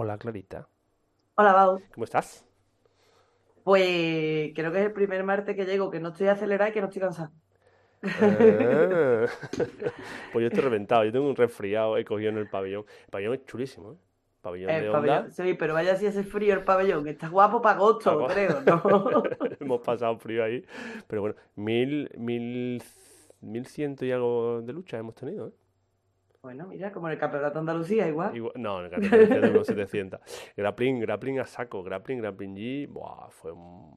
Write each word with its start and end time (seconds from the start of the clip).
Hola, 0.00 0.16
Clarita. 0.16 0.68
Hola, 1.34 1.52
Bau. 1.52 1.82
¿Cómo 1.92 2.04
estás? 2.04 2.46
Pues 3.64 4.52
creo 4.54 4.70
que 4.70 4.78
es 4.78 4.86
el 4.86 4.92
primer 4.92 5.24
martes 5.24 5.56
que 5.56 5.66
llego, 5.66 5.90
que 5.90 5.98
no 5.98 6.10
estoy 6.10 6.28
acelerada 6.28 6.70
y 6.70 6.72
que 6.72 6.80
no 6.80 6.86
estoy 6.86 7.02
cansada. 7.02 7.32
Eh. 8.04 9.26
pues 10.32 10.42
yo 10.42 10.46
estoy 10.46 10.62
reventado. 10.62 11.04
Yo 11.04 11.10
tengo 11.10 11.28
un 11.28 11.34
resfriado, 11.34 11.96
he 11.96 12.04
cogido 12.04 12.30
en 12.30 12.38
el 12.38 12.48
pabellón. 12.48 12.84
El 13.06 13.10
pabellón 13.10 13.34
es 13.34 13.44
chulísimo, 13.46 13.94
¿eh? 13.94 13.96
Pabellón 14.40 14.70
El 14.70 14.84
de 14.84 14.90
pabellón, 14.92 15.18
onda. 15.18 15.30
sí, 15.32 15.54
pero 15.54 15.74
vaya 15.74 15.96
si 15.96 16.06
hace 16.06 16.22
frío 16.22 16.54
el 16.54 16.62
pabellón, 16.62 17.02
que 17.02 17.10
está 17.10 17.28
guapo 17.28 17.60
para 17.60 17.74
agosto, 17.74 18.24
creo, 18.28 18.60
¿no? 18.66 19.24
Hemos 19.58 19.80
pasado 19.80 20.16
frío 20.18 20.44
ahí. 20.44 20.64
Pero 21.08 21.22
bueno, 21.22 21.36
mil, 21.56 22.08
mil, 22.16 22.80
mil 23.40 23.66
ciento 23.66 24.04
y 24.04 24.12
algo 24.12 24.62
de 24.62 24.72
lucha 24.72 24.96
hemos 24.96 25.16
tenido, 25.16 25.48
¿eh? 25.48 25.52
Bueno, 26.48 26.66
mira, 26.66 26.90
como 26.90 27.08
en 27.08 27.12
el 27.12 27.18
campeonato 27.18 27.52
de 27.52 27.60
Andalucía, 27.60 28.08
igual. 28.08 28.34
Igual- 28.34 28.54
no, 28.56 28.78
en 28.78 28.84
el 28.86 28.90
campeonato 28.90 29.40
de 29.40 29.50
unos 29.50 29.66
700. 29.66 30.18
Grappling, 30.56 30.98
grappling 31.00 31.40
a 31.40 31.44
saco, 31.44 31.82
grappling, 31.82 32.20
grappling 32.20 32.56
G. 32.56 32.88
Buah, 32.88 33.28
fue 33.28 33.52
un. 33.52 33.94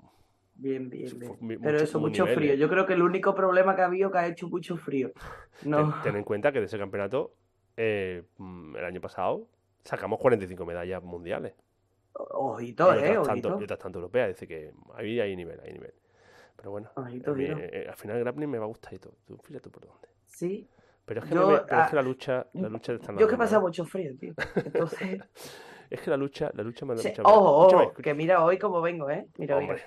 Bien, 0.56 0.90
bien, 0.90 1.17
bien. 1.17 1.62
Pero 1.64 1.78
eso, 1.78 1.98
mucho 2.02 2.23
nivel, 2.23 2.38
frío. 2.38 2.53
¿eh? 2.53 2.58
Yo 2.58 2.67
creo 2.67 2.86
que 2.86 2.92
el 2.92 3.03
único 3.03 3.34
problema 3.34 3.73
que 3.73 3.84
ha 3.84 3.86
habido 3.86 4.12
que 4.12 4.17
ha 4.17 4.28
hecho 4.28 4.50
mucho 4.50 4.75
frío. 4.75 5.12
No. 5.64 5.94
Ten, 5.94 6.02
ten 6.02 6.16
en 6.17 6.23
cuenta 6.23 6.52
que 6.52 6.59
de 6.59 6.66
ese 6.66 6.78
campeonato, 6.78 7.34
eh, 7.78 8.23
mm, 8.38 8.75
el 8.78 8.84
año 8.84 9.00
pasado, 9.00 9.47
sacamos 9.84 10.20
45 10.20 10.66
medallas 10.66 11.02
mundiales. 11.03 11.53
Ojito, 12.14 12.92
¿eh? 12.95 13.18
otras 13.18 13.28
tanto, 13.28 13.47
Ojito. 13.47 13.62
y 13.62 13.64
otras 13.64 13.80
tanto 13.80 14.00
europeas. 14.00 14.28
Dice 14.30 14.45
que 14.47 14.73
ahí 14.95 15.20
hay 15.22 15.36
nivel, 15.36 15.59
hay 15.62 15.72
nivel. 15.72 15.94
Pero 16.58 16.72
bueno, 16.72 16.90
Ojito, 16.95 17.34
eh, 17.38 17.70
eh, 17.72 17.86
al 17.88 17.95
final 17.95 18.18
el 18.18 18.23
grappling 18.23 18.50
me 18.50 18.58
va 18.58 18.66
a 18.66 18.68
gustar 18.68 18.94
y 18.94 19.00
todo. 19.00 19.14
Tú, 19.25 19.38
fíjate 19.38 19.70
por 19.70 19.86
dónde. 19.86 20.09
Sí. 20.25 20.68
Pero 21.12 21.23
es 21.23 21.28
que, 21.30 21.36
Yo, 21.36 21.48
me- 21.50 21.58
pero 21.58 21.81
es 21.81 21.88
ah, 21.88 21.90
que 21.90 21.95
la 21.98 22.02
lucha, 22.04 22.48
la 22.54 22.70
lucha 22.70 22.94
está 22.94 23.12
Yo 23.12 23.17
que 23.17 23.23
he 23.23 23.26
alma, 23.26 23.38
pasado 23.40 23.59
¿eh? 23.59 23.64
mucho 23.66 23.84
frío, 23.86 24.17
tío. 24.17 24.34
Entonces. 24.56 25.20
Es 25.90 26.00
que 26.00 26.09
la 26.09 26.16
lucha, 26.16 26.50
la 26.53 26.64
lucha 26.64 26.86
me 26.86 26.95
Sí, 26.98 27.09
escúchame, 27.09 27.36
Ojo, 27.36 27.50
ojo, 27.66 27.81
escúchame. 27.81 28.02
que 28.02 28.14
mira 28.14 28.45
hoy 28.45 28.58
cómo 28.58 28.80
vengo, 28.81 29.09
¿eh? 29.09 29.28
Mira. 29.38 29.58
Hombre, 29.58 29.84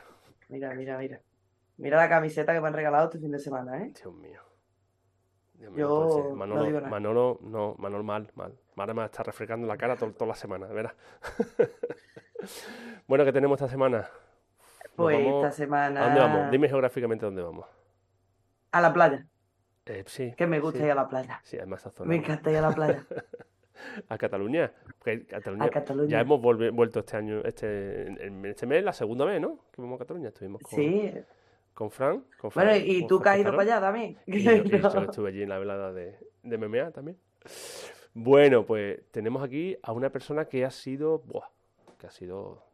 Mira, 0.51 0.75
mira, 0.75 0.99
mira. 0.99 1.21
Mira 1.79 1.97
la 1.97 2.11
camiseta 2.11 2.53
que 2.53 2.61
me 2.61 2.69
han 2.69 2.75
regalado 2.75 3.07
este 3.07 3.21
fin 3.21 3.31
de 3.31 3.39
semana, 3.39 3.83
¿eh? 3.83 3.93
Dios 3.99 4.13
mío. 4.15 4.43
Dios 5.55 5.73
mío, 5.73 5.79
Yo 5.89 6.05
no 6.05 6.11
ser. 6.11 6.25
no 6.27 6.37
Manolo, 6.37 6.65
digo 6.65 6.79
nada. 6.81 6.91
Manolo, 6.91 7.39
no, 7.41 7.75
Manolo 7.79 8.05
mal, 8.05 8.31
mal. 8.35 8.53
Ahora 8.77 8.93
me 8.93 9.03
estar 9.07 9.25
refrescando 9.25 9.67
la 9.67 9.79
cara 9.79 9.97
to- 9.97 10.13
toda 10.13 10.27
la 10.29 10.35
semana, 10.35 10.67
¿verdad? 10.67 10.93
bueno, 13.07 13.25
¿qué 13.25 13.33
tenemos 13.33 13.57
esta 13.59 13.71
semana? 13.71 14.01
Nos 14.01 14.91
Pues 14.97 15.27
esta 15.27 15.53
semana. 15.53 16.01
¿A 16.03 16.05
dónde 16.05 16.21
vamos? 16.21 16.51
Dime 16.51 16.69
geográficamente 16.69 17.25
dónde 17.25 17.41
vamos. 17.43 17.67
A 18.73 18.81
la 18.83 18.93
playa. 18.93 19.27
Eh, 19.87 20.05
sí. 20.07 20.33
Que 20.37 20.47
me 20.47 20.61
gusta 20.61 20.79
sí. 20.79 20.85
ir 20.85 20.91
a 20.91 20.95
la 20.95 21.09
playa. 21.09 21.41
Sí, 21.43 21.57
además 21.57 21.83
zona. 21.83 22.09
Me 22.09 22.17
encanta 22.17 22.51
ir 22.51 22.57
a 22.59 22.63
la 22.63 22.73
playa. 22.73 23.05
A 24.09 24.17
Cataluña. 24.17 24.73
A 25.61 25.69
Cataluña. 25.69 26.09
Ya 26.09 26.21
hemos 26.21 26.41
vuelto 26.41 27.01
este 27.01 27.17
año, 27.17 27.41
este, 27.45 28.49
este 28.49 28.67
mes, 28.67 28.83
la 28.83 28.93
segunda 28.93 29.25
vez, 29.25 29.41
¿no? 29.41 29.59
Que 29.73 29.83
vamos 29.83 29.97
a 29.97 29.99
Cataluña. 29.99 30.29
Estuvimos 30.29 30.63
con, 30.63 30.79
Sí. 30.79 31.13
con 31.75 31.91
Fran. 31.91 32.25
Con 32.41 32.51
Fran 32.51 32.67
Bueno, 32.67 32.85
¿y 32.87 33.01
con 33.01 33.09
tú 33.09 33.21
que 33.21 33.29
has 33.29 33.39
ido 33.39 33.51
para 33.51 33.63
allá 33.63 33.81
también? 33.81 34.17
Y 34.27 34.43
yo, 34.43 34.53
y 34.53 34.61
estuve 35.11 35.29
allí 35.29 35.43
en 35.43 35.49
la 35.49 35.59
velada 35.59 35.93
de, 35.93 36.19
de 36.43 36.59
MMA 36.59 36.93
también. 36.93 37.19
Bueno, 38.15 38.65
pues 38.65 39.01
tenemos 39.11 39.43
aquí 39.43 39.77
a 39.83 39.93
una 39.93 40.11
persona 40.11 40.47
que 40.47 40.65
ha 40.65 40.71
sido, 40.71 41.19
buah, 41.19 41.49
que 41.99 42.07
ha 42.07 42.11
sido 42.11 42.65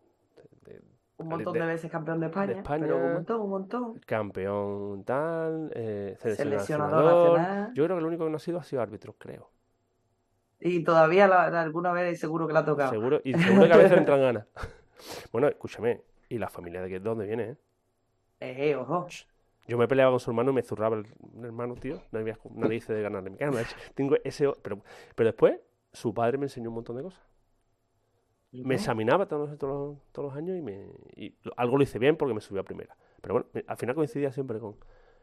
Un 1.20 1.28
montón 1.28 1.52
de- 1.54 1.60
de 1.60 1.66
veces 1.66 1.90
campeón 1.90 2.20
de 2.20 2.26
España. 2.26 2.52
España. 2.58 2.86
Pero 2.86 2.96
un 2.98 3.12
montón, 3.14 3.40
un 3.40 3.50
montón. 3.50 4.00
campeón 4.06 5.04
tal, 5.04 5.70
eh, 5.74 6.16
Seleccionador 6.20 6.36
seleccionador. 6.36 7.38
nacional. 7.38 7.72
Yo 7.74 7.84
creo 7.84 7.96
que 7.96 8.02
lo 8.02 8.08
único 8.08 8.24
que 8.24 8.30
no 8.30 8.36
ha 8.36 8.40
sido 8.40 8.58
ha 8.58 8.64
sido 8.64 8.82
árbitro, 8.82 9.14
creo. 9.18 9.50
Y 10.60 10.82
todavía 10.84 11.26
la- 11.26 11.60
alguna 11.62 11.92
vez 11.92 12.20
seguro 12.20 12.46
que 12.46 12.52
la 12.52 12.60
ha 12.60 12.64
tocado. 12.64 12.90
Seguro, 12.90 13.20
y 13.24 13.34
seguro 13.34 13.66
que 13.66 13.72
a 13.72 13.76
veces 13.76 13.92
le 13.92 13.98
entran 13.98 14.20
ganas. 14.20 14.46
Bueno, 15.32 15.48
escúchame, 15.48 16.02
y 16.28 16.36
la 16.38 16.48
familia 16.50 16.82
de, 16.82 16.88
de 16.90 17.00
dónde 17.00 17.26
viene, 17.26 17.42
¿eh? 17.50 17.56
Eh, 18.40 18.76
ojo. 18.76 19.06
Yo 19.66 19.78
me 19.78 19.86
peleaba 19.88 20.10
con 20.10 20.20
su 20.20 20.30
hermano 20.30 20.50
y 20.50 20.54
me 20.54 20.62
zurraba 20.62 20.96
el, 20.96 21.06
el 21.38 21.44
hermano, 21.44 21.74
tío. 21.76 22.02
No 22.12 22.18
había 22.18 22.36
narices 22.54 22.88
de 22.96 23.02
ganarle. 23.02 23.30
Me 23.30 23.36
cago 23.36 23.50
en 23.52 23.56
la 23.56 23.62
leche. 23.62 23.76
Tengo 23.94 24.16
ese... 24.24 24.50
Pero, 24.62 24.80
pero 25.14 25.28
después, 25.28 25.58
su 25.92 26.12
padre 26.12 26.38
me 26.38 26.46
enseñó 26.46 26.68
un 26.70 26.74
montón 26.76 26.96
de 26.96 27.02
cosas. 27.04 27.22
Me 28.52 28.74
examinaba 28.74 29.26
todos 29.26 29.48
los, 29.50 29.58
todos 29.58 29.88
los, 29.96 30.12
todos 30.12 30.28
los 30.30 30.36
años 30.36 30.56
y, 30.56 30.62
me, 30.62 30.86
y 31.16 31.34
algo 31.56 31.76
lo 31.76 31.82
hice 31.84 31.98
bien 31.98 32.16
porque 32.16 32.34
me 32.34 32.40
subió 32.40 32.62
a 32.62 32.64
primera. 32.64 32.96
Pero 33.20 33.34
bueno, 33.34 33.48
al 33.66 33.76
final 33.76 33.94
coincidía 33.94 34.32
siempre 34.32 34.58
con... 34.58 34.76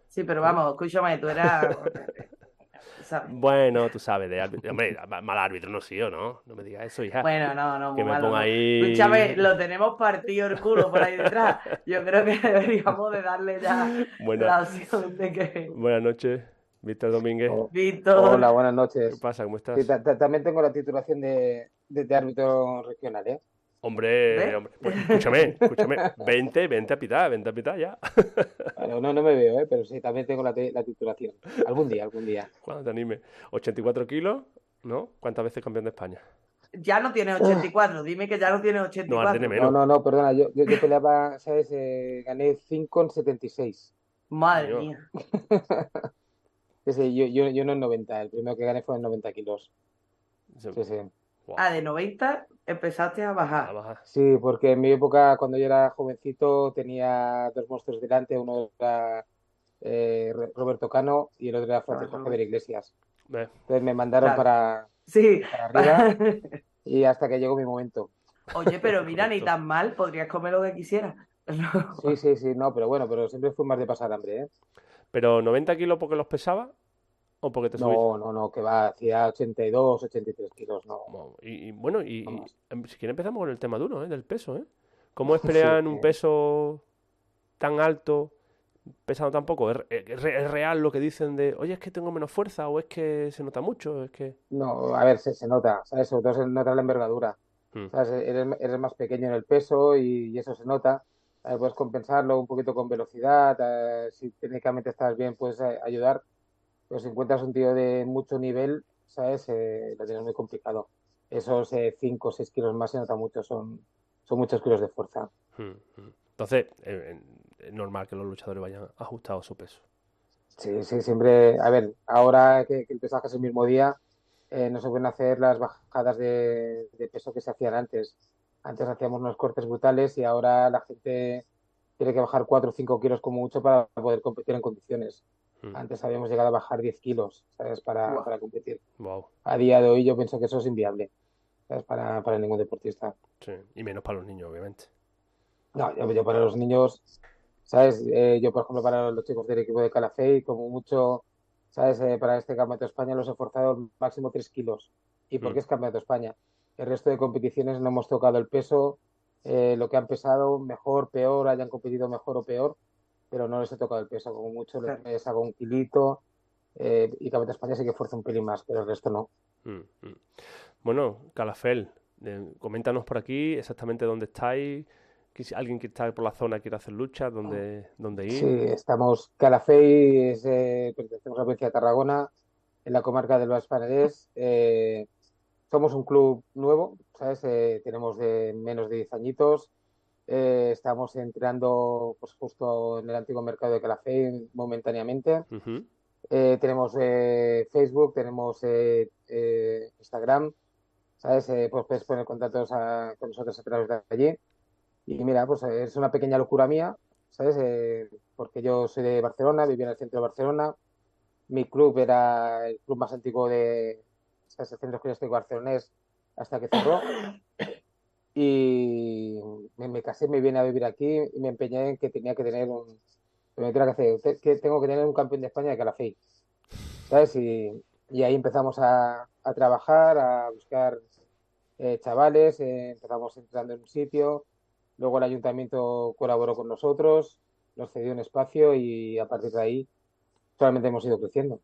Sí, 0.08 0.24
pero 0.24 0.42
vamos, 0.42 0.72
escúchame, 0.72 1.18
tú 1.18 1.28
eras. 1.28 1.78
¿sabes? 3.04 3.30
Bueno, 3.32 3.90
tú 3.90 4.00
sabes, 4.00 4.30
de 4.30 4.40
árbitro. 4.42 4.72
Hombre, 4.72 4.98
ma- 5.10 5.22
mal 5.22 5.38
árbitro 5.38 5.70
no 5.70 5.82
sí 5.82 6.02
o 6.02 6.10
no. 6.10 6.42
No 6.46 6.56
me 6.56 6.64
digas 6.64 6.86
eso, 6.86 7.04
hija. 7.04 7.22
Bueno, 7.22 7.54
no, 7.54 7.78
no, 7.80 7.90
muy 7.92 7.98
que 7.98 8.04
me 8.06 8.12
malo, 8.12 8.28
ponga 8.28 8.38
no. 8.40 8.44
ahí... 8.44 8.82
Escúchame, 8.84 9.36
lo 9.38 9.58
tenemos 9.58 9.96
partido 9.98 10.48
el 10.48 10.60
culo 10.62 10.90
por 10.90 11.04
ahí 11.04 11.18
detrás. 11.18 11.60
Yo 11.86 12.04
creo 12.06 12.24
que 12.24 12.38
deberíamos 12.48 13.12
de 13.12 13.22
darle 13.22 13.60
ya 13.62 13.92
Buena- 14.24 14.46
la 14.46 14.62
opción 14.62 15.18
de 15.18 15.34
que. 15.34 15.72
Buenas 15.76 16.02
noches, 16.04 16.42
Víctor 16.82 17.12
Domínguez. 17.12 17.50
Oh, 17.54 17.70
Víctor. 17.72 18.18
Hola, 18.18 18.52
buenas 18.52 18.72
¿Qué 18.72 18.76
noches. 18.76 19.20
pasa? 19.20 19.44
¿Cómo 19.44 19.58
estás? 19.58 19.80
Sí, 19.80 19.86
ta- 19.88 20.02
ta- 20.02 20.18
también 20.18 20.44
tengo 20.44 20.62
la 20.62 20.72
titulación 20.72 21.22
de, 21.22 21.70
de, 21.90 22.04
de 22.06 22.16
árbitro 22.16 22.84
regional, 22.84 23.28
¿eh? 23.28 23.42
Hombre, 23.82 24.56
hombre. 24.56 24.74
Pues, 24.82 24.96
escúchame, 24.98 25.56
escúchame. 25.60 25.98
Vente, 26.26 26.68
vente 26.68 26.94
a 26.94 27.00
pitar, 27.00 27.30
vente 27.30 27.50
a 27.50 27.54
pitar 27.54 27.78
ya. 27.78 27.98
Bueno, 28.76 29.00
no, 29.00 29.14
no 29.14 29.22
me 29.22 29.36
veo, 29.36 29.60
¿eh? 29.60 29.68
Pero 29.70 29.86
sí, 29.86 30.02
también 30.02 30.26
tengo 30.26 30.42
la, 30.44 30.54
titulación. 30.54 31.34
Algún 31.66 31.88
día, 31.88 32.04
algún 32.04 32.26
día. 32.26 32.50
Cuando 32.62 32.84
te 32.84 32.90
anime. 32.90 33.22
84 33.52 34.08
kilos, 34.08 34.44
¿no? 34.84 35.10
¿Cuántas 35.20 35.44
veces 35.46 35.64
campeón 35.64 35.86
de 35.86 35.90
España? 35.90 36.20
Ya 36.74 37.00
no 37.00 37.14
tienes 37.14 37.40
84, 37.40 38.04
dime 38.04 38.28
que 38.28 38.38
ya 38.40 38.50
no 38.50 38.62
tienes 38.62 38.82
84. 38.82 39.24
No, 39.26 39.32
tiene 39.32 39.48
No, 39.48 39.54
menos. 39.54 39.72
no, 39.72 39.86
no, 39.86 40.04
perdona, 40.04 40.34
yo, 40.34 40.50
yo, 40.54 40.66
yo 40.66 40.80
peleaba, 40.82 41.38
¿sabes? 41.40 41.70
Eh, 41.72 42.24
gané 42.26 42.56
5 42.56 43.02
en 43.04 43.10
76. 43.12 43.94
Madre 44.30 44.76
mía. 44.76 45.10
Sí, 46.88 46.94
sí, 46.94 47.16
yo, 47.16 47.26
yo, 47.26 47.50
yo 47.50 47.66
no 47.66 47.74
en 47.74 47.82
90, 47.82 48.22
el 48.22 48.30
primero 48.30 48.56
que 48.56 48.64
gané 48.64 48.82
fue 48.82 48.96
en 48.96 49.02
90 49.02 49.34
kilos. 49.34 49.70
Sí, 50.58 50.72
sí. 50.74 50.96
Guau, 51.46 51.58
Ah, 51.60 51.72
de 51.72 51.82
90 51.82 52.48
empezaste 52.66 53.24
a 53.24 53.32
a 53.32 53.34
bajar. 53.34 54.00
Sí, 54.06 54.38
porque 54.42 54.72
en 54.72 54.80
mi 54.80 54.92
época, 54.92 55.36
cuando 55.38 55.58
yo 55.58 55.66
era 55.66 55.90
jovencito, 55.90 56.72
tenía 56.74 57.52
dos 57.54 57.68
monstruos 57.70 58.00
delante. 58.00 58.38
Uno 58.38 58.72
era 58.80 59.26
eh, 59.82 60.34
Roberto 60.56 60.88
Cano 60.88 61.32
y 61.38 61.50
el 61.50 61.56
otro 61.56 61.72
era 61.74 61.82
Francisco 61.82 62.16
Ajá. 62.16 62.24
Javier 62.24 62.42
Iglesias. 62.42 62.94
Entonces 63.30 63.84
me 63.84 63.94
mandaron 63.94 64.30
Claro. 64.30 64.38
para, 64.38 64.88
Sí. 65.06 65.42
para 65.52 65.66
arriba 65.66 66.16
y 66.86 67.04
hasta 67.04 67.28
que 67.28 67.38
llegó 67.40 67.58
mi 67.58 67.66
momento. 67.66 68.12
Oye, 68.56 68.80
pero 68.80 69.04
mira, 69.04 69.28
ni 69.28 69.42
tan 69.42 69.66
mal, 69.66 69.94
podrías 69.94 70.30
comer 70.30 70.54
lo 70.54 70.62
que 70.62 70.74
quisieras. 70.74 71.16
Sí, 72.02 72.16
sí, 72.16 72.36
sí, 72.38 72.56
no, 72.56 72.74
pero 72.74 72.88
bueno, 72.88 73.08
pero 73.10 73.28
siempre 73.28 73.52
fui 73.52 73.66
más 73.66 73.78
de 73.80 73.86
pasar 73.86 74.12
hambre, 74.14 74.42
¿eh? 74.44 74.48
¿Pero 75.12 75.42
90 75.42 75.76
kilos 75.78 75.98
porque 76.00 76.16
los 76.16 76.28
pesaba 76.28 76.72
o 77.42 77.52
porque 77.52 77.70
te 77.72 77.78
subiste? 77.80 78.06
No, 78.06 78.18
no, 78.18 78.34
no, 78.34 78.52
que 78.52 78.62
va, 78.62 78.88
hacía 78.88 79.28
82, 79.28 80.04
83 80.04 80.52
kilos, 80.54 80.86
no. 80.86 81.36
Y, 81.42 81.68
y 81.70 81.72
bueno, 81.72 82.02
y, 82.04 82.08
y, 82.30 82.46
em, 82.70 82.86
si 82.86 82.98
quieres 82.98 83.12
empezamos 83.14 83.40
con 83.42 83.50
el 83.50 83.60
tema 83.60 83.78
duro, 83.78 84.04
¿eh? 84.04 84.08
Del 84.08 84.24
peso, 84.24 84.58
¿eh? 84.58 84.66
¿Cómo 85.14 85.36
es 85.36 85.42
pelear 85.42 85.80
en 85.80 85.88
un 85.88 86.00
peso 86.00 86.84
tan 87.60 87.80
alto, 87.82 88.34
pesando 89.06 89.32
tan 89.34 89.46
poco? 89.48 89.72
¿Es, 89.72 89.80
es 89.90 90.22
re- 90.24 90.44
es 90.46 90.52
real 90.52 90.82
lo 90.82 90.92
que 90.92 91.00
dicen 91.02 91.36
de, 91.38 91.56
oye, 91.60 91.74
es 91.74 91.80
que 91.80 91.92
tengo 91.92 92.12
menos 92.12 92.32
fuerza 92.32 92.70
o 92.70 92.80
es 92.80 92.86
que 92.88 93.32
se 93.34 93.44
nota 93.44 93.62
mucho? 93.62 94.04
Es 94.06 94.12
que... 94.12 94.38
No, 94.50 94.96
a 94.96 95.04
ver, 95.06 95.20
se, 95.20 95.34
se 95.34 95.48
nota, 95.48 95.82
¿sabes? 95.86 96.08
Sobre 96.10 96.24
todo 96.24 96.34
se 96.36 96.48
nota 96.48 96.74
la 96.76 96.82
envergadura, 96.82 97.38
Hmm. 97.74 97.88
¿sabes? 97.92 98.10
Eres, 98.12 98.48
eres 98.60 98.80
más 98.80 98.94
pequeño 98.96 99.28
en 99.28 99.34
el 99.34 99.46
peso 99.46 99.96
y, 99.98 100.32
y 100.32 100.40
eso 100.40 100.56
se 100.56 100.66
nota. 100.66 101.04
Ver, 101.48 101.58
puedes 101.58 101.74
compensarlo 101.76 102.40
un 102.40 102.48
poquito 102.48 102.74
con 102.76 102.90
velocidad, 102.90 103.58
eh, 103.60 104.12
si 104.12 104.32
técnicamente 104.32 104.90
estás 104.90 105.16
bien, 105.18 105.36
puedes 105.36 105.60
eh, 105.62 105.80
ayudar. 105.84 106.24
Pero 106.88 107.00
si 107.00 107.08
encuentras 107.08 107.42
un 107.42 107.54
tío 107.54 107.74
de 107.74 108.06
mucho 108.06 108.40
nivel, 108.40 108.84
¿sabes? 109.08 109.46
Eh, 109.50 109.96
lo 109.98 110.06
tienes 110.06 110.24
muy 110.24 110.34
complicado. 110.34 110.90
Esos 111.30 111.70
5 112.00 112.30
o 112.30 112.32
6 112.32 112.52
kilos 112.52 112.74
más 112.76 112.92
se 112.92 112.98
nota 113.00 113.16
mucho, 113.16 113.44
son, 113.44 113.86
son 114.24 114.40
muchos 114.40 114.62
kilos 114.62 114.80
de 114.82 114.88
fuerza. 114.88 115.30
Hmm, 115.58 115.72
hmm. 115.98 116.10
Entonces, 116.32 116.68
eh, 116.84 117.12
en- 117.12 117.24
es 117.68 117.74
normal 117.74 118.08
que 118.08 118.16
los 118.16 118.26
luchadores 118.26 118.62
vayan 118.62 118.88
ajustados 118.98 119.46
a 119.46 119.48
su 119.48 119.56
peso. 119.56 119.82
Sí, 120.58 120.84
sí, 120.84 121.02
siempre. 121.02 121.60
A 121.60 121.70
ver, 121.70 121.94
ahora 122.06 122.66
que, 122.68 122.86
que 122.86 122.94
el 122.94 123.00
pesaje 123.00 123.28
es 123.28 123.34
el 123.34 123.40
mismo 123.42 123.66
día, 123.66 123.96
eh, 124.50 124.70
no 124.70 124.80
se 124.82 124.90
pueden 124.90 125.06
hacer 125.06 125.40
las 125.40 125.60
bajadas 125.60 126.18
de, 126.18 126.90
de 126.98 127.08
peso 127.10 127.34
que 127.34 127.42
se 127.42 127.52
hacían 127.52 127.74
antes. 127.74 128.16
Antes 128.68 128.88
hacíamos 128.88 129.22
unos 129.22 129.38
cortes 129.38 129.66
brutales 129.66 130.18
y 130.18 130.26
ahora 130.26 130.70
la 130.70 130.82
gente 130.82 131.46
tiene 131.98 132.14
que 132.14 132.20
bajar 132.20 132.46
4 132.46 132.70
o 132.70 132.74
5 132.74 133.00
kilos 133.00 133.22
como 133.22 133.40
mucho 133.40 133.62
para 133.62 133.86
poder 133.94 134.22
competir 134.22 134.56
en 134.56 134.62
condiciones. 134.62 135.24
Mm. 135.62 135.76
Antes 135.76 136.04
habíamos 136.04 136.30
llegado 136.30 136.50
a 136.50 136.52
bajar 136.52 136.82
10 136.82 137.00
kilos, 137.00 137.46
¿sabes? 137.58 137.80
Para, 137.80 138.24
competir. 138.40 138.82
Wow. 138.98 139.28
A 139.46 139.58
día 139.58 139.82
de 139.82 139.90
hoy 139.90 140.04
yo 140.04 140.18
pienso 140.18 140.38
que 140.38 140.46
eso 140.46 140.60
es 140.60 140.66
inviable, 140.66 141.10
¿sabes? 141.68 141.84
Para, 141.86 142.22
para 142.24 142.38
ningún 142.40 142.58
deportista. 142.58 143.16
Sí. 143.40 143.54
Y 143.74 143.84
menos 143.84 144.04
para 144.04 144.18
los 144.20 144.28
niños, 144.28 144.50
obviamente. 144.52 144.84
No, 145.74 145.96
yo, 145.96 146.12
yo 146.12 146.24
para 146.26 146.40
los 146.40 146.58
niños, 146.58 147.02
¿sabes? 147.64 148.04
Eh, 148.12 148.40
yo, 148.42 148.52
por 148.52 148.64
ejemplo, 148.64 148.84
para 148.84 149.12
los 149.12 149.24
chicos 149.24 149.48
del 149.48 149.60
equipo 149.60 149.80
de 149.82 149.90
Calafey, 149.90 150.42
como 150.42 150.68
mucho, 150.70 151.24
¿sabes? 151.70 152.02
Eh, 152.02 152.18
para 152.20 152.38
este 152.38 152.56
Campeonato 152.56 152.84
de 152.86 152.90
España 152.90 153.16
los 153.16 153.30
he 153.30 153.34
forzado 153.34 153.90
máximo 153.98 154.30
3 154.30 154.50
kilos. 154.50 154.92
¿Y 155.30 155.40
por 155.40 155.52
Mm. 155.52 155.54
qué 155.54 155.60
es 155.62 155.68
Campeonato 155.68 155.98
de 155.98 156.02
España? 156.02 156.36
El 156.78 156.86
resto 156.88 157.10
de 157.10 157.18
competiciones 157.18 157.80
no 157.80 157.90
hemos 157.90 158.08
tocado 158.08 158.38
el 158.38 158.48
peso, 158.48 159.00
eh, 159.44 159.76
lo 159.78 159.90
que 159.90 159.98
han 159.98 160.08
pesado, 160.08 160.60
mejor, 160.60 161.10
peor, 161.10 161.48
hayan 161.48 161.70
competido 161.70 162.08
mejor 162.10 162.38
o 162.38 162.44
peor, 162.44 162.78
pero 163.30 163.48
no 163.48 163.60
les 163.62 163.72
he 163.72 163.78
tocado 163.78 164.02
el 164.02 164.08
peso. 164.08 164.34
Como 164.34 164.52
mucho 164.52 164.82
les, 164.82 165.00
Claro. 165.02 165.20
hago 165.26 165.42
un 165.42 165.54
kilito. 165.54 166.22
eh, 166.80 167.12
y 167.20 167.32
de 167.32 167.52
España 167.52 167.76
sí 167.76 167.84
que 167.84 167.92
fuerza 167.94 168.16
un 168.16 168.22
pelín 168.22 168.46
más, 168.46 168.64
pero 168.64 168.82
el 168.82 168.88
resto 168.88 169.10
no. 169.10 169.30
Mm, 169.64 169.80
mm. 170.08 170.16
Bueno, 170.84 171.18
Calafel, 171.34 171.90
eh, 172.24 172.54
coméntanos 172.60 173.04
por 173.04 173.18
aquí 173.18 173.54
exactamente 173.56 174.06
dónde 174.06 174.26
estáis. 174.26 174.86
que 175.34 175.44
si 175.44 175.54
alguien 175.54 175.78
que 175.80 175.86
está 175.88 176.12
por 176.14 176.24
la 176.24 176.32
zona 176.32 176.60
quiere 176.60 176.78
hacer 176.78 176.94
lucha, 176.96 177.30
dónde, 177.30 177.88
dónde 178.00 178.26
ir. 178.26 178.32
Sí, 178.32 178.60
estamos, 178.74 179.32
Calafey, 179.38 180.30
es, 180.32 180.44
eh, 180.46 180.94
pertenecemos 180.98 181.38
a 181.38 181.42
la 181.42 181.46
provincia 181.46 181.68
de 181.68 181.72
Tarragona, 181.72 182.32
en 182.86 182.94
la 182.94 183.02
comarca 183.04 183.38
del 183.38 183.50
Baix 183.50 183.68
Penedès. 183.68 184.30
Eh, 184.34 185.08
somos 185.70 185.94
un 185.94 186.04
club 186.04 186.44
nuevo, 186.54 186.98
¿sabes? 187.18 187.44
Eh, 187.44 187.82
tenemos 187.84 188.18
de 188.18 188.54
menos 188.56 188.90
de 188.90 188.98
10 188.98 189.14
añitos. 189.14 189.70
Eh, 190.28 190.70
estamos 190.74 191.16
entrando 191.16 192.16
pues, 192.20 192.34
justo 192.34 193.00
en 193.00 193.10
el 193.10 193.16
antiguo 193.16 193.42
mercado 193.42 193.74
de 193.74 193.82
Calafey 193.82 194.50
momentáneamente. 194.54 195.44
Ujú. 195.52 195.84
Eh, 196.30 196.58
tenemos 196.60 196.96
eh, 197.00 197.68
Facebook, 197.72 198.14
tenemos 198.14 198.62
eh, 198.64 199.10
eh, 199.28 199.90
Instagram, 200.00 200.52
¿sabes? 201.18 201.48
Eh, 201.50 201.70
pues 201.72 201.86
puedes 201.86 202.04
poner 202.04 202.26
contactos 202.26 202.72
a- 202.72 203.16
con 203.20 203.30
nosotros 203.30 203.58
a 203.60 203.64
través 203.64 203.88
de 203.88 204.02
allí. 204.10 204.38
Y 205.06 205.24
mira, 205.24 205.46
pues 205.48 205.64
es 205.64 205.96
una 205.96 206.12
pequeña 206.12 206.38
locura 206.38 206.68
mía, 206.68 206.96
¿sabes? 207.30 207.56
Eh, 207.60 208.10
porque 208.36 208.62
yo 208.62 208.88
soy 208.90 209.04
de 209.04 209.22
Barcelona, 209.22 209.66
vivía 209.66 209.86
en 209.86 209.92
el 209.92 209.98
centro 209.98 210.20
de 210.20 210.28
Barcelona. 210.28 210.76
Mi 211.50 211.64
club 211.64 211.98
era 212.00 212.68
el 212.70 212.80
club 212.86 212.98
más 212.98 213.14
antiguo 213.14 213.48
de, 213.48 214.04
El 214.58 214.66
centro 214.66 215.00
gimnástico 215.00 215.32
barcelonés 215.32 215.92
hasta 216.36 216.60
que 216.60 216.68
cerró. 216.68 217.02
Y 218.34 219.40
me, 219.78 219.88
me 219.88 220.04
casé, 220.04 220.28
me 220.28 220.42
vine 220.42 220.60
a 220.60 220.64
vivir 220.64 220.86
aquí 220.86 221.22
y 221.34 221.40
me 221.40 221.50
empeñé 221.50 221.90
en 221.90 221.98
que 221.98 222.10
tenía 222.10 222.36
que 222.36 222.44
tener 222.44 222.68
un, 222.68 223.00
me 223.58 223.74
que 223.74 223.80
hacer, 223.80 224.22
que 224.40 224.56
tengo 224.58 224.80
que 224.80 224.88
tener 224.88 225.06
un 225.06 225.14
campeón 225.14 225.42
de 225.42 225.48
España 225.48 225.72
de 225.72 225.78
Calafey. 225.78 226.16
¿Sabes? 227.10 227.36
Y, 227.36 227.72
y 228.10 228.24
ahí 228.24 228.36
empezamos 228.36 228.78
a, 228.80 229.28
a 229.44 229.54
trabajar, 229.54 230.18
a 230.18 230.50
buscar 230.52 231.00
eh, 231.80 232.00
chavales, 232.04 232.60
eh, 232.60 232.92
empezamos 232.92 233.36
entrando 233.38 233.74
en 233.74 233.82
un 233.82 233.88
sitio, 233.88 234.46
luego 234.98 235.18
el 235.18 235.24
ayuntamiento 235.24 236.16
colaboró 236.18 236.56
con 236.56 236.68
nosotros, 236.68 237.40
nos 237.76 237.92
cedió 237.92 238.12
un 238.12 238.20
espacio 238.20 238.74
y 238.76 239.20
a 239.20 239.28
partir 239.28 239.52
de 239.52 239.62
ahí 239.62 239.88
solamente 240.58 240.88
hemos 240.90 241.06
ido 241.06 241.20
creciendo. 241.20 241.60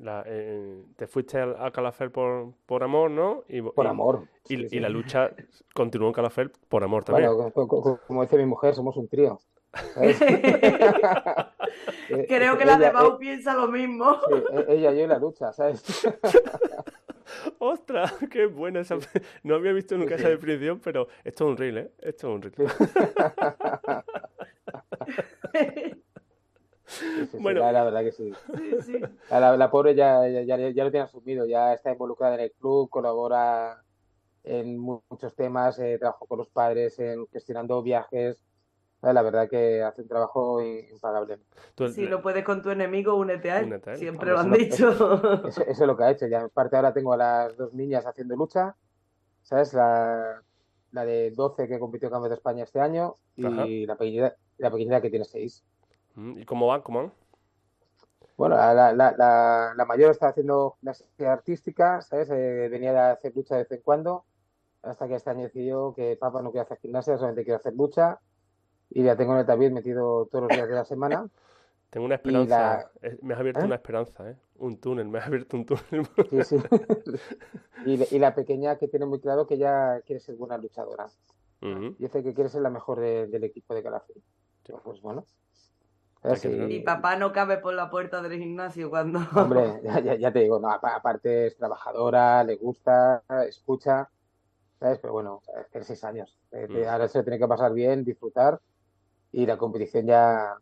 La- 0.00 0.24
eh, 0.26 0.82
te 0.96 1.06
fuiste 1.06 1.38
a, 1.40 1.70
Calafel 1.70 2.10
por, 2.10 2.52
por 2.66 2.82
amor, 2.82 3.10
¿no? 3.10 3.44
Y, 3.48 3.62
Por 3.62 3.86
y- 3.86 3.88
amor. 3.88 4.22
Y, 4.48 4.56
Sí, 4.56 4.64
y 4.64 4.68
sí. 4.68 4.80
la 4.80 4.88
lucha 4.88 5.30
continuó 5.74 6.08
en 6.08 6.14
Calafel 6.14 6.50
por 6.68 6.82
amor 6.82 7.04
también. 7.04 7.28
Bueno, 7.34 7.52
co- 7.52 7.68
co- 7.68 7.80
co- 7.82 8.00
como 8.06 8.22
dice 8.22 8.36
mi 8.36 8.46
mujer, 8.46 8.74
somos 8.74 8.96
un 8.96 9.08
trío. 9.08 9.38
Eh, 12.12 12.26
Creo 12.26 12.58
que 12.58 12.64
la 12.64 12.76
de 12.76 12.90
Mau 12.90 13.16
piensa 13.18 13.54
lo 13.54 13.68
mismo. 13.68 14.14
Sí, 14.26 14.34
e- 14.52 14.64
ella, 14.74 14.90
yo 14.92 15.04
y 15.04 15.06
la 15.06 15.18
lucha, 15.20 15.52
¿sabes? 15.52 15.80
¡Ostras! 17.60 18.12
¡Qué 18.32 18.46
buena 18.46 18.80
esa! 18.80 18.98
No 19.44 19.54
había 19.54 19.72
visto 19.72 19.96
nunca 19.96 20.16
Sí, 20.16 20.22
esa 20.22 20.30
definición, 20.30 20.80
pero 20.80 21.06
esto 21.22 21.44
es 21.44 21.50
un 21.50 21.56
reel, 21.56 21.78
¿eh? 21.78 21.92
Esto 22.00 22.28
es 22.28 22.34
un 22.34 22.42
reel. 22.42 22.68
Sí, 26.90 27.06
sí, 27.20 27.26
sí, 27.32 27.38
Bueno. 27.40 27.60
la, 27.60 27.72
la 27.72 27.84
verdad 27.84 28.00
que 28.00 28.12
sí. 28.12 28.32
Sí, 28.56 28.82
sí. 28.82 29.00
La, 29.30 29.38
la- 29.40 29.56
la 29.56 29.70
pobre 29.70 29.94
ya, 29.94 30.26
ya, 30.28 30.42
ya- 30.42 30.70
ya 30.70 30.84
lo 30.84 30.90
tiene 30.90 31.04
asumido, 31.04 31.46
ya 31.46 31.72
está 31.72 31.92
involucrada 31.92 32.34
en 32.34 32.40
el 32.40 32.52
club, 32.52 32.90
colabora 32.90 33.82
en 34.44 34.76
mu- 34.78 35.00
muchos 35.08 35.34
temas, 35.36 35.78
eh, 35.78 35.98
trabajó 35.98 36.26
con 36.26 36.38
los 36.38 36.48
padres, 36.48 36.98
en 36.98 37.26
gestionando 37.28 37.82
viajes. 37.82 38.42
La 39.02 39.22
verdad 39.22 39.48
que 39.48 39.82
hace 39.82 40.02
un 40.02 40.08
trabajo 40.08 40.60
i- 40.62 40.88
impagable. 40.90 41.38
Si 41.94 42.06
lo 42.06 42.20
puedes 42.20 42.44
con 42.44 42.60
tu 42.62 42.70
enemigo, 42.70 43.14
únete 43.14 43.50
a 43.50 43.60
él. 43.60 43.66
Únete 43.66 43.90
a 43.90 43.92
él. 43.94 43.98
Siempre 43.98 44.32
Hombre, 44.34 44.50
lo 44.50 44.56
han 44.56 44.60
eso 44.60 44.90
dicho. 44.90 45.46
Eso, 45.48 45.62
eso 45.62 45.70
es 45.70 45.86
lo 45.86 45.96
que 45.96 46.04
ha 46.04 46.10
hecho. 46.10 46.26
Ya 46.26 46.40
en 46.40 46.50
parte 46.50 46.76
ahora 46.76 46.92
tengo 46.92 47.12
a 47.14 47.16
las 47.16 47.56
dos 47.56 47.72
niñas 47.72 48.04
haciendo 48.06 48.36
lucha, 48.36 48.74
¿sabes? 49.42 49.72
La, 49.72 50.42
la 50.92 51.04
de 51.06 51.30
12 51.30 51.66
que 51.68 51.78
compitió 51.78 52.08
en 52.08 52.12
Campeonato 52.12 52.30
de 52.30 52.34
España 52.40 52.64
este 52.64 52.80
año 52.80 53.14
y 53.36 53.46
Ajá. 53.46 53.64
la 53.86 53.96
pequeñita, 53.96 54.36
la 54.58 54.70
pequeñita 54.70 55.00
que 55.00 55.08
tiene 55.10 55.24
6. 55.24 55.64
¿Y 56.36 56.44
cómo 56.44 56.66
van? 56.66 56.82
¿Cómo 56.82 57.00
van? 57.00 57.12
Bueno, 58.36 58.56
la, 58.56 58.72
la, 58.74 58.92
la, 58.92 59.14
la- 59.16 59.74
la 59.76 59.84
mayor 59.84 60.10
está 60.10 60.28
haciendo 60.28 60.76
gimnasia 60.80 61.32
artística, 61.32 62.00
¿sabes? 62.02 62.30
Eh, 62.30 62.68
venía 62.70 63.08
a 63.08 63.12
hacer 63.12 63.34
lucha 63.36 63.54
de 63.56 63.62
vez 63.62 63.72
en 63.72 63.82
cuando, 63.82 64.24
hasta 64.82 65.06
que 65.08 65.14
este 65.14 65.30
año 65.30 65.42
decidió 65.42 65.92
que 65.94 66.16
papá 66.16 66.40
no 66.42 66.50
quiere 66.50 66.62
hacer 66.62 66.78
gimnasia, 66.78 67.16
solamente 67.16 67.44
quiere 67.44 67.56
hacer 67.56 67.74
lucha. 67.74 68.18
Y 68.90 69.02
la 69.02 69.14
tengo 69.16 69.38
en 69.38 69.46
el 69.62 69.72
metido 69.72 70.26
todos 70.26 70.44
los 70.48 70.56
días 70.56 70.68
de 70.68 70.74
la 70.74 70.84
semana. 70.84 71.28
Tengo 71.90 72.06
una 72.06 72.16
esperanza. 72.16 72.90
eh, 73.02 73.18
Me 73.22 73.34
has 73.34 73.40
abierto 73.40 73.60
¿Eh? 73.60 73.64
una 73.64 73.74
esperanza, 73.76 74.30
¿eh? 74.30 74.36
Un 74.56 74.78
túnel, 74.78 75.08
me 75.08 75.18
has 75.18 75.26
abierto 75.26 75.56
un 75.56 75.66
túnel. 75.66 76.06
Sí, 76.30 76.42
sí. 76.44 76.56
Y, 77.86 77.96
la- 77.96 78.06
y 78.10 78.18
la 78.18 78.34
pequeña 78.34 78.76
que 78.76 78.88
tiene 78.88 79.06
muy 79.06 79.20
claro 79.20 79.46
que 79.46 79.54
ella 79.54 80.00
quiere 80.02 80.20
ser 80.20 80.36
buena 80.36 80.58
luchadora. 80.58 81.06
Ujú. 81.62 81.94
Dice 81.98 82.22
que 82.22 82.34
quiere 82.34 82.48
ser 82.50 82.62
la 82.62 82.70
mejor 82.70 83.00
de- 83.00 83.26
del 83.26 83.44
equipo 83.44 83.74
de 83.74 83.82
Calafell. 83.82 84.22
Sí. 84.66 84.72
Pues 84.84 85.00
bueno. 85.02 85.24
Mi 86.68 86.80
papá 86.80 87.16
no 87.16 87.32
cabe 87.32 87.56
por 87.58 87.72
la 87.74 87.88
puerta 87.90 88.20
del 88.20 88.38
gimnasio 88.38 88.90
cuando. 88.90 89.18
Hombre, 89.34 89.80
ya, 89.82 90.00
ya- 90.00 90.16
ya 90.16 90.32
te 90.32 90.40
digo, 90.40 90.58
no, 90.60 90.70
apa- 90.70 90.94
aparte 90.94 91.46
es 91.46 91.56
trabajadora, 91.56 92.44
le 92.44 92.56
gusta, 92.56 93.22
escucha, 93.48 94.10
¿sabes? 94.78 94.98
Pero 94.98 95.14
bueno, 95.14 95.40
es 95.58 95.66
que 95.68 95.82
seis 95.82 96.04
años. 96.04 96.38
Eh, 96.52 96.66
Mm. 96.68 96.88
Ahora 96.88 97.08
se 97.08 97.18
lo 97.18 97.24
tiene 97.24 97.38
que 97.38 97.48
pasar 97.48 97.72
bien, 97.72 98.04
disfrutar 98.04 98.60
y 99.32 99.46
la 99.46 99.56
competición 99.56 100.06
ya, 100.06 100.56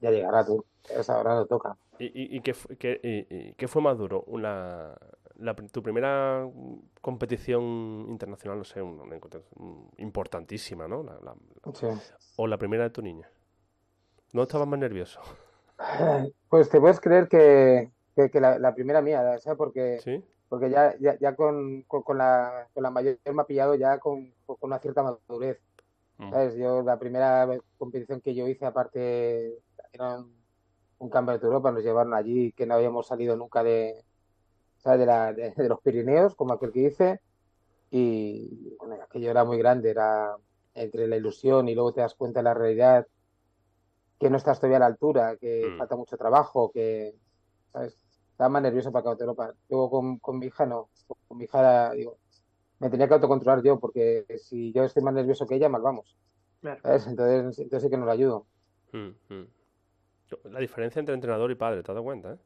ya 0.00 0.10
llegará 0.10 0.44
tú. 0.46 0.64
Ahora 1.08 1.34
no 1.34 1.46
toca. 1.46 1.76
¿Y, 1.98 2.04
y- 2.06 2.36
y 2.36 2.40
qué, 2.40 3.00
y- 3.02 3.26
y 3.50 3.54
qué 3.54 3.68
fue 3.68 3.82
más 3.82 3.98
duro? 3.98 4.22
Una, 4.28 4.94
la 5.36 5.54
pr- 5.56 5.70
tu 5.70 5.82
primera 5.82 6.46
mm, 6.46 6.78
competición 7.00 8.06
internacional, 8.08 8.58
no 8.58 8.64
sé, 8.64 8.80
una, 8.80 9.02
una 9.02 9.18
competición 9.20 9.90
importantísima, 9.98 10.86
¿no? 10.88 11.02
La- 11.02 11.18
la- 11.20 11.34
Sí. 11.74 11.86
o 12.36 12.46
la 12.46 12.56
primera 12.58 12.84
de 12.84 12.90
tu 12.90 13.02
niña. 13.02 13.28
¿No 14.32 14.42
estabas 14.42 14.68
más 14.68 14.78
nervioso? 14.80 15.20
Pues 16.48 16.68
te 16.68 16.80
puedes 16.80 17.00
creer 17.00 17.28
que, 17.28 17.90
que- 18.16 18.30
que 18.30 18.40
la, 18.40 18.58
la 18.58 18.74
primera 18.74 19.00
mía, 19.02 19.38
¿sabes? 19.38 19.56
Porque, 19.56 20.00
¿Sí? 20.00 20.24
porque 20.48 20.68
ya, 20.70 20.94
ya, 20.98 21.16
ya 21.18 21.34
con, 21.36 21.82
con, 21.82 22.02
con 22.02 22.18
la, 22.18 22.68
con 22.74 22.82
la 22.82 22.90
mayor 22.90 23.18
me 23.32 23.42
ha 23.42 23.46
pillado 23.46 23.74
ya 23.76 23.98
con, 23.98 24.32
con 24.46 24.56
una 24.62 24.78
cierta 24.80 25.02
madurez. 25.02 25.60
Mm. 26.18 26.30
¿Sabes? 26.30 26.54
Yo 26.56 26.82
la 26.82 26.98
primera 26.98 27.48
competición 27.78 28.20
que 28.20 28.34
yo 28.34 28.46
hice, 28.48 28.66
aparte, 28.66 29.58
era 29.92 30.18
un, 30.18 30.34
un 30.98 31.08
campeonato 31.10 31.46
de 31.46 31.52
Europa, 31.52 31.70
nos 31.72 31.82
llevaron 31.84 32.14
allí, 32.14 32.52
que 32.52 32.66
no 32.66 32.74
habíamos 32.74 33.06
salido 33.06 33.36
nunca 33.36 33.62
de, 33.62 34.04
¿sabes? 34.78 35.00
De, 35.00 35.06
la, 35.06 35.32
de, 35.32 35.52
de 35.56 35.68
los 35.68 35.80
Pirineos, 35.80 36.34
como 36.34 36.54
aquel 36.54 36.72
que 36.72 36.80
dice, 36.80 37.20
y 37.90 38.76
bueno, 38.78 38.96
aquello 39.02 39.30
era 39.30 39.44
muy 39.44 39.58
grande, 39.58 39.90
era 39.90 40.36
entre 40.74 41.08
la 41.08 41.16
ilusión 41.16 41.68
y 41.68 41.74
luego 41.74 41.92
te 41.92 42.00
das 42.02 42.14
cuenta 42.14 42.40
de 42.40 42.44
la 42.44 42.54
realidad, 42.54 43.06
que 44.20 44.28
no 44.30 44.36
estás 44.36 44.60
todavía 44.60 44.76
a 44.76 44.80
la 44.80 44.86
altura, 44.86 45.36
que 45.38 45.70
Mm. 45.72 45.78
falta 45.78 45.96
mucho 45.96 46.16
trabajo, 46.18 46.70
que, 46.70 47.14
¿sabes? 47.72 47.98
Estaba 48.32 48.50
más 48.50 48.62
nervioso 48.62 48.92
para 48.92 49.14
de 49.14 49.22
Europa. 49.24 49.54
Luego 49.70 49.90
con, 49.90 50.18
con 50.18 50.38
mi 50.38 50.46
hija 50.46 50.66
no, 50.66 50.90
con 51.26 51.38
mi 51.38 51.44
hija, 51.44 51.92
digo, 51.92 52.18
me 52.78 52.90
tenía 52.90 53.08
que 53.08 53.14
autocontrolar 53.14 53.62
yo, 53.62 53.80
porque 53.80 54.26
si 54.38 54.72
yo 54.72 54.84
estoy 54.84 55.02
más 55.02 55.14
nervioso 55.14 55.46
que 55.46 55.54
ella, 55.56 55.70
mal 55.70 55.80
vamos. 55.82 56.16
Claro. 56.60 56.80
¿sabes? 56.82 57.06
Entonces, 57.06 57.58
entonces 57.58 57.82
sí 57.86 57.90
que 57.90 57.96
no 57.96 58.04
la 58.04 58.12
ayudo. 58.12 58.46
Mm, 58.92 59.08
mm. 59.34 59.46
La 60.44 60.60
diferencia 60.60 61.00
entre 61.00 61.14
entrenador 61.14 61.50
y 61.50 61.54
padre, 61.54 61.82
¿te 61.82 61.90
has 61.90 61.94
dado 61.94 62.04
cuenta? 62.04 62.34
eh? 62.34 62.38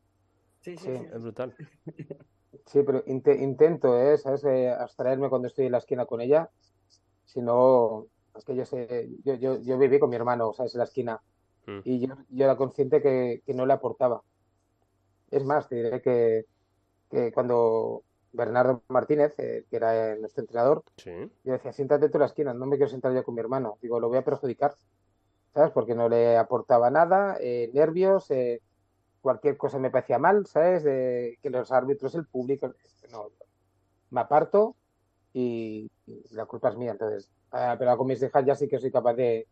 Sí, 0.61 0.77
sí, 0.79 0.85
Sí. 0.87 0.97
sí. 0.97 1.07
Es 1.13 1.23
brutal. 1.23 1.57
Sí, 2.67 2.83
pero 2.85 3.03
inte- 3.07 3.35
intento, 3.43 4.01
¿eh? 4.01 4.17
¿Sabes? 4.17 4.45
Eh, 4.45 4.71
abstraerme 4.71 5.29
cuando 5.29 5.49
estoy 5.49 5.67
en 5.67 5.73
la 5.73 5.79
esquina 5.79 6.07
con 6.07 6.21
ella. 6.21 6.49
Si 7.25 7.43
no, 7.43 8.07
es 8.33 8.45
que 8.45 8.55
yo 8.55 8.65
sé, 8.65 9.09
yo, 9.25 9.35
yo, 9.35 9.61
yo 9.61 9.77
viví 9.77 9.99
con 9.99 10.09
mi 10.09 10.15
hermano, 10.17 10.53
¿sabes? 10.55 10.73
En 10.75 10.79
la 10.79 10.85
esquina. 10.85 11.21
Mm. 11.67 11.81
Y 11.85 12.07
yo, 12.07 12.15
yo 12.29 12.45
era 12.45 12.57
consciente 12.57 13.01
que, 13.03 13.43
que 13.47 13.55
no 13.55 13.67
le 13.67 13.73
aportaba. 13.73 14.23
Es 15.31 15.45
más, 15.45 15.69
te 15.69 15.77
diré 15.77 16.01
que, 16.03 16.45
que 17.11 17.33
cuando 17.33 18.03
Bernardo 18.33 18.83
Martínez, 18.89 19.35
eh, 19.39 19.65
que 19.71 19.77
era 19.77 20.17
nuestro 20.17 20.43
entrenador, 20.43 20.85
Sí. 20.97 21.11
yo 21.45 21.53
decía, 21.53 21.73
siéntate 21.73 22.09
tú 22.09 22.19
en 22.19 22.21
la 22.21 22.27
esquina, 22.27 22.55
no 22.55 22.67
me 22.67 22.77
quiero 22.77 22.91
sentar 22.91 23.13
yo 23.15 23.25
con 23.25 23.35
mi 23.35 23.41
hermano. 23.41 23.79
Digo, 23.83 24.01
lo 24.01 24.09
voy 24.09 24.19
a 24.19 24.25
perjudicar, 24.25 24.75
¿sabes? 25.55 25.71
Porque 25.73 25.95
no 25.95 26.09
le 26.09 26.37
aportaba 26.37 26.91
nada, 26.91 27.37
eh, 27.41 27.71
nervios, 27.73 28.31
eh, 28.31 28.61
cualquier 29.21 29.57
cosa 29.57 29.79
me 29.79 29.91
parecía 29.91 30.19
mal, 30.19 30.47
¿sabes? 30.47 30.83
Que 30.85 31.51
los 31.51 31.73
árbitros, 31.73 32.15
el 32.15 32.27
público, 32.27 32.75
no, 33.11 33.31
me 34.11 34.21
aparto 34.21 34.77
y, 35.33 35.91
y 36.07 36.23
la 36.35 36.47
culpa 36.47 36.69
es 36.71 36.77
mía. 36.77 36.93
Entonces, 36.93 37.31
ah, 37.53 37.77
pero 37.79 37.97
con 37.97 38.07
mis 38.07 38.23
hijas 38.23 38.45
ya 38.45 38.55
sí 38.55 38.69
que 38.69 38.79
soy 38.79 38.91
capaz 38.93 39.15
de, 39.15 39.47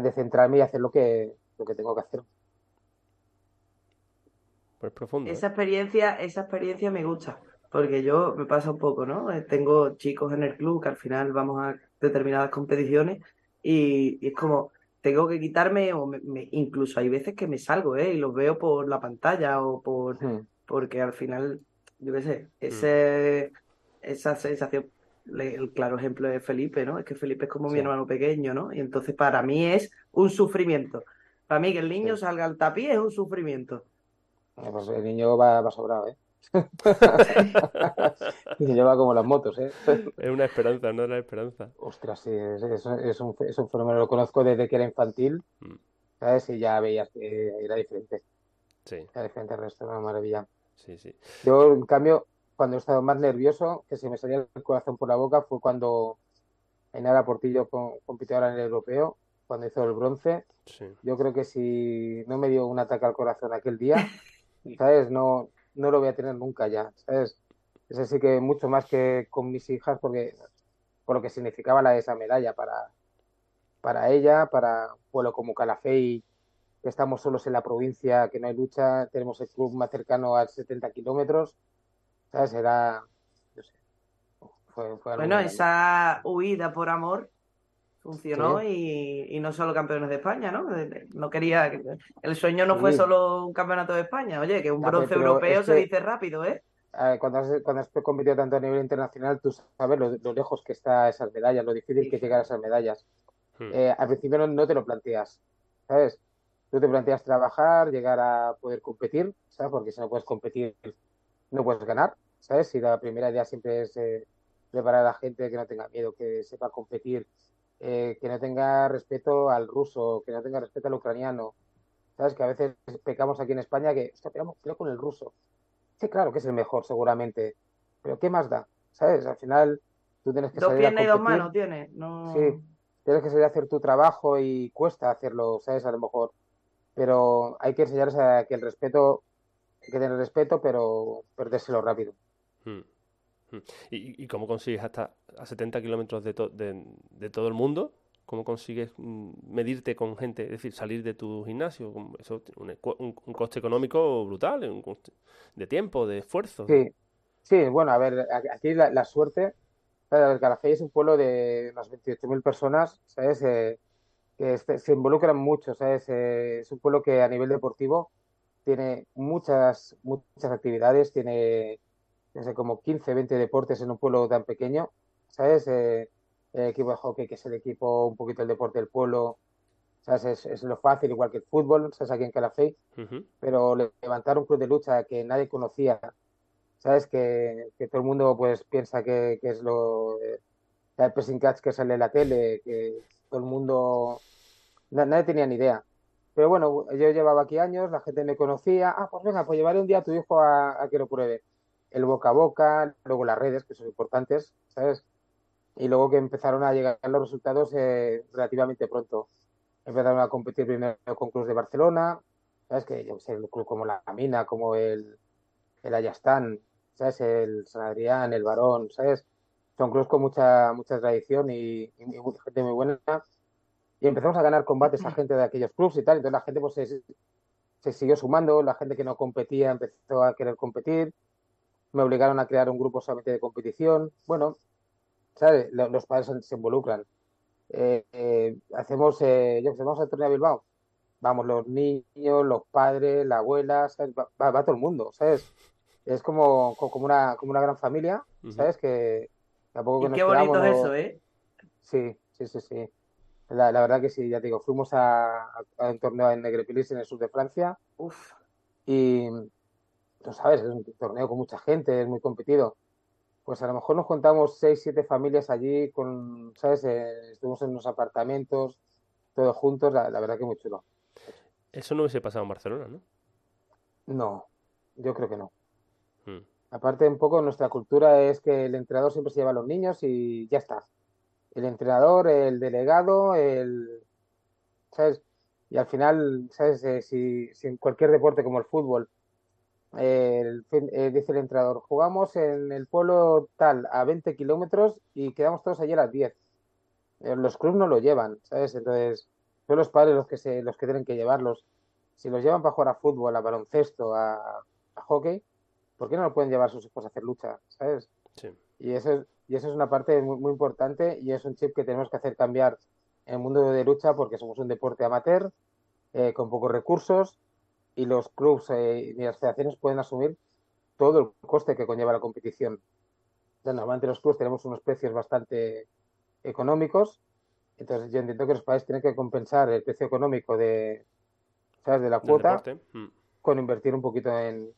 de 0.00 0.12
centrarme 0.12 0.58
y 0.58 0.60
hacer 0.62 0.80
lo 0.80 0.90
que, 0.90 1.32
lo 1.58 1.64
que 1.64 1.74
tengo 1.74 1.94
que 1.94 2.00
hacer. 2.00 2.20
Pues 4.78 4.92
profundo. 4.92 5.30
¿eh? 5.30 5.34
Esa 5.34 5.48
experiencia, 5.48 6.14
esa 6.16 6.42
experiencia 6.42 6.90
me 6.90 7.04
gusta, 7.04 7.40
porque 7.70 8.02
yo 8.02 8.34
me 8.36 8.46
pasa 8.46 8.70
un 8.70 8.78
poco, 8.78 9.06
¿no? 9.06 9.30
Eh, 9.32 9.42
Tengo 9.42 9.96
chicos 9.96 10.32
en 10.32 10.42
el 10.42 10.56
club 10.56 10.82
que 10.82 10.88
al 10.88 10.96
final 10.96 11.32
vamos 11.32 11.62
a 11.62 11.76
determinadas 12.00 12.50
competiciones 12.50 13.22
y, 13.62 14.18
y 14.24 14.28
es 14.28 14.34
como, 14.34 14.72
tengo 15.00 15.28
que 15.28 15.38
quitarme, 15.38 15.92
o 15.92 16.06
me- 16.06 16.20
me- 16.20 16.48
incluso 16.52 16.98
hay 17.00 17.08
veces 17.08 17.34
que 17.34 17.46
me 17.46 17.58
salgo, 17.58 17.96
¿eh? 17.96 18.14
Y 18.14 18.18
los 18.18 18.34
veo 18.34 18.58
por 18.58 18.88
la 18.88 19.00
pantalla 19.00 19.62
o 19.62 19.82
por, 19.82 20.18
Hmm. 20.22 20.46
porque 20.66 21.00
al 21.00 21.12
final, 21.12 21.60
yo 21.98 22.12
qué 22.12 22.22
sé, 22.22 22.48
ese, 22.60 23.52
esa 24.00 24.34
sensación, 24.36 24.90
el 25.26 25.72
claro 25.72 25.96
ejemplo 25.98 26.28
es 26.28 26.44
Felipe, 26.44 26.84
¿no? 26.84 26.98
Es 26.98 27.04
que 27.04 27.14
Felipe 27.14 27.44
es 27.46 27.50
como 27.50 27.68
mi 27.70 27.78
hermano 27.78 28.06
pequeño, 28.06 28.54
¿no? 28.54 28.72
Y 28.72 28.80
entonces 28.80 29.14
para 29.14 29.42
mí 29.42 29.64
es 29.66 29.90
un 30.12 30.30
sufrimiento. 30.30 31.04
Para 31.46 31.60
mí 31.60 31.72
que 31.72 31.78
el 31.80 31.88
niño 31.88 32.16
Sí. 32.16 32.22
salga 32.22 32.44
al 32.44 32.56
tapiz 32.56 32.90
es 32.90 32.98
un 32.98 33.10
sufrimiento. 33.12 33.84
Pues 34.54 34.88
el 34.88 35.02
niño 35.04 35.36
va, 35.36 35.60
va 35.60 35.70
sobrado, 35.70 36.08
¿eh? 36.08 36.16
El 38.58 38.66
niño 38.66 38.84
va 38.84 38.96
como 38.96 39.14
las 39.14 39.24
motos, 39.24 39.58
¿eh? 39.58 39.70
Es 40.16 40.30
una 40.30 40.44
esperanza, 40.44 40.92
no 40.92 41.04
es 41.04 41.08
la 41.10 41.18
esperanza. 41.18 41.70
Ostras, 41.78 42.20
sí, 42.20 42.30
es, 42.32 42.62
es- 42.62 42.86
es 42.86 43.20
un, 43.20 43.34
es 43.40 43.58
un 43.58 43.68
fenómeno, 43.70 43.98
lo 43.98 44.08
conozco 44.08 44.44
desde 44.44 44.68
que 44.68 44.76
era 44.76 44.84
infantil, 44.84 45.42
Mm. 45.60 45.74
¿sabes? 46.20 46.48
Y 46.50 46.58
ya 46.58 46.78
veías 46.80 47.08
que 47.10 47.64
era 47.64 47.74
diferente, 47.76 48.22
Sí, 48.84 48.96
era 49.14 49.22
diferente 49.22 49.54
al 49.54 49.60
resto, 49.60 49.86
una 49.86 50.00
maravilla. 50.00 50.46
sí, 50.76 50.98
sí. 50.98 51.14
Yo, 51.44 51.72
en 51.72 51.86
cambio, 51.86 52.26
cuando 52.56 52.76
he 52.76 52.78
estado 52.78 53.02
más 53.02 53.18
nervioso, 53.18 53.84
que 53.88 53.96
se 53.96 54.08
me 54.10 54.16
salía 54.18 54.46
el 54.54 54.62
corazón 54.62 54.96
por 54.96 55.08
la 55.08 55.16
boca, 55.16 55.42
fue 55.42 55.60
cuando 55.60 56.18
Ainara 56.92 57.24
Portillo 57.24 57.68
co- 57.68 57.98
compitió 58.04 58.36
ahora 58.36 58.48
en 58.48 58.54
el 58.54 58.66
europeo, 58.66 59.16
cuando 59.46 59.66
hizo 59.66 59.84
el 59.84 59.92
bronce. 59.92 60.44
Sí. 60.66 60.86
Yo 61.02 61.16
creo 61.16 61.32
que 61.32 61.44
si 61.44 62.24
no 62.26 62.38
me 62.38 62.48
dio 62.48 62.66
un 62.66 62.78
ataque 62.78 63.06
al 63.06 63.14
corazón 63.14 63.52
aquel 63.52 63.78
día, 63.78 63.96
¿sabes? 64.78 65.10
No, 65.10 65.48
no 65.74 65.90
lo 65.90 66.00
voy 66.00 66.08
a 66.08 66.16
tener 66.16 66.34
nunca 66.34 66.68
ya, 66.68 66.92
¿sabes? 67.06 67.36
Es 67.88 67.98
así 67.98 68.18
que 68.20 68.40
mucho 68.40 68.68
más 68.68 68.86
que 68.86 69.26
con 69.30 69.50
mis 69.50 69.68
hijas, 69.70 69.98
porque 70.00 70.34
por 71.04 71.16
lo 71.16 71.22
que 71.22 71.30
significaba 71.30 71.82
la 71.82 71.96
esa 71.96 72.14
medalla 72.14 72.54
para, 72.54 72.90
para 73.80 74.10
ella, 74.10 74.46
para 74.46 74.94
pueblo 75.10 75.32
como 75.32 75.54
Calafell, 75.54 76.22
que 76.82 76.88
estamos 76.88 77.22
solos 77.22 77.46
en 77.46 77.52
la 77.52 77.62
provincia, 77.62 78.28
que 78.28 78.40
no 78.40 78.48
hay 78.48 78.54
lucha, 78.54 79.06
tenemos 79.06 79.40
el 79.40 79.48
club 79.48 79.74
más 79.74 79.90
cercano 79.90 80.36
a 80.36 80.46
70 80.46 80.90
kilómetros, 80.90 81.54
¿sabes? 82.32 82.54
Era, 82.54 83.04
no 83.54 83.62
sé, 83.62 83.72
fue, 84.68 84.98
fue 84.98 85.12
algo 85.12 85.22
Bueno, 85.22 85.38
esa 85.38 86.20
huida 86.24 86.72
por 86.72 86.88
amor 86.88 87.30
funcionó 88.00 88.58
Sí. 88.60 88.66
y, 88.66 89.36
y 89.36 89.40
no 89.40 89.52
solo 89.52 89.72
campeones 89.72 90.08
de 90.08 90.16
España, 90.16 90.50
¿no? 90.50 90.66
No 91.14 91.30
quería, 91.30 91.70
el 92.22 92.34
sueño 92.34 92.66
no 92.66 92.76
fue 92.76 92.92
solo 92.92 93.46
un 93.46 93.52
campeonato 93.52 93.94
de 93.94 94.00
España, 94.00 94.40
oye, 94.40 94.60
que 94.60 94.72
un 94.72 94.82
bronce 94.82 95.14
europeo 95.14 95.60
es 95.60 95.66
se 95.66 95.74
dice 95.76 96.00
rápido, 96.00 96.44
¿eh? 96.44 96.64
eh, 96.98 97.16
cuando 97.20 97.38
has, 97.38 97.62
cuando 97.62 97.82
has 97.82 97.88
competido 98.02 98.34
tanto 98.34 98.56
a 98.56 98.60
nivel 98.60 98.80
internacional, 98.80 99.40
tú 99.40 99.52
sabes 99.78 99.98
lo, 100.00 100.16
lo 100.20 100.32
lejos 100.32 100.64
que 100.64 100.72
está 100.72 101.08
esas 101.08 101.32
medallas, 101.32 101.64
lo 101.64 101.72
difícil 101.72 102.10
que 102.10 102.16
es 102.16 102.22
llegar 102.22 102.40
a 102.40 102.42
esas 102.42 102.58
medallas. 102.58 103.06
Hmm. 103.58 103.70
Eh, 103.72 103.94
al 103.96 104.08
principio 104.08 104.38
no, 104.38 104.48
no 104.48 104.66
te 104.66 104.74
lo 104.74 104.84
planteas, 104.84 105.40
¿sabes? 105.86 106.18
Tú 106.72 106.80
te 106.80 106.88
planteas 106.88 107.22
trabajar, 107.22 107.90
llegar 107.90 108.18
a 108.18 108.56
poder 108.60 108.82
competir, 108.82 109.32
¿sabes? 109.48 109.70
Porque 109.70 109.92
si 109.92 110.00
no 110.00 110.08
puedes 110.08 110.24
competir, 110.24 110.74
no 111.52 111.64
puedes 111.64 111.84
ganar, 111.84 112.16
¿sabes? 112.40 112.74
Y 112.74 112.80
la 112.80 112.98
primera 112.98 113.30
idea 113.30 113.44
siempre 113.44 113.82
es 113.82 113.96
eh, 113.96 114.26
preparar 114.70 115.02
a 115.02 115.04
la 115.04 115.14
gente 115.14 115.50
que 115.50 115.56
no 115.56 115.66
tenga 115.66 115.88
miedo, 115.88 116.12
que 116.12 116.42
sepa 116.42 116.70
competir, 116.70 117.26
eh, 117.80 118.18
que 118.20 118.28
no 118.28 118.38
tenga 118.40 118.88
respeto 118.88 119.50
al 119.50 119.68
ruso, 119.68 120.22
que 120.26 120.32
no 120.32 120.42
tenga 120.42 120.60
respeto 120.60 120.88
al 120.88 120.94
ucraniano, 120.94 121.54
¿sabes? 122.16 122.34
Que 122.34 122.42
a 122.42 122.46
veces 122.46 122.74
pecamos 123.04 123.38
aquí 123.40 123.52
en 123.52 123.58
España 123.58 123.94
que, 123.94 124.10
hostia, 124.12 124.30
peleo 124.30 124.76
con 124.76 124.88
el 124.88 124.98
ruso. 124.98 125.34
Sí, 126.00 126.08
claro 126.08 126.32
que 126.32 126.38
es 126.38 126.44
el 126.46 126.52
mejor, 126.52 126.84
seguramente, 126.84 127.56
pero 128.02 128.18
¿qué 128.18 128.30
más 128.30 128.48
da? 128.48 128.66
¿Sabes? 128.90 129.26
Al 129.26 129.36
final 129.36 129.80
tú 130.24 130.32
tienes 130.32 130.52
que 130.52 130.60
Dos 130.60 130.70
salir 130.70 130.86
a 130.86 130.88
piernas 130.88 131.04
y 131.04 131.06
dos 131.08 131.20
manos 131.20 131.52
tiene. 131.52 131.90
No... 131.92 132.32
Sí, 132.32 132.60
tienes 133.04 133.22
que 133.22 133.30
salir 133.30 133.44
a 133.44 133.48
hacer 133.48 133.68
tu 133.68 133.80
trabajo 133.80 134.38
y 134.38 134.70
cuesta 134.70 135.10
hacerlo, 135.10 135.60
¿sabes? 135.62 135.84
A 135.84 135.92
lo 135.92 135.98
mejor. 135.98 136.32
Pero 136.94 137.56
hay 137.60 137.74
que 137.74 137.82
enseñarles 137.82 138.16
a 138.16 138.44
que 138.44 138.54
el 138.54 138.60
respeto, 138.60 139.22
hay 139.82 139.92
que 139.92 139.98
tener 139.98 140.16
respeto, 140.16 140.60
pero 140.60 141.24
perdérselo 141.36 141.80
rápido. 141.82 142.14
Mm. 142.64 142.80
Mm. 143.52 143.58
¿Y, 143.90 144.24
y 144.24 144.26
cómo 144.26 144.46
consigues 144.46 144.82
hasta 144.82 145.14
a 145.38 145.46
70 145.46 145.82
kilómetros 145.82 146.24
de, 146.24 146.34
to- 146.34 146.48
de, 146.48 146.84
de 147.10 147.30
todo 147.30 147.48
el 147.48 147.54
mundo? 147.54 147.92
¿Cómo 148.24 148.44
consigues 148.44 148.92
mm, 148.96 149.30
medirte 149.46 149.96
con 149.96 150.16
gente? 150.16 150.44
Es 150.44 150.50
decir, 150.50 150.72
salir 150.72 151.02
de 151.02 151.14
tu 151.14 151.44
gimnasio. 151.44 151.92
Eso 152.18 152.40
tiene 152.40 152.78
un, 152.82 152.94
un- 152.98 153.16
un 153.26 153.32
coste 153.34 153.58
económico 153.58 154.24
brutal, 154.26 154.68
un 154.70 154.82
coste 154.82 155.12
de 155.56 155.66
tiempo, 155.66 156.06
de 156.06 156.18
esfuerzo. 156.18 156.66
Sí, 156.66 156.94
sí, 157.42 157.68
bueno, 157.68 157.92
a 157.92 157.98
ver, 157.98 158.26
aquí 158.52 158.74
la, 158.74 158.90
la 158.90 159.04
suerte, 159.04 159.54
Calafell 160.10 160.72
es 160.72 160.80
un 160.80 160.90
pueblo 160.90 161.16
de 161.16 161.70
unas 161.72 161.90
28.000 161.90 162.42
personas, 162.42 163.00
¿sabes? 163.06 163.42
Eh, 163.42 163.78
que 164.38 164.54
este- 164.54 164.78
se 164.78 164.92
involucran 164.92 165.36
mucho, 165.36 165.74
¿sabes? 165.74 166.08
Eh, 166.08 166.60
es 166.60 166.72
un 166.72 166.78
pueblo 166.80 167.02
que 167.02 167.22
a 167.22 167.28
nivel 167.28 167.48
deportivo 167.48 168.12
tiene 168.64 169.06
muchas, 169.14 169.96
muchas 170.02 170.50
actividades, 170.52 171.12
tiene, 171.12 171.80
no 172.34 172.42
sé, 172.44 172.54
como 172.54 172.80
15, 172.82 173.14
20 173.14 173.36
deportes 173.36 173.80
en 173.82 173.90
un 173.90 173.98
pueblo 173.98 174.28
tan 174.28 174.44
pequeño, 174.44 174.92
¿sabes? 175.28 175.66
Eh, 175.68 176.10
el 176.52 176.68
equipo 176.68 176.90
de 176.90 176.96
hockey, 176.96 177.26
que 177.28 177.34
es 177.36 177.46
el 177.46 177.54
equipo, 177.54 178.06
un 178.06 178.16
poquito 178.16 178.42
el 178.42 178.48
deporte 178.48 178.78
del 178.80 178.88
pueblo, 178.88 179.38
¿sabes? 180.02 180.24
Es, 180.26 180.46
es 180.46 180.62
lo 180.64 180.78
fácil, 180.78 181.10
igual 181.12 181.30
que 181.30 181.38
el 181.38 181.44
fútbol, 181.44 181.92
¿sabes? 181.94 182.10
Aquí 182.12 182.24
en 182.24 182.32
Calafell 182.32 182.76
Ujú. 182.96 183.24
pero 183.40 183.74
le- 183.76 183.92
levantar 184.02 184.38
un 184.38 184.46
club 184.46 184.58
de 184.60 184.66
lucha 184.68 185.04
que 185.04 185.24
nadie 185.24 185.48
conocía, 185.48 186.00
¿sabes? 186.78 187.06
Que, 187.06 187.70
que 187.78 187.88
todo 187.88 188.00
el 188.02 188.06
mundo 188.06 188.36
pues 188.36 188.64
piensa 188.64 189.02
que, 189.02 189.38
que 189.40 189.50
es 189.50 189.62
lo 189.62 190.20
eh, 190.22 190.40
el 190.98 191.12
pressing 191.12 191.38
catch 191.40 191.60
que 191.60 191.72
sale 191.72 191.94
en 191.94 192.00
la 192.00 192.10
tele, 192.12 192.62
que 192.64 193.04
todo 193.28 193.40
el 193.40 193.46
mundo, 193.46 194.24
na- 194.90 195.06
nadie 195.06 195.24
tenía 195.24 195.46
ni 195.46 195.56
idea. 195.56 195.84
Pero 196.34 196.48
bueno, 196.48 196.86
yo 196.92 197.10
llevaba 197.10 197.42
aquí 197.42 197.58
años, 197.58 197.90
la 197.90 198.00
gente 198.00 198.24
me 198.24 198.36
conocía, 198.36 198.90
ah, 198.90 199.08
pues 199.10 199.22
venga, 199.24 199.44
pues 199.46 199.58
llevaré 199.58 199.80
un 199.80 199.86
día 199.86 199.98
a 199.98 200.02
tu 200.04 200.12
hijo 200.14 200.40
a, 200.40 200.82
a 200.82 200.88
que 200.88 200.98
lo 200.98 201.06
pruebe. 201.08 201.42
El 201.90 202.04
boca 202.06 202.30
a 202.30 202.32
boca, 202.32 202.94
luego 203.04 203.24
las 203.24 203.38
redes, 203.38 203.64
que 203.64 203.74
son 203.74 203.86
importantes, 203.86 204.54
¿sabes? 204.68 205.04
Y 205.76 205.88
luego 205.88 206.10
que 206.10 206.18
empezaron 206.18 206.62
a 206.64 206.72
llegar 206.72 206.98
los 207.08 207.22
resultados 207.22 207.72
eh, 207.74 208.26
relativamente 208.32 208.88
pronto. 208.88 209.28
Empezaron 209.84 210.20
a 210.20 210.28
competir 210.28 210.66
primero 210.66 210.96
con 211.16 211.30
clubes 211.30 211.48
de 211.48 211.54
Barcelona, 211.54 212.20
¿sabes? 212.68 212.84
Que 212.84 213.04
yo 213.04 213.18
sé, 213.18 213.32
el 213.32 213.48
club 213.50 213.66
como 213.66 213.84
la 213.86 214.02
Mina, 214.14 214.46
como 214.46 214.74
el, 214.76 215.18
el 215.82 215.94
Ayastán, 215.94 216.60
¿sabes? 216.94 217.20
El 217.20 217.66
San 217.66 217.82
Adrián, 217.82 218.32
el 218.32 218.44
Barón, 218.44 218.90
¿sabes? 218.90 219.26
Son 219.78 219.90
clubes 219.90 220.08
con 220.08 220.22
mucha, 220.22 220.72
mucha 220.74 221.00
tradición 221.00 221.50
y, 221.50 221.84
y 221.98 222.22
gente 222.44 222.62
muy 222.62 222.72
buena. 222.72 223.00
Y 224.02 224.08
empezamos 224.08 224.36
a 224.36 224.42
ganar 224.42 224.64
combates 224.64 225.04
a 225.06 225.12
gente 225.12 225.32
de 225.34 225.44
aquellos 225.44 225.70
clubes 225.76 225.96
y 225.96 226.02
tal. 226.02 226.16
Entonces 226.16 226.32
la 226.32 226.40
gente 226.40 226.60
pues 226.60 226.74
se, 226.74 227.02
se 227.80 227.92
siguió 227.92 228.16
sumando, 228.16 228.60
la 228.60 228.74
gente 228.74 228.96
que 228.96 229.04
no 229.04 229.16
competía 229.16 229.70
empezó 229.70 230.24
a 230.24 230.34
querer 230.34 230.56
competir. 230.56 231.14
Me 231.92 232.02
obligaron 232.02 232.40
a 232.40 232.46
crear 232.46 232.68
un 232.68 232.80
grupo 232.80 233.00
solamente 233.00 233.30
de 233.30 233.38
competición. 233.38 234.10
Bueno, 234.26 234.56
¿sabes? 235.36 235.68
Lo- 235.72 235.88
Los 235.88 236.04
padres 236.06 236.32
se- 236.44 236.54
involucran. 236.56 237.04
Eh, 237.68 238.04
eh, 238.12 238.58
hacemos, 238.74 239.22
eh, 239.22 239.60
yo 239.64 239.70
que 239.70 239.76
sé, 239.76 239.84
vamos 239.84 240.00
al 240.00 240.08
torneo 240.10 240.28
de 240.28 240.34
Bilbao. 240.34 240.64
Vamos 241.20 241.46
los 241.46 241.68
niños, 241.68 242.04
los 242.44 242.62
padres, 242.72 243.24
la 243.24 243.38
abuela, 243.38 243.88
¿sabes? 243.88 244.12
Va, 244.18 244.28
va- 244.40 244.50
va 244.50 244.64
todo 244.64 244.74
el 244.74 244.80
mundo, 244.80 245.12
¿sabes? 245.12 245.46
Es 246.06 246.24
como, 246.24 246.74
co- 246.74 246.90
como 246.90 247.04
una, 247.04 247.36
como 247.36 247.50
una 247.50 247.60
gran 247.60 247.78
familia. 247.78 248.24
¿sabes? 248.50 248.76
Que 248.78 249.30
tampoco 249.72 250.00
que 250.00 250.06
Y 250.06 250.10
nos 250.10 250.16
qué 250.18 250.24
bonito 250.24 250.64
eso, 250.64 250.92
¿eh? 250.92 251.20
Sí, 251.82 252.16
sí, 252.32 252.48
sí, 252.48 252.60
sí. 252.60 252.88
La, 253.52 253.70
la 253.70 253.80
verdad 253.82 254.00
que 254.00 254.08
sí, 254.08 254.28
ya 254.28 254.40
te 254.40 254.46
digo, 254.46 254.60
fuimos 254.60 254.90
a, 254.92 255.46
un 255.78 255.98
torneo 255.98 256.30
en 256.30 256.42
Negrepilis, 256.42 256.90
en 256.90 256.98
el 256.98 257.06
sur 257.06 257.18
de 257.18 257.28
Francia, 257.28 257.78
Uf. 257.98 258.32
y 258.86 259.28
tú 260.22 260.32
sabes, 260.32 260.62
es 260.62 260.68
un 260.68 260.84
torneo 260.98 261.28
con 261.28 261.38
mucha 261.38 261.58
gente, 261.58 262.02
es 262.02 262.08
muy 262.08 262.20
competido. 262.20 262.76
Pues 263.44 263.60
a 263.60 263.66
lo 263.66 263.74
mejor 263.74 263.96
nos 263.96 264.06
juntamos 264.06 264.58
seis, 264.58 264.82
siete 264.82 265.04
familias 265.04 265.50
allí 265.50 265.90
con, 265.90 266.54
¿sabes? 266.56 266.84
Eh, 266.84 267.32
estuvimos 267.32 267.60
en 267.62 267.70
unos 267.70 267.86
apartamentos, 267.86 268.78
todos 269.34 269.56
juntos, 269.56 269.92
la, 269.92 270.08
la 270.08 270.20
verdad 270.20 270.38
que 270.38 270.44
muy 270.44 270.56
chulo. 270.56 270.84
Eso 271.72 271.94
no 271.94 272.02
hubiese 272.02 272.20
pasado 272.20 272.44
en 272.44 272.48
Barcelona, 272.48 272.86
¿no? 272.88 273.00
No, 274.06 274.46
yo 274.96 275.12
creo 275.12 275.28
que 275.28 275.36
no. 275.36 275.52
Mm. 276.26 276.44
Aparte, 276.70 277.06
un 277.06 277.18
poco 277.18 277.42
nuestra 277.42 277.68
cultura 277.68 278.22
es 278.22 278.40
que 278.40 278.66
el 278.66 278.74
entrenador 278.74 279.12
siempre 279.12 279.32
se 279.32 279.40
lleva 279.40 279.50
a 279.50 279.54
los 279.54 279.66
niños 279.66 279.98
y 280.02 280.48
ya 280.48 280.58
está. 280.58 280.86
El 281.54 281.64
entrenador, 281.64 282.28
el 282.28 282.60
delegado, 282.60 283.34
el. 283.34 284.02
¿Sabes? 284.92 285.22
Y 285.70 285.78
al 285.78 285.86
final, 285.86 286.48
¿sabes? 286.52 286.84
Eh, 286.84 287.02
si, 287.02 287.52
si 287.54 287.66
en 287.66 287.76
cualquier 287.76 288.10
deporte 288.10 288.44
como 288.44 288.58
el 288.58 288.64
fútbol, 288.64 289.08
el 289.98 290.64
eh, 290.70 291.10
dice 291.12 291.32
el 291.32 291.38
entrenador, 291.38 291.82
jugamos 291.86 292.34
en 292.36 292.72
el 292.72 292.86
pueblo 292.86 293.48
tal 293.56 293.86
a 293.90 294.04
20 294.04 294.34
kilómetros 294.36 294.96
y 295.14 295.32
quedamos 295.32 295.62
todos 295.62 295.80
allí 295.80 295.92
a 295.92 295.96
las 295.96 296.10
10. 296.10 296.34
Eh, 297.20 297.36
los 297.36 297.56
clubes 297.58 297.76
no 297.76 297.86
lo 297.86 297.98
llevan, 297.98 298.38
¿sabes? 298.42 298.74
Entonces, 298.74 299.28
son 299.66 299.76
los 299.76 299.90
padres 299.90 300.14
los 300.14 300.26
que, 300.26 300.38
se, 300.38 300.62
los 300.62 300.76
que 300.76 300.86
tienen 300.86 301.04
que 301.04 301.16
llevarlos. 301.16 301.64
Si 302.16 302.30
los 302.30 302.42
llevan 302.42 302.62
para 302.62 302.72
jugar 302.72 302.88
a 302.88 302.94
fútbol, 302.94 303.36
a 303.36 303.40
baloncesto, 303.40 304.14
a, 304.14 304.34
a 304.94 305.02
hockey, 305.02 305.42
¿por 305.96 306.08
qué 306.08 306.16
no 306.16 306.22
lo 306.24 306.34
pueden 306.34 306.50
llevar 306.50 306.70
sus 306.70 306.84
hijos 306.84 307.04
a 307.04 307.08
hacer 307.08 307.22
lucha? 307.22 307.58
¿Sabes? 307.68 308.08
Sí. 308.34 308.48
Y 308.82 308.92
eso 308.94 309.12
es, 309.12 309.26
y 309.46 309.54
eso 309.54 309.68
es 309.68 309.74
una 309.74 309.88
parte 309.88 310.20
muy, 310.20 310.36
muy 310.38 310.52
importante 310.52 311.18
y 311.22 311.32
es 311.32 311.44
un 311.44 311.54
chip 311.54 311.72
que 311.74 311.84
tenemos 311.84 312.10
que 312.10 312.16
hacer 312.16 312.36
cambiar 312.36 312.78
en 313.26 313.34
el 313.34 313.40
mundo 313.40 313.70
de 313.70 313.84
lucha 313.84 314.14
porque 314.16 314.38
somos 314.38 314.58
un 314.58 314.66
deporte 314.66 315.04
amateur, 315.04 315.52
eh, 316.12 316.32
con 316.32 316.50
pocos 316.50 316.72
recursos 316.72 317.38
y 317.94 318.06
los 318.06 318.28
clubes 318.30 318.68
eh, 318.70 319.14
y 319.16 319.22
las 319.22 319.38
federaciones 319.38 319.76
pueden 319.76 320.00
asumir 320.00 320.36
todo 320.98 321.18
el 321.20 321.46
coste 321.46 321.76
que 321.76 321.86
conlleva 321.86 322.12
la 322.12 322.18
competición. 322.20 322.74
O 322.74 323.62
sea, 323.62 323.72
normalmente 323.72 324.08
los 324.08 324.20
clubes 324.20 324.38
tenemos 324.38 324.64
unos 324.64 324.80
precios 324.80 325.12
bastante 325.12 325.86
económicos, 326.42 327.20
entonces 327.78 328.10
yo 328.10 328.18
entiendo 328.18 328.46
que 328.48 328.54
los 328.54 328.64
países 328.64 328.86
tienen 328.86 329.02
que 329.02 329.14
compensar 329.14 329.70
el 329.70 329.84
precio 329.84 330.06
económico 330.06 330.56
de, 330.56 331.06
¿sabes? 331.84 332.02
de 332.02 332.10
la 332.10 332.18
cuota. 332.18 332.62
Mm. 332.92 333.06
Con 333.42 333.58
invertir 333.58 333.94
un 333.94 334.00
poquito 334.00 334.30
en. 334.38 334.70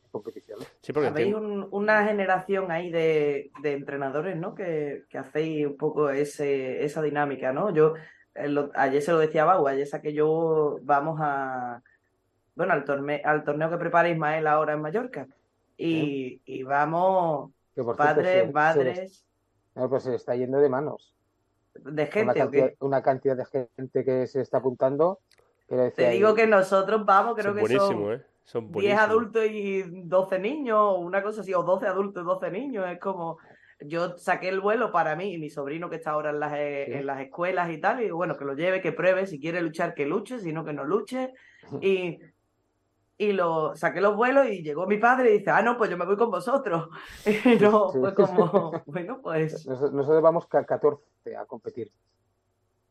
Sí, 0.80 0.92
porque 0.92 1.08
Habéis 1.08 1.34
un- 1.34 1.68
una 1.70 2.04
generación 2.06 2.70
ahí 2.72 2.90
de, 2.90 3.50
de 3.62 3.72
entrenadores, 3.74 4.36
¿no? 4.36 4.54
Que, 4.54 5.04
que 5.08 5.18
hacéis 5.18 5.66
un 5.66 5.76
poco 5.76 6.08
ese, 6.10 6.82
esa 6.84 7.02
dinámica, 7.02 7.52
¿no? 7.52 7.70
Yo 7.72 7.94
eh, 8.34 8.48
lo- 8.48 8.70
ayer 8.74 9.02
se 9.02 9.12
lo 9.12 9.18
decía 9.18 9.42
a 9.42 9.46
Bau, 9.46 9.66
ayer 9.68 9.86
saqué 9.86 10.12
yo, 10.14 10.78
vamos 10.82 11.18
a, 11.22 11.82
bueno, 12.56 12.72
al 12.72 12.84
torneo, 12.84 13.20
al 13.24 13.44
torneo 13.44 13.68
que 13.70 13.76
prepara 13.76 14.08
Ismael 14.08 14.46
ahora 14.46 14.72
en 14.72 14.80
Mallorca. 14.80 15.28
Y, 15.76 16.40
y 16.46 16.62
vamos, 16.62 17.50
Que 17.74 17.82
por 17.82 17.96
cierto, 17.96 18.14
padres, 18.14 18.46
se- 18.46 18.52
madres, 18.52 19.26
no, 19.74 19.88
pues 19.90 20.04
se 20.04 20.10
le 20.10 20.16
está 20.16 20.34
yendo 20.36 20.58
de 20.58 20.68
manos. 20.68 21.14
de 21.74 21.90
una 21.90 22.06
gente, 22.06 22.30
¿o 22.30 22.34
cantidad, 22.44 22.68
qué? 22.70 22.76
una 22.80 23.02
cantidad 23.02 23.36
de 23.36 23.68
gente 23.76 24.04
que 24.04 24.26
se 24.26 24.40
está 24.40 24.58
apuntando. 24.58 25.18
Te 25.66 26.10
digo 26.10 26.34
que 26.34 26.46
nosotros 26.46 27.04
vamos, 27.04 27.34
creo 27.34 27.54
son 27.54 27.66
que 27.66 27.76
son 27.76 28.12
¿eh? 28.12 28.22
Son 28.44 28.62
10 28.64 28.72
buenísimos. 28.72 29.00
adultos 29.02 29.46
y 29.50 29.82
12 30.06 30.38
niños, 30.38 30.78
o 30.78 30.98
una 30.98 31.22
cosa 31.22 31.40
así, 31.40 31.54
o 31.54 31.62
12 31.62 31.86
adultos 31.86 32.22
y 32.22 32.26
12 32.26 32.50
niños. 32.50 32.86
Es 32.90 32.98
como, 33.00 33.38
yo 33.80 34.18
saqué 34.18 34.50
el 34.50 34.60
vuelo 34.60 34.92
para 34.92 35.16
mí 35.16 35.32
y 35.32 35.38
mi 35.38 35.48
sobrino 35.48 35.88
que 35.88 35.96
está 35.96 36.10
ahora 36.10 36.30
en 36.30 36.40
las, 36.40 36.52
eh, 36.54 36.84
Sí. 36.86 36.92
en 36.92 37.06
las 37.06 37.20
escuelas 37.20 37.70
y 37.70 37.78
tal, 37.78 38.00
y 38.00 38.04
digo, 38.04 38.16
bueno, 38.18 38.36
que 38.36 38.44
lo 38.44 38.54
lleve, 38.54 38.82
que 38.82 38.92
pruebe, 38.92 39.26
si 39.26 39.40
quiere 39.40 39.62
luchar, 39.62 39.94
que 39.94 40.04
luche, 40.04 40.38
si 40.40 40.52
no, 40.52 40.62
que 40.64 40.74
no 40.74 40.84
luche. 40.84 41.32
Y, 41.80 42.18
y 43.16 43.32
lo 43.32 43.74
saqué 43.76 44.02
los 44.02 44.14
vuelos 44.16 44.46
y 44.48 44.62
llegó 44.62 44.86
mi 44.86 44.98
padre 44.98 45.30
y 45.34 45.38
dice, 45.38 45.50
ah, 45.50 45.62
no, 45.62 45.78
pues 45.78 45.88
yo 45.88 45.96
me 45.96 46.04
voy 46.04 46.16
con 46.16 46.30
vosotros. 46.30 46.88
Y 47.56 47.58
no, 47.58 47.90
Sí. 47.92 47.98
fue 48.00 48.14
como, 48.14 48.72
bueno, 48.86 49.20
pues 49.22 49.66
Nos- 49.66 49.90
Nosotros 49.92 50.20
vamos 50.22 50.46
ca- 50.48 50.66
14 50.66 51.34
a 51.34 51.46
competir. 51.46 51.90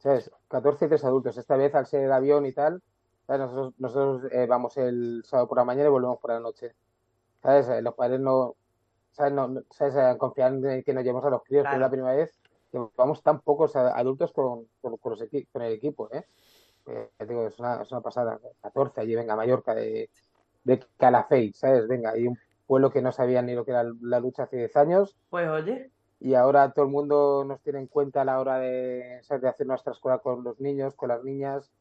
¿Sabes? 0.04 0.30
14 0.50 0.86
y 0.86 0.88
3 0.90 1.04
adultos. 1.06 1.38
Esta 1.38 1.56
vez, 1.56 1.74
al 1.76 1.86
ser 1.86 2.12
avión 2.12 2.46
y 2.46 2.52
tal, 2.52 2.82
¿sabes? 3.26 3.40
nosotros, 3.42 3.74
nosotros 3.78 4.32
eh, 4.34 4.46
vamos 4.48 4.76
el 4.76 5.24
sábado 5.26 5.48
por 5.48 5.58
la 5.58 5.64
mañana 5.64 5.88
y 5.88 5.92
volvemos 5.92 6.20
por 6.20 6.32
la 6.32 6.42
noche. 6.42 6.76
¿Sabes? 7.42 7.70
Eh, 7.70 7.82
Los 7.82 7.94
padres 7.96 8.20
no, 8.20 8.56
¿sabes? 9.12 9.32
No, 9.32 9.64
¿sabes? 9.72 9.96
Eh, 9.96 10.18
confían 10.18 10.64
en 10.66 10.84
que 10.84 10.94
nos 10.94 11.04
llevemos 11.04 11.24
a 11.24 11.30
los 11.30 11.42
críos, 11.44 11.64
que 11.64 11.68
es 11.70 11.72
Claro. 11.72 11.80
la 11.86 11.90
primera 11.90 12.16
vez 12.16 12.36
que 12.70 12.80
vamos 12.98 13.22
tan 13.24 13.40
pocos 13.40 13.76
adultos 13.76 14.34
con, 14.34 14.68
con, 14.82 14.98
con 14.98 15.12
los 15.12 15.24
con 15.52 15.62
el 15.62 15.74
equipo, 15.74 16.10
¿eh? 16.12 16.26
Eh, 16.88 17.10
digo, 17.26 17.48
es 17.48 17.58
una, 17.60 17.82
es 17.82 17.92
una 17.92 18.02
pasada. 18.02 18.40
14 18.62 19.00
allí, 19.00 19.16
venga, 19.16 19.36
Mallorca, 19.38 19.74
de, 19.74 20.10
de 20.66 20.86
Calafell, 20.98 21.54
¿sabes? 21.54 21.88
Venga, 21.88 22.12
hay 22.12 22.28
un 22.28 22.38
pueblo 22.68 22.92
que 22.92 23.02
no 23.02 23.12
sabía 23.14 23.42
ni 23.42 23.54
lo 23.54 23.64
que 23.64 23.72
era 23.72 23.86
la 24.02 24.20
lucha 24.20 24.44
hace 24.44 24.58
10 24.58 24.76
años 24.76 25.16
pues 25.30 25.48
oye, 25.50 25.92
y 26.24 26.36
ahora 26.36 26.72
todo 26.74 26.86
el 26.86 26.92
mundo 26.92 27.44
nos 27.46 27.62
tiene 27.62 27.80
en 27.80 27.88
cuenta 27.88 28.22
a 28.22 28.26
la 28.26 28.40
hora 28.40 28.58
de, 28.60 29.20
¿sabes? 29.24 29.44
de 29.44 29.50
hacer 29.50 29.68
nuestra 29.68 29.92
escuela 29.94 30.20
con 30.20 30.44
los 30.44 30.60
niños, 30.60 30.96
con 30.96 31.10
las 31.10 31.24
niñas, 31.24 31.72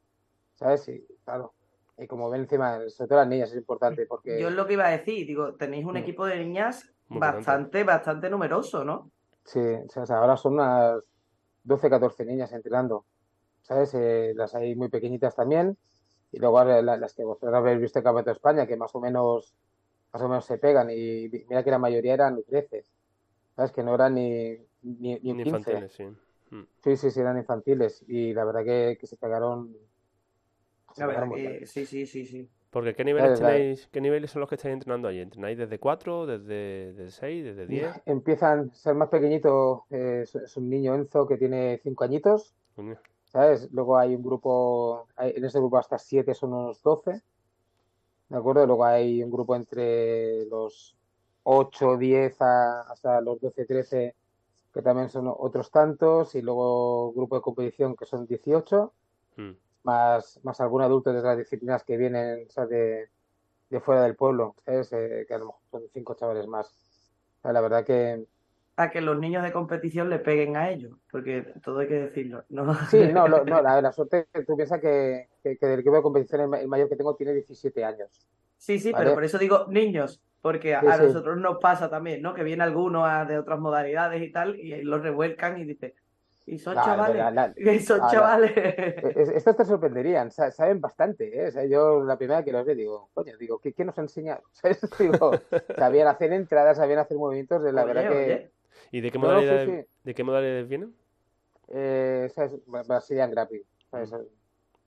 ¿sabes? 0.54 0.88
Y 0.88 1.06
claro, 1.24 1.54
y 1.98 2.06
como 2.08 2.30
ven 2.30 2.42
encima, 2.42 2.80
sobre 2.90 3.08
todo 3.08 3.18
las 3.20 3.28
niñas 3.28 3.50
es 3.52 3.56
importante 3.58 4.06
porque 4.06 4.40
yo 4.40 4.48
es 4.48 4.54
lo 4.54 4.66
que 4.66 4.74
iba 4.74 4.86
a 4.86 4.90
decir, 4.90 5.26
digo, 5.26 5.54
tenéis 5.56 5.84
un 5.86 5.94
Mm. 5.94 5.98
equipo 5.98 6.26
de 6.26 6.38
niñas 6.38 6.92
Muy 7.08 7.20
bastante, 7.20 7.84
bastante 7.84 8.30
numeroso, 8.30 8.84
¿no? 8.84 9.10
sí, 9.44 9.60
o 9.60 10.06
sea, 10.06 10.18
ahora 10.18 10.36
son 10.36 10.54
unas 10.54 11.00
12, 11.64 11.90
14 11.90 12.24
niñas 12.24 12.52
entrenando, 12.52 13.06
¿sabes? 13.62 13.94
Eh, 13.94 14.32
las 14.36 14.54
hay 14.54 14.74
muy 14.76 14.88
pequeñitas 14.88 15.36
también 15.36 15.78
y 16.32 16.38
luego 16.38 16.64
las 16.64 17.14
que 17.14 17.24
vosotros 17.24 17.54
habéis 17.54 17.80
visto 17.80 17.98
en 18.00 18.04
Campeonato 18.04 18.30
de 18.30 18.34
España, 18.34 18.66
que 18.66 18.76
más 18.76 18.94
o 18.94 19.00
menos 19.00 19.54
más 20.12 20.22
o 20.22 20.28
menos 20.28 20.44
se 20.46 20.58
pegan 20.58 20.90
y 20.90 21.28
mira 21.48 21.64
que 21.64 21.70
la 21.70 21.78
mayoría 21.78 22.14
eran 22.14 22.42
13, 22.44 22.84
¿sabes? 23.56 23.72
Que 23.72 23.82
no 23.82 23.94
eran 23.94 24.14
ni, 24.14 24.56
ni, 24.82 25.18
ni 25.20 25.30
un 25.30 25.36
Ni 25.38 25.44
15. 25.44 25.48
infantiles, 25.48 25.92
sí. 25.92 26.04
Mm. 26.50 26.62
Sí, 26.84 26.96
sí, 26.96 27.10
sí, 27.10 27.20
eran 27.20 27.38
infantiles 27.38 28.04
y 28.08 28.32
la 28.34 28.44
verdad 28.44 28.64
que, 28.64 28.98
que 29.00 29.06
se 29.06 29.16
pegaron. 29.16 29.74
se 30.94 31.06
verdad 31.06 31.28
pegaron 31.28 31.66
sí, 31.66 31.86
sí, 31.86 32.06
sí, 32.06 32.26
sí. 32.26 32.50
Porque 32.70 32.94
¿qué 32.94 33.04
niveles 33.04 33.38
Claro, 33.38 33.38
claro. 33.40 33.58
tenéis, 33.58 33.88
qué 33.92 34.00
niveles 34.00 34.30
son 34.30 34.40
los 34.40 34.48
que 34.48 34.54
estáis 34.54 34.72
entrenando 34.72 35.06
allí? 35.08 35.20
¿Entrenáis 35.20 35.58
desde 35.58 35.78
4, 35.78 36.24
desde, 36.26 36.94
desde 36.94 37.10
6, 37.10 37.44
desde 37.44 37.66
10? 37.66 38.02
Empiezan 38.06 38.70
a 38.70 38.74
ser 38.74 38.94
más 38.94 39.10
pequeñito, 39.10 39.84
eh, 39.90 40.22
es, 40.24 40.56
un 40.56 40.70
niño 40.70 40.94
Enzo 40.94 41.26
que 41.26 41.36
tiene 41.36 41.80
5 41.82 42.04
añitos. 42.04 42.54
¿sabes? 43.32 43.68
Luego 43.72 43.96
hay 43.98 44.14
un 44.14 44.22
grupo, 44.22 45.06
hay- 45.16 45.32
en 45.36 45.44
ese 45.44 45.58
grupo 45.58 45.78
hasta 45.78 45.98
7 45.98 46.34
son 46.34 46.52
unos 46.52 46.82
12, 46.82 47.22
¿de 48.28 48.36
acuerdo? 48.36 48.66
Luego 48.66 48.84
hay 48.84 49.22
un 49.22 49.30
grupo 49.30 49.56
entre 49.56 50.44
los 50.46 50.96
8, 51.44 51.96
10 51.96 52.40
a- 52.40 52.82
hasta 52.92 53.20
los 53.20 53.40
12, 53.40 53.64
13 53.64 54.14
que 54.74 54.82
también 54.82 55.08
son 55.10 55.26
otros 55.28 55.70
tantos, 55.70 56.34
y 56.34 56.42
luego 56.42 57.12
grupo 57.12 57.36
de 57.36 57.42
competición 57.42 57.94
que 57.96 58.06
son 58.06 58.26
18. 58.26 58.92
Mm. 59.36 59.52
más, 59.84 60.38
más 60.44 60.60
algún 60.60 60.82
adulto 60.82 61.12
de 61.12 61.22
las 61.22 61.38
disciplinas 61.38 61.84
que 61.84 61.96
vienen 61.96 62.46
o 62.48 62.50
sea, 62.50 62.66
de, 62.66 63.08
de 63.70 63.80
fuera 63.80 64.02
del 64.04 64.14
pueblo, 64.16 64.54
¿sabes? 64.64 64.92
Eh, 64.92 65.24
que 65.26 65.34
a 65.34 65.38
lo 65.38 65.46
mejor 65.46 65.60
son 65.70 65.82
cinco 65.92 66.14
chavales 66.14 66.46
más. 66.46 66.68
O 67.38 67.42
sea, 67.42 67.52
la 67.52 67.60
verdad 67.62 67.84
que 67.84 68.26
A 68.76 68.90
que 68.90 69.00
los 69.00 69.18
niños 69.18 69.42
de 69.42 69.52
competición 69.52 70.08
le 70.10 70.18
peguen 70.18 70.56
a 70.56 70.70
ellos, 70.70 70.92
porque 71.10 71.42
todo 71.64 71.80
hay 71.80 71.88
que 71.88 71.94
decirlo, 71.94 72.44
¿no? 72.50 72.74
sí, 72.90 72.98
no, 73.12 73.26
lo- 73.28 73.44
no 73.44 73.60
la, 73.62 73.80
la 73.82 73.92
suerte, 73.92 74.28
tú 74.46 74.56
piensas 74.56 74.80
que, 74.80 75.28
que, 75.42 75.56
que 75.58 75.66
del 75.66 75.80
equipo 75.80 75.96
de 75.96 76.02
competición 76.02 76.54
el 76.54 76.68
mayor 76.68 76.88
que 76.88 76.96
tengo 76.96 77.14
tiene 77.16 77.32
17 77.34 77.84
años. 77.84 78.08
Sí, 78.56 78.78
sí, 78.78 78.92
Vale. 78.92 79.04
pero 79.04 79.14
por 79.16 79.24
eso 79.24 79.38
digo 79.38 79.66
niños, 79.68 80.22
porque 80.42 80.74
a, 80.74 80.80
Sí, 80.80 80.86
a 80.88 80.96
sí. 80.98 81.02
nosotros 81.04 81.38
nos 81.38 81.58
pasa 81.58 81.88
también, 81.88 82.20
¿no? 82.20 82.34
Que 82.34 82.42
viene 82.42 82.62
alguno 82.64 83.06
a- 83.06 83.24
de 83.24 83.38
otras 83.38 83.58
modalidades 83.58 84.20
y 84.22 84.30
tal, 84.30 84.56
y 84.56 84.82
los 84.82 85.00
revuelcan 85.00 85.58
y 85.58 85.64
dice, 85.64 85.94
y 86.44 86.58
son 86.58 86.74
La- 86.74 86.84
chavales, 86.84 87.16
la- 87.16 87.30
la- 87.30 87.54
y 87.72 87.78
son 87.80 88.00
chavales. 88.10 88.52
Es- 88.56 89.28
Estos 89.30 89.56
te 89.56 89.64
sorprenderían, 89.64 90.30
sa- 90.30 90.50
saben 90.50 90.80
bastante, 90.80 91.40
¿eh? 91.40 91.48
O 91.48 91.50
sea, 91.52 91.64
yo 91.64 92.02
la 92.02 92.18
primera 92.18 92.44
que 92.44 92.52
los 92.52 92.66
veo 92.66 92.74
digo, 92.74 93.08
coño, 93.14 93.36
digo, 93.38 93.58
¿qué, 93.60 93.72
qué 93.72 93.84
nos 93.84 93.96
ha 93.98 94.02
enseñado? 94.02 94.42
¿Sabes? 94.52 94.80
Digo, 94.98 95.30
sabían 95.76 96.08
hacer 96.08 96.32
entradas, 96.32 96.76
sabían 96.76 96.98
hacer 96.98 97.16
movimientos, 97.16 97.62
de 97.62 97.72
la 97.72 97.84
Oye, 97.84 97.94
verdad 97.94 98.10
que... 98.10 98.50
¿Y 98.90 99.00
de 99.00 99.10
qué 99.10 99.18
No, 99.18 99.24
no, 99.28 99.40
sí, 99.40 99.46
modalidades, 99.46 99.84
sí. 99.86 99.90
de 100.04 100.14
qué 100.14 100.24
modalidades 100.24 100.68
vienen? 100.68 100.94
Eh, 101.68 102.28
¿sabes? 102.34 102.52
Brazilian 102.66 103.30
Grappling. 103.30 103.62
¿sabes? 103.90 104.12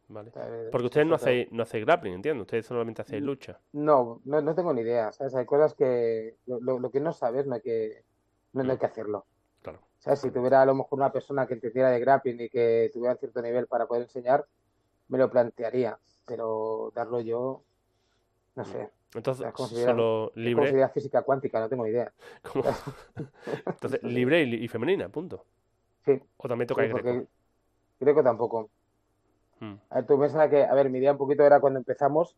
Vale. 0.07 0.31
¿sabes? 0.31 0.69
Porque 0.71 0.85
ustedes 0.85 1.07
no 1.07 1.15
hacéis, 1.15 1.51
no 1.51 1.63
hacéis 1.63 1.85
grappling, 1.85 2.13
entiendo. 2.13 2.43
Ustedes 2.43 2.65
solamente 2.65 3.01
hacéis 3.01 3.23
Mm. 3.23 3.25
lucha. 3.25 3.59
No, 3.73 4.21
no, 4.25 4.41
no 4.41 4.55
tengo 4.55 4.73
ni 4.73 4.81
idea, 4.81 5.11
¿sabes? 5.11 5.33
Hay 5.35 5.45
cosas 5.45 5.73
que 5.73 6.37
lo, 6.45 6.91
que 6.91 6.99
no 6.99 7.11
sabes 7.13 7.45
no 7.47 7.55
hay 7.55 7.61
que, 7.61 8.03
no, 8.53 8.63
no 8.63 8.71
hay 8.71 8.77
que 8.77 8.85
hacerlo. 8.85 9.25
Claro. 9.61 9.79
¿Sabes? 9.99 10.19
Si 10.19 10.29
tuviera 10.29 10.61
a 10.61 10.65
lo 10.65 10.75
mejor 10.75 10.99
una 10.99 11.11
persona 11.11 11.47
que 11.47 11.55
entendiera 11.55 11.89
de 11.89 11.99
grappling 11.99 12.39
y 12.41 12.49
que 12.49 12.89
tuviera 12.93 13.15
cierto 13.15 13.41
nivel 13.41 13.65
para 13.67 13.87
poder 13.87 14.03
enseñar, 14.03 14.45
me 15.07 15.17
lo 15.17 15.29
plantearía, 15.29 15.97
pero 16.27 16.91
darlo 16.95 17.19
yo, 17.21 17.63
no 18.55 18.65
sé. 18.65 18.89
Entonces, 19.15 19.47
solo 19.55 20.31
libre. 20.35 20.87
física 20.89 21.21
cuántica, 21.23 21.59
no 21.59 21.69
tengo 21.69 21.85
ni 21.85 21.91
idea. 21.91 22.11
como- 22.53 22.65
Entonces, 23.65 24.03
libre 24.03 24.43
y, 24.43 24.55
y 24.65 24.67
femenina, 24.67 25.09
punto. 25.09 25.45
Sí, 26.05 26.21
O 26.37 26.47
también 26.47 26.67
sí, 26.67 26.73
tocáis 26.73 26.91
porque 26.91 27.11
greco. 27.13 27.27
greco 27.99 28.23
tampoco. 28.23 28.69
Mm. 29.59 29.75
A 29.89 29.95
ver, 29.95 30.05
tú 30.05 30.17
piensas 30.19 30.49
que, 30.49 30.63
a 30.63 30.73
ver, 30.73 30.89
mi 30.89 30.99
idea 30.99 31.13
un 31.13 31.17
poquito 31.17 31.43
era 31.43 31.59
cuando 31.59 31.79
empezamos, 31.79 32.35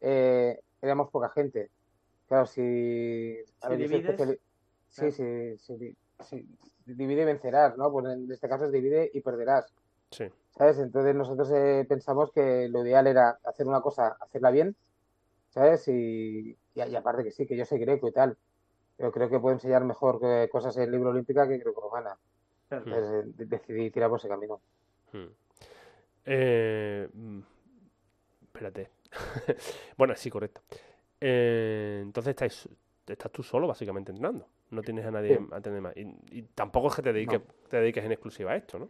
eh, 0.00 0.60
éramos 0.80 1.10
poca 1.10 1.28
gente. 1.30 1.70
Claro, 2.28 2.46
si, 2.46 3.36
a 3.60 3.66
Si 3.66 3.76
ver, 3.76 3.78
divides, 3.88 4.38
Sí, 4.88 5.10
sí, 5.10 5.58
sí, 5.58 5.76
di- 5.76 5.96
sí, 6.20 6.48
divide 6.86 7.22
y 7.22 7.24
vencerás, 7.26 7.76
¿no? 7.76 7.90
Pues 7.92 8.06
en 8.06 8.30
este 8.32 8.48
caso 8.48 8.64
es 8.64 8.72
divide 8.72 9.10
y 9.12 9.20
perderás, 9.20 9.66
Sí. 10.10 10.24
¿sabes? 10.56 10.78
Entonces 10.78 11.14
nosotros 11.14 11.50
eh, 11.52 11.84
pensamos 11.86 12.32
que 12.32 12.68
lo 12.68 12.82
ideal 12.86 13.06
era 13.06 13.38
hacer 13.44 13.66
una 13.66 13.82
cosa, 13.82 14.16
hacerla 14.20 14.50
bien, 14.50 14.74
¿sabes? 15.50 15.86
Y, 15.88 16.56
y, 16.74 16.82
y 16.82 16.96
aparte 16.96 17.24
que 17.24 17.30
sí, 17.30 17.46
que 17.46 17.56
yo 17.56 17.66
soy 17.66 17.78
greco 17.80 18.08
y 18.08 18.12
tal, 18.12 18.38
pero 18.96 19.12
creo 19.12 19.28
que 19.28 19.38
puedo 19.38 19.54
enseñar 19.54 19.84
mejor 19.84 20.18
que- 20.20 20.48
cosas 20.50 20.74
en 20.78 20.90
libro 20.90 21.10
olímpica 21.10 21.46
que 21.46 21.58
grecorromana. 21.58 22.16
Claro. 22.68 22.84
Entonces 22.86 23.24
eh, 23.26 23.32
de- 23.36 23.46
decidí 23.46 23.90
tirar 23.90 24.08
por 24.08 24.18
ese 24.18 24.28
camino. 24.28 24.60
Hmm. 25.12 25.26
Eh, 26.26 27.08
mm, 27.12 27.40
espérate. 28.44 28.90
Bueno, 29.96 30.14
sí, 30.16 30.28
correcto. 30.30 30.60
Eh, 31.20 32.00
entonces 32.02 32.30
estáis, 32.30 32.68
estás 33.06 33.32
tú 33.32 33.42
solo 33.42 33.66
básicamente 33.66 34.10
entrenando. 34.12 34.46
No 34.70 34.82
tienes 34.82 35.06
a 35.06 35.10
nadie 35.10 35.38
Sí. 35.38 35.46
a 35.52 35.60
tener 35.60 35.80
más. 35.80 35.96
Y, 35.96 36.02
y 36.30 36.42
tampoco 36.42 36.88
es 36.88 36.96
que 36.96 37.02
te 37.02 37.12
dediques, 37.12 37.40
te 37.70 37.76
dediques 37.78 38.04
en 38.04 38.12
exclusiva 38.12 38.52
a 38.52 38.56
esto, 38.56 38.78
¿no? 38.78 38.88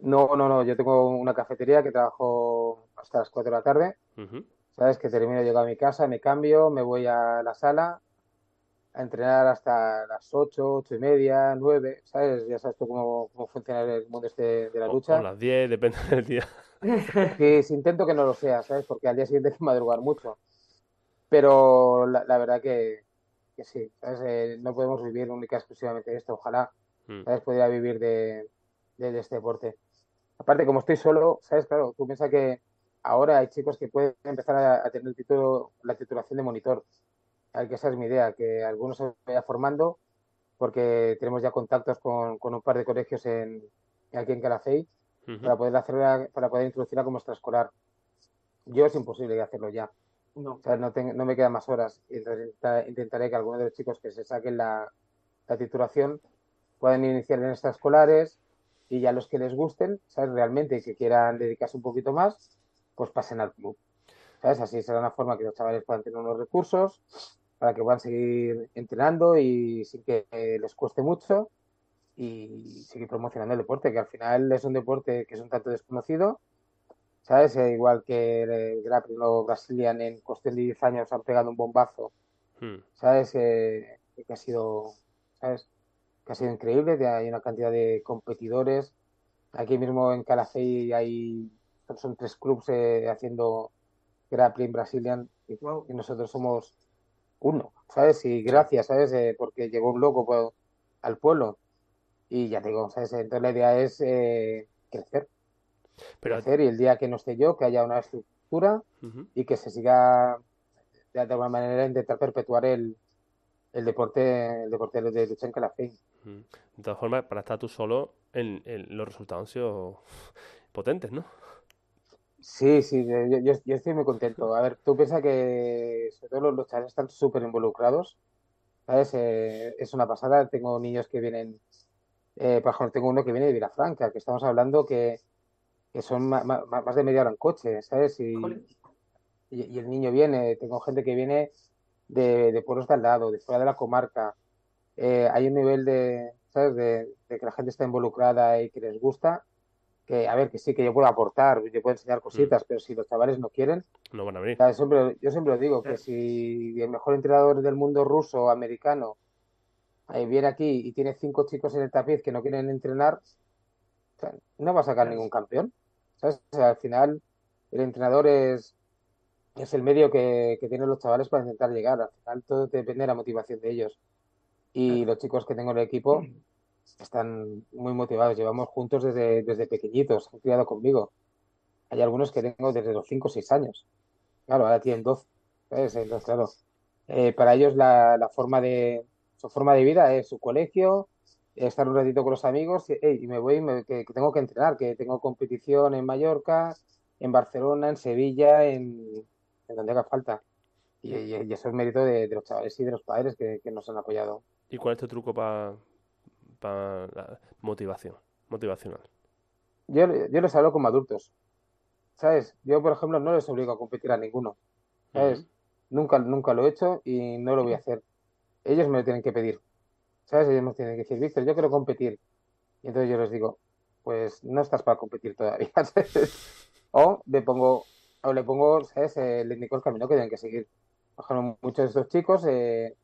No, 0.00 0.36
no, 0.36 0.48
no, 0.48 0.62
yo 0.62 0.76
tengo 0.76 1.08
una 1.08 1.34
cafetería 1.34 1.82
que 1.82 1.90
trabajo 1.90 2.88
hasta 2.96 3.18
las 3.18 3.30
4 3.30 3.50
de 3.50 3.56
la 3.56 3.62
tarde. 3.62 3.96
¿Sabes? 4.76 4.98
Que 4.98 5.08
termino, 5.10 5.42
llego 5.42 5.58
a 5.58 5.66
mi 5.66 5.76
casa, 5.76 6.06
me 6.06 6.20
cambio, 6.20 6.70
me 6.70 6.82
voy 6.82 7.06
a 7.06 7.42
la 7.42 7.54
sala 7.54 8.00
a 8.92 9.02
entrenar 9.02 9.46
hasta 9.46 10.06
las 10.06 10.28
8, 10.34 10.76
8 10.76 10.94
y 10.96 10.98
media, 10.98 11.54
9, 11.56 12.02
¿sabes? 12.04 12.46
Ya 12.48 12.58
sabes 12.58 12.76
tú 12.76 12.88
cómo, 12.88 13.28
cómo 13.32 13.46
funciona 13.48 13.82
el 13.82 14.08
mundo 14.08 14.26
este 14.26 14.70
de 14.70 14.78
la 14.80 14.88
O, 14.88 14.94
lucha. 14.94 15.18
o 15.18 15.22
las 15.22 15.38
10, 15.38 15.70
depende 15.70 15.96
del 16.10 16.24
día. 16.24 16.46
Que 17.36 17.62
si 17.62 17.74
intento 17.74 18.06
que 18.06 18.14
no 18.14 18.24
lo 18.24 18.34
sea, 18.34 18.62
¿sabes? 18.62 18.86
Porque 18.86 19.08
al 19.08 19.16
día 19.16 19.26
siguiente 19.26 19.50
hay 19.50 19.54
que 19.56 19.64
madrugar 19.64 20.00
mucho. 20.00 20.38
Pero 21.28 22.06
la, 22.06 22.24
la 22.24 22.38
verdad 22.38 22.60
que, 22.60 23.04
que 23.56 23.64
sí, 23.64 23.92
¿sabes? 24.00 24.20
Eh, 24.24 24.56
no 24.60 24.74
podemos 24.74 25.02
vivir 25.02 25.30
única 25.30 25.56
y 25.56 25.58
exclusivamente 25.58 26.10
de 26.10 26.18
esto. 26.18 26.34
Ojalá, 26.34 26.70
Mm. 27.06 27.24
¿sabes? 27.24 27.40
Pudiera 27.40 27.66
vivir 27.68 27.98
de, 27.98 28.48
de- 28.98 29.12
de 29.12 29.18
este 29.20 29.34
deporte. 29.36 29.76
Aparte, 30.38 30.64
como 30.66 30.80
estoy 30.80 30.96
solo, 30.96 31.40
¿sabes? 31.42 31.66
Claro, 31.66 31.94
tú 31.96 32.06
piensas 32.06 32.30
que 32.30 32.60
ahora 33.02 33.38
hay 33.38 33.48
chicos 33.48 33.78
que 33.78 33.88
pueden 33.88 34.14
empezar 34.24 34.54
a, 34.56 34.86
a 34.86 34.90
tener 34.90 35.08
el 35.08 35.16
título, 35.16 35.72
la 35.82 35.96
titulación 35.96 36.36
de 36.36 36.42
monitor. 36.44 36.84
A 37.52 37.60
ver, 37.60 37.68
que 37.68 37.74
esa 37.74 37.88
es 37.88 37.96
mi 37.96 38.06
idea, 38.06 38.32
que 38.32 38.64
algunos 38.64 38.96
se 38.96 39.12
vaya 39.26 39.42
formando, 39.42 39.98
porque 40.58 41.16
tenemos 41.18 41.42
ya 41.42 41.50
contactos 41.50 41.98
con, 41.98 42.38
con 42.38 42.54
un 42.54 42.62
par 42.62 42.76
de 42.78 42.84
colegios 42.84 43.24
en, 43.26 43.62
aquí 44.12 44.32
en 44.32 44.40
Calafell 44.40 44.86
Ujú. 45.26 45.40
para 45.42 45.56
poder 45.56 45.76
hacerla, 45.76 46.28
para 46.32 46.48
poder 46.48 46.66
introducirla 46.66 47.04
como 47.04 47.18
extraescolar. 47.18 47.70
Yo 48.66 48.86
es 48.86 48.94
imposible 48.94 49.40
hacerlo 49.40 49.68
ya. 49.70 49.90
No. 50.34 50.54
O 50.54 50.62
sea, 50.62 50.76
no, 50.76 50.92
ten- 50.92 51.16
no 51.16 51.24
me 51.24 51.34
quedan 51.34 51.52
más 51.52 51.68
horas. 51.68 52.00
Intentaré 52.86 53.30
que 53.30 53.36
algunos 53.36 53.58
de 53.58 53.64
los 53.66 53.74
chicos 53.74 53.98
que 54.00 54.12
se 54.12 54.24
saquen 54.24 54.56
la, 54.56 54.92
la 55.48 55.56
titulación 55.56 56.20
puedan 56.78 57.04
iniciar 57.04 57.40
en 57.40 57.50
extraescolares 57.50 58.38
y 58.88 59.00
ya 59.00 59.12
los 59.12 59.28
que 59.28 59.38
les 59.38 59.54
gusten, 59.54 60.00
¿sabes? 60.08 60.30
Realmente 60.30 60.76
y 60.76 60.82
que 60.82 60.94
quieran 60.96 61.38
dedicarse 61.38 61.76
un 61.76 61.82
poquito 61.82 62.12
más, 62.12 62.58
pues 62.94 63.10
pasen 63.10 63.40
al 63.40 63.52
club. 63.52 63.76
¿Sabes? 64.40 64.60
Así 64.60 64.82
será 64.82 65.00
una 65.00 65.10
forma 65.10 65.36
que 65.36 65.44
los 65.44 65.54
chavales 65.54 65.84
puedan 65.84 66.02
tener 66.02 66.18
unos 66.18 66.38
recursos 66.38 67.02
para 67.60 67.74
que 67.74 67.82
puedan 67.82 68.00
seguir 68.00 68.70
entrenando 68.74 69.36
y 69.36 69.84
sin 69.84 70.02
que 70.02 70.26
eh, 70.32 70.58
les 70.58 70.74
cueste 70.74 71.02
mucho 71.02 71.50
y 72.16 72.84
seguir 72.88 73.06
promocionando 73.06 73.52
el 73.52 73.58
deporte, 73.58 73.92
que 73.92 73.98
al 73.98 74.06
final 74.06 74.50
es 74.50 74.64
un 74.64 74.72
deporte 74.72 75.26
que 75.26 75.34
es 75.34 75.40
un 75.42 75.50
tanto 75.50 75.68
desconocido. 75.70 76.40
¿Sabes? 77.22 77.54
Eh, 77.56 77.72
igual 77.74 78.02
que 78.06 78.42
el 78.44 78.82
grappling 78.82 79.18
o 79.20 79.44
Brazilian 79.44 80.00
en 80.00 80.20
cuestión 80.22 80.56
de 80.56 80.62
10 80.62 80.82
años 80.82 81.12
han 81.12 81.22
pegado 81.22 81.50
un 81.50 81.56
bombazo, 81.56 82.12
Mm. 82.60 82.76
¿sabes? 82.94 83.34
Eh, 83.34 84.00
que 84.26 84.32
ha 84.32 84.36
sido, 84.36 84.94
¿sabes? 85.40 85.68
Que 86.24 86.32
ha 86.32 86.34
sido 86.34 86.50
increíble, 86.52 87.06
hay 87.06 87.28
una 87.28 87.40
cantidad 87.40 87.70
de 87.70 88.02
competidores. 88.04 88.92
Aquí 89.52 89.78
mismo 89.78 90.12
en 90.12 90.24
Calafell 90.24 90.92
hay, 90.94 91.50
son, 91.96 92.16
tres 92.16 92.36
clubes 92.36 92.68
eh, 92.68 93.08
haciendo 93.08 93.70
grappling 94.30 94.72
Brazilian 94.72 95.28
y, 95.46 95.56
Wow. 95.56 95.86
y 95.88 95.94
nosotros 95.94 96.30
somos 96.30 96.74
uno, 97.40 97.72
¿sabes? 97.88 98.24
Y 98.24 98.42
gracias, 98.42 98.86
¿sabes? 98.86 99.12
Eh, 99.12 99.34
porque 99.38 99.68
llegó 99.70 99.90
un 99.92 100.00
loco 100.00 100.24
pues, 100.24 100.48
al 101.02 101.18
pueblo 101.18 101.58
y 102.28 102.48
ya 102.48 102.60
te 102.62 102.68
digo, 102.68 102.88
¿sabes? 102.90 103.12
Entonces 103.12 103.42
la 103.42 103.50
idea 103.50 103.78
es 103.80 104.00
eh, 104.00 104.68
crecer, 104.90 105.28
Pero, 106.20 106.36
crecer 106.36 106.60
y 106.60 106.66
el 106.68 106.78
día 106.78 106.96
que 106.96 107.08
no 107.08 107.16
esté 107.16 107.36
yo, 107.36 107.56
que 107.56 107.64
haya 107.64 107.84
una 107.84 107.98
estructura 107.98 108.82
y 109.34 109.44
que 109.44 109.56
se 109.56 109.70
siga 109.70 110.38
de 111.12 111.20
alguna 111.20 111.48
manera 111.48 111.86
intentar 111.86 112.18
perpetuar 112.18 112.64
el, 112.66 112.96
el 113.72 113.84
deporte 113.84 114.64
el 114.64 114.70
deporte 114.70 115.02
de 115.02 115.26
lucha 115.26 115.46
en 115.46 115.52
Calafell. 115.52 115.92
Ujú. 116.20 116.44
De 116.76 116.82
todas 116.82 116.98
formas, 117.00 117.24
para 117.24 117.40
estar 117.40 117.58
tú 117.58 117.68
solo, 117.68 118.12
el- 118.32 118.62
el- 118.64 118.86
los 118.96 119.08
resultados 119.08 119.48
han 119.48 119.52
sido 119.52 120.02
potentes, 120.72 121.10
¿no? 121.10 121.24
Sí, 122.42 122.82
sí, 122.82 123.06
yo, 123.06 123.26
yo- 123.42 123.52
yo 123.64 123.74
estoy 123.76 123.92
muy 123.94 124.04
contento. 124.04 124.54
A 124.54 124.62
ver, 124.62 124.76
tú 124.82 124.96
piensas 124.96 125.20
que 125.22 126.08
sobre 126.12 126.30
todo 126.30 126.40
los, 126.40 126.54
los 126.54 126.66
chavales 126.68 126.90
están 126.92 127.08
súper 127.10 127.42
involucrados, 127.42 128.18
¿sabes? 128.86 129.12
Eh, 129.14 129.74
es 129.78 129.94
una 129.94 130.08
pasada. 130.08 130.48
Tengo 130.48 130.78
niños 130.80 131.08
que 131.08 131.20
vienen, 131.20 131.60
eh, 132.36 132.60
por 132.62 132.74
ejemplo, 132.74 132.92
tengo 132.92 133.08
uno 133.10 133.24
que 133.24 133.32
viene 133.32 133.46
de 133.48 133.54
Vilafranca, 133.54 134.12
que 134.12 134.18
estamos 134.18 134.44
hablando 134.44 134.86
que, 134.86 135.20
que 135.92 136.02
son 136.02 136.28
ma- 136.28 136.44
más 136.44 136.96
de 136.96 137.04
media 137.04 137.22
hora 137.22 137.30
en 137.30 137.36
coche, 137.36 137.82
¿sabes? 137.82 138.20
Y, 138.20 138.34
y, 139.50 139.62
y 139.74 139.78
el 139.78 139.88
niño 139.88 140.12
viene, 140.12 140.56
tengo 140.56 140.80
gente 140.80 141.04
que 141.04 141.14
viene 141.14 141.52
de, 142.08 142.52
de 142.52 142.62
pueblos 142.62 142.86
de 142.88 142.94
al 142.94 143.02
lado, 143.02 143.30
de 143.30 143.40
fuera 143.40 143.60
de 143.60 143.64
la 143.66 143.76
comarca. 143.76 144.36
Eh, 144.96 145.28
hay 145.32 145.48
un 145.48 145.54
nivel 145.54 145.84
de, 145.84 146.32
¿sabes? 146.48 146.76
De, 146.76 147.14
de 147.28 147.38
que 147.40 147.46
la 147.46 147.52
gente 147.52 147.70
está 147.70 147.84
involucrada 147.84 148.62
y 148.62 148.70
que 148.70 148.80
les 148.80 149.00
gusta, 149.00 149.46
que 150.10 150.26
a 150.26 150.34
ver, 150.34 150.50
que 150.50 150.58
sí, 150.58 150.74
que 150.74 150.84
yo 150.84 150.92
puedo 150.92 151.06
aportar, 151.06 151.62
yo 151.70 151.82
puedo 151.82 151.94
enseñar 151.94 152.20
cositas, 152.20 152.64
pero 152.64 152.80
si 152.80 152.96
los 152.96 153.06
chavales 153.06 153.38
no 153.38 153.48
quieren, 153.48 153.84
No 154.10 154.24
van 154.24 154.36
a 154.36 154.40
venir. 154.40 154.54
o 154.54 154.56
sea, 154.56 154.74
siempre, 154.74 155.16
yo 155.22 155.30
siempre 155.30 155.54
lo 155.54 155.60
digo, 155.60 155.84
que 155.84 155.96
si 155.96 156.82
el 156.82 156.90
mejor 156.90 157.14
entrenador 157.14 157.62
del 157.62 157.76
mundo 157.76 158.02
ruso 158.02 158.42
o 158.42 158.50
americano 158.50 159.18
eh, 160.12 160.26
viene 160.26 160.48
aquí 160.48 160.82
y 160.84 160.90
tiene 160.90 161.14
cinco 161.14 161.46
chicos 161.46 161.76
en 161.76 161.82
el 161.82 161.92
tapiz 161.92 162.24
que 162.24 162.32
no 162.32 162.42
quieren 162.42 162.70
entrenar, 162.70 163.20
o 164.16 164.20
sea, 164.20 164.34
no 164.58 164.74
va 164.74 164.80
a 164.80 164.84
sacar 164.84 165.06
ningún 165.06 165.30
campeón. 165.30 165.72
¿sabes? 166.16 166.40
O 166.50 166.56
sea, 166.56 166.70
al 166.70 166.76
final, 166.76 167.22
el 167.70 167.80
entrenador 167.80 168.26
es, 168.26 168.74
es 169.54 169.74
el 169.74 169.84
medio 169.84 170.10
que, 170.10 170.58
que 170.60 170.68
tienen 170.68 170.88
los 170.88 170.98
chavales 170.98 171.28
para 171.28 171.44
intentar 171.44 171.70
llegar. 171.70 172.00
Al 172.00 172.10
final, 172.10 172.42
todo 172.42 172.66
depende 172.66 173.04
de 173.04 173.06
la 173.06 173.14
motivación 173.14 173.60
de 173.60 173.70
ellos. 173.70 174.00
Y 174.72 175.04
los 175.04 175.18
chicos 175.18 175.46
que 175.46 175.54
tengo 175.54 175.70
en 175.70 175.78
el 175.78 175.84
equipo 175.84 176.24
están 176.98 177.64
muy 177.72 177.92
motivados. 177.94 178.36
Llevamos 178.36 178.68
juntos 178.68 179.02
desde, 179.04 179.42
desde 179.42 179.66
pequeñitos, 179.66 180.28
han 180.32 180.40
criado 180.40 180.66
conmigo. 180.66 181.12
Hay 181.90 182.00
algunos 182.02 182.32
que 182.32 182.42
tengo 182.42 182.72
desde 182.72 182.92
los 182.92 183.06
5 183.06 183.28
o 183.28 183.30
6 183.30 183.50
años. 183.52 183.86
Claro, 184.46 184.64
ahora 184.64 184.80
tienen 184.80 185.02
12. 185.02 185.26
¿sabes? 185.68 185.94
Entonces, 185.96 186.24
claro, 186.24 186.48
eh, 187.08 187.32
para 187.32 187.54
ellos 187.54 187.74
la, 187.76 188.16
la 188.16 188.28
forma 188.28 188.60
de, 188.60 189.04
su 189.36 189.48
forma 189.48 189.74
de 189.74 189.84
vida 189.84 190.14
es 190.14 190.28
su 190.28 190.38
colegio, 190.38 191.08
estar 191.54 191.88
un 191.88 191.94
ratito 191.94 192.22
con 192.22 192.30
los 192.32 192.44
amigos 192.44 192.88
y, 192.90 192.98
"Ey, 193.02 193.22
y 193.22 193.26
me 193.26 193.38
voy, 193.38 193.60
me- 193.60 193.84
que, 193.84 194.04
que 194.04 194.12
tengo 194.12 194.32
que 194.32 194.38
entrenar, 194.40 194.76
que 194.76 194.96
tengo 194.96 195.20
competición 195.20 195.94
en 195.94 196.04
Mallorca, 196.06 196.74
en 197.18 197.32
Barcelona, 197.32 197.88
en 197.90 197.96
Sevilla, 197.96 198.64
en, 198.64 199.24
en 199.68 199.76
donde 199.76 199.92
haga 199.92 200.04
falta. 200.04 200.42
Y, 201.02 201.14
y- 201.16 201.34
y 201.42 201.52
eso 201.52 201.68
es 201.68 201.74
mérito 201.74 202.04
de, 202.04 202.28
de 202.28 202.34
los 202.34 202.44
chavales 202.44 202.78
y 202.78 202.84
de 202.84 202.90
los 202.92 203.02
padres 203.02 203.36
que, 203.36 203.60
que 203.62 203.70
nos 203.70 203.88
han 203.88 203.96
apoyado. 203.96 204.42
¿Y 204.68 204.76
cuál 204.76 204.94
es 204.94 205.00
tu 205.00 205.08
truco 205.08 205.32
para 205.34 205.74
la 206.62 207.38
motivación? 207.60 208.16
Motivacional. 208.48 209.00
Yo, 209.88 210.06
yo 210.30 210.40
les 210.40 210.54
hablo 210.54 210.72
como 210.72 210.88
adultos, 210.88 211.32
¿sabes? 212.16 212.54
Yo, 212.64 212.82
por 212.82 212.92
ejemplo, 212.92 213.18
no 213.18 213.34
les 213.34 213.48
obligo 213.48 213.72
a 213.72 213.78
competir 213.78 214.12
a 214.12 214.16
ninguno, 214.16 214.56
¿sabes? 215.12 215.46
Nunca, 215.88 216.18
nunca 216.18 216.54
lo 216.54 216.66
he 216.66 216.70
hecho 216.70 217.02
y 217.04 217.38
no 217.38 217.56
lo 217.56 217.64
voy 217.64 217.72
a 217.72 217.78
hacer. 217.78 218.02
Ellos 218.64 218.88
me 218.88 218.98
lo 218.98 219.04
tienen 219.04 219.22
que 219.22 219.32
pedir, 219.32 219.60
¿sabes? 220.24 220.48
Ellos 220.48 220.62
me 220.62 220.74
tienen 220.74 220.94
que 220.94 221.02
decir, 221.02 221.18
Víctor, 221.18 221.44
yo 221.44 221.54
quiero 221.54 221.70
competir. 221.70 222.20
Y 222.82 222.88
entonces 222.88 223.10
yo 223.10 223.18
les 223.18 223.30
digo, 223.30 223.58
pues 224.02 224.44
no 224.44 224.60
estás 224.60 224.82
para 224.82 224.98
competir 224.98 225.34
todavía, 225.34 225.70
¿sabes? 225.84 226.66
O 226.92 227.22
le 227.26 227.42
pongo, 227.42 227.84
o 228.22 228.32
le 228.32 228.44
pongo, 228.44 228.84
¿sabes? 228.84 229.16
Le 229.16 229.54
indico 229.54 229.76
el 229.76 229.82
camino 229.82 230.06
que 230.06 230.14
tienen 230.14 230.30
que 230.30 230.36
seguir. 230.36 230.68
Por 231.16 231.24
ejemplo, 231.24 231.58
muchos 231.62 231.82
de 231.82 231.88
estos 231.88 232.08
chicos, 232.08 232.44
eh, 232.46 232.96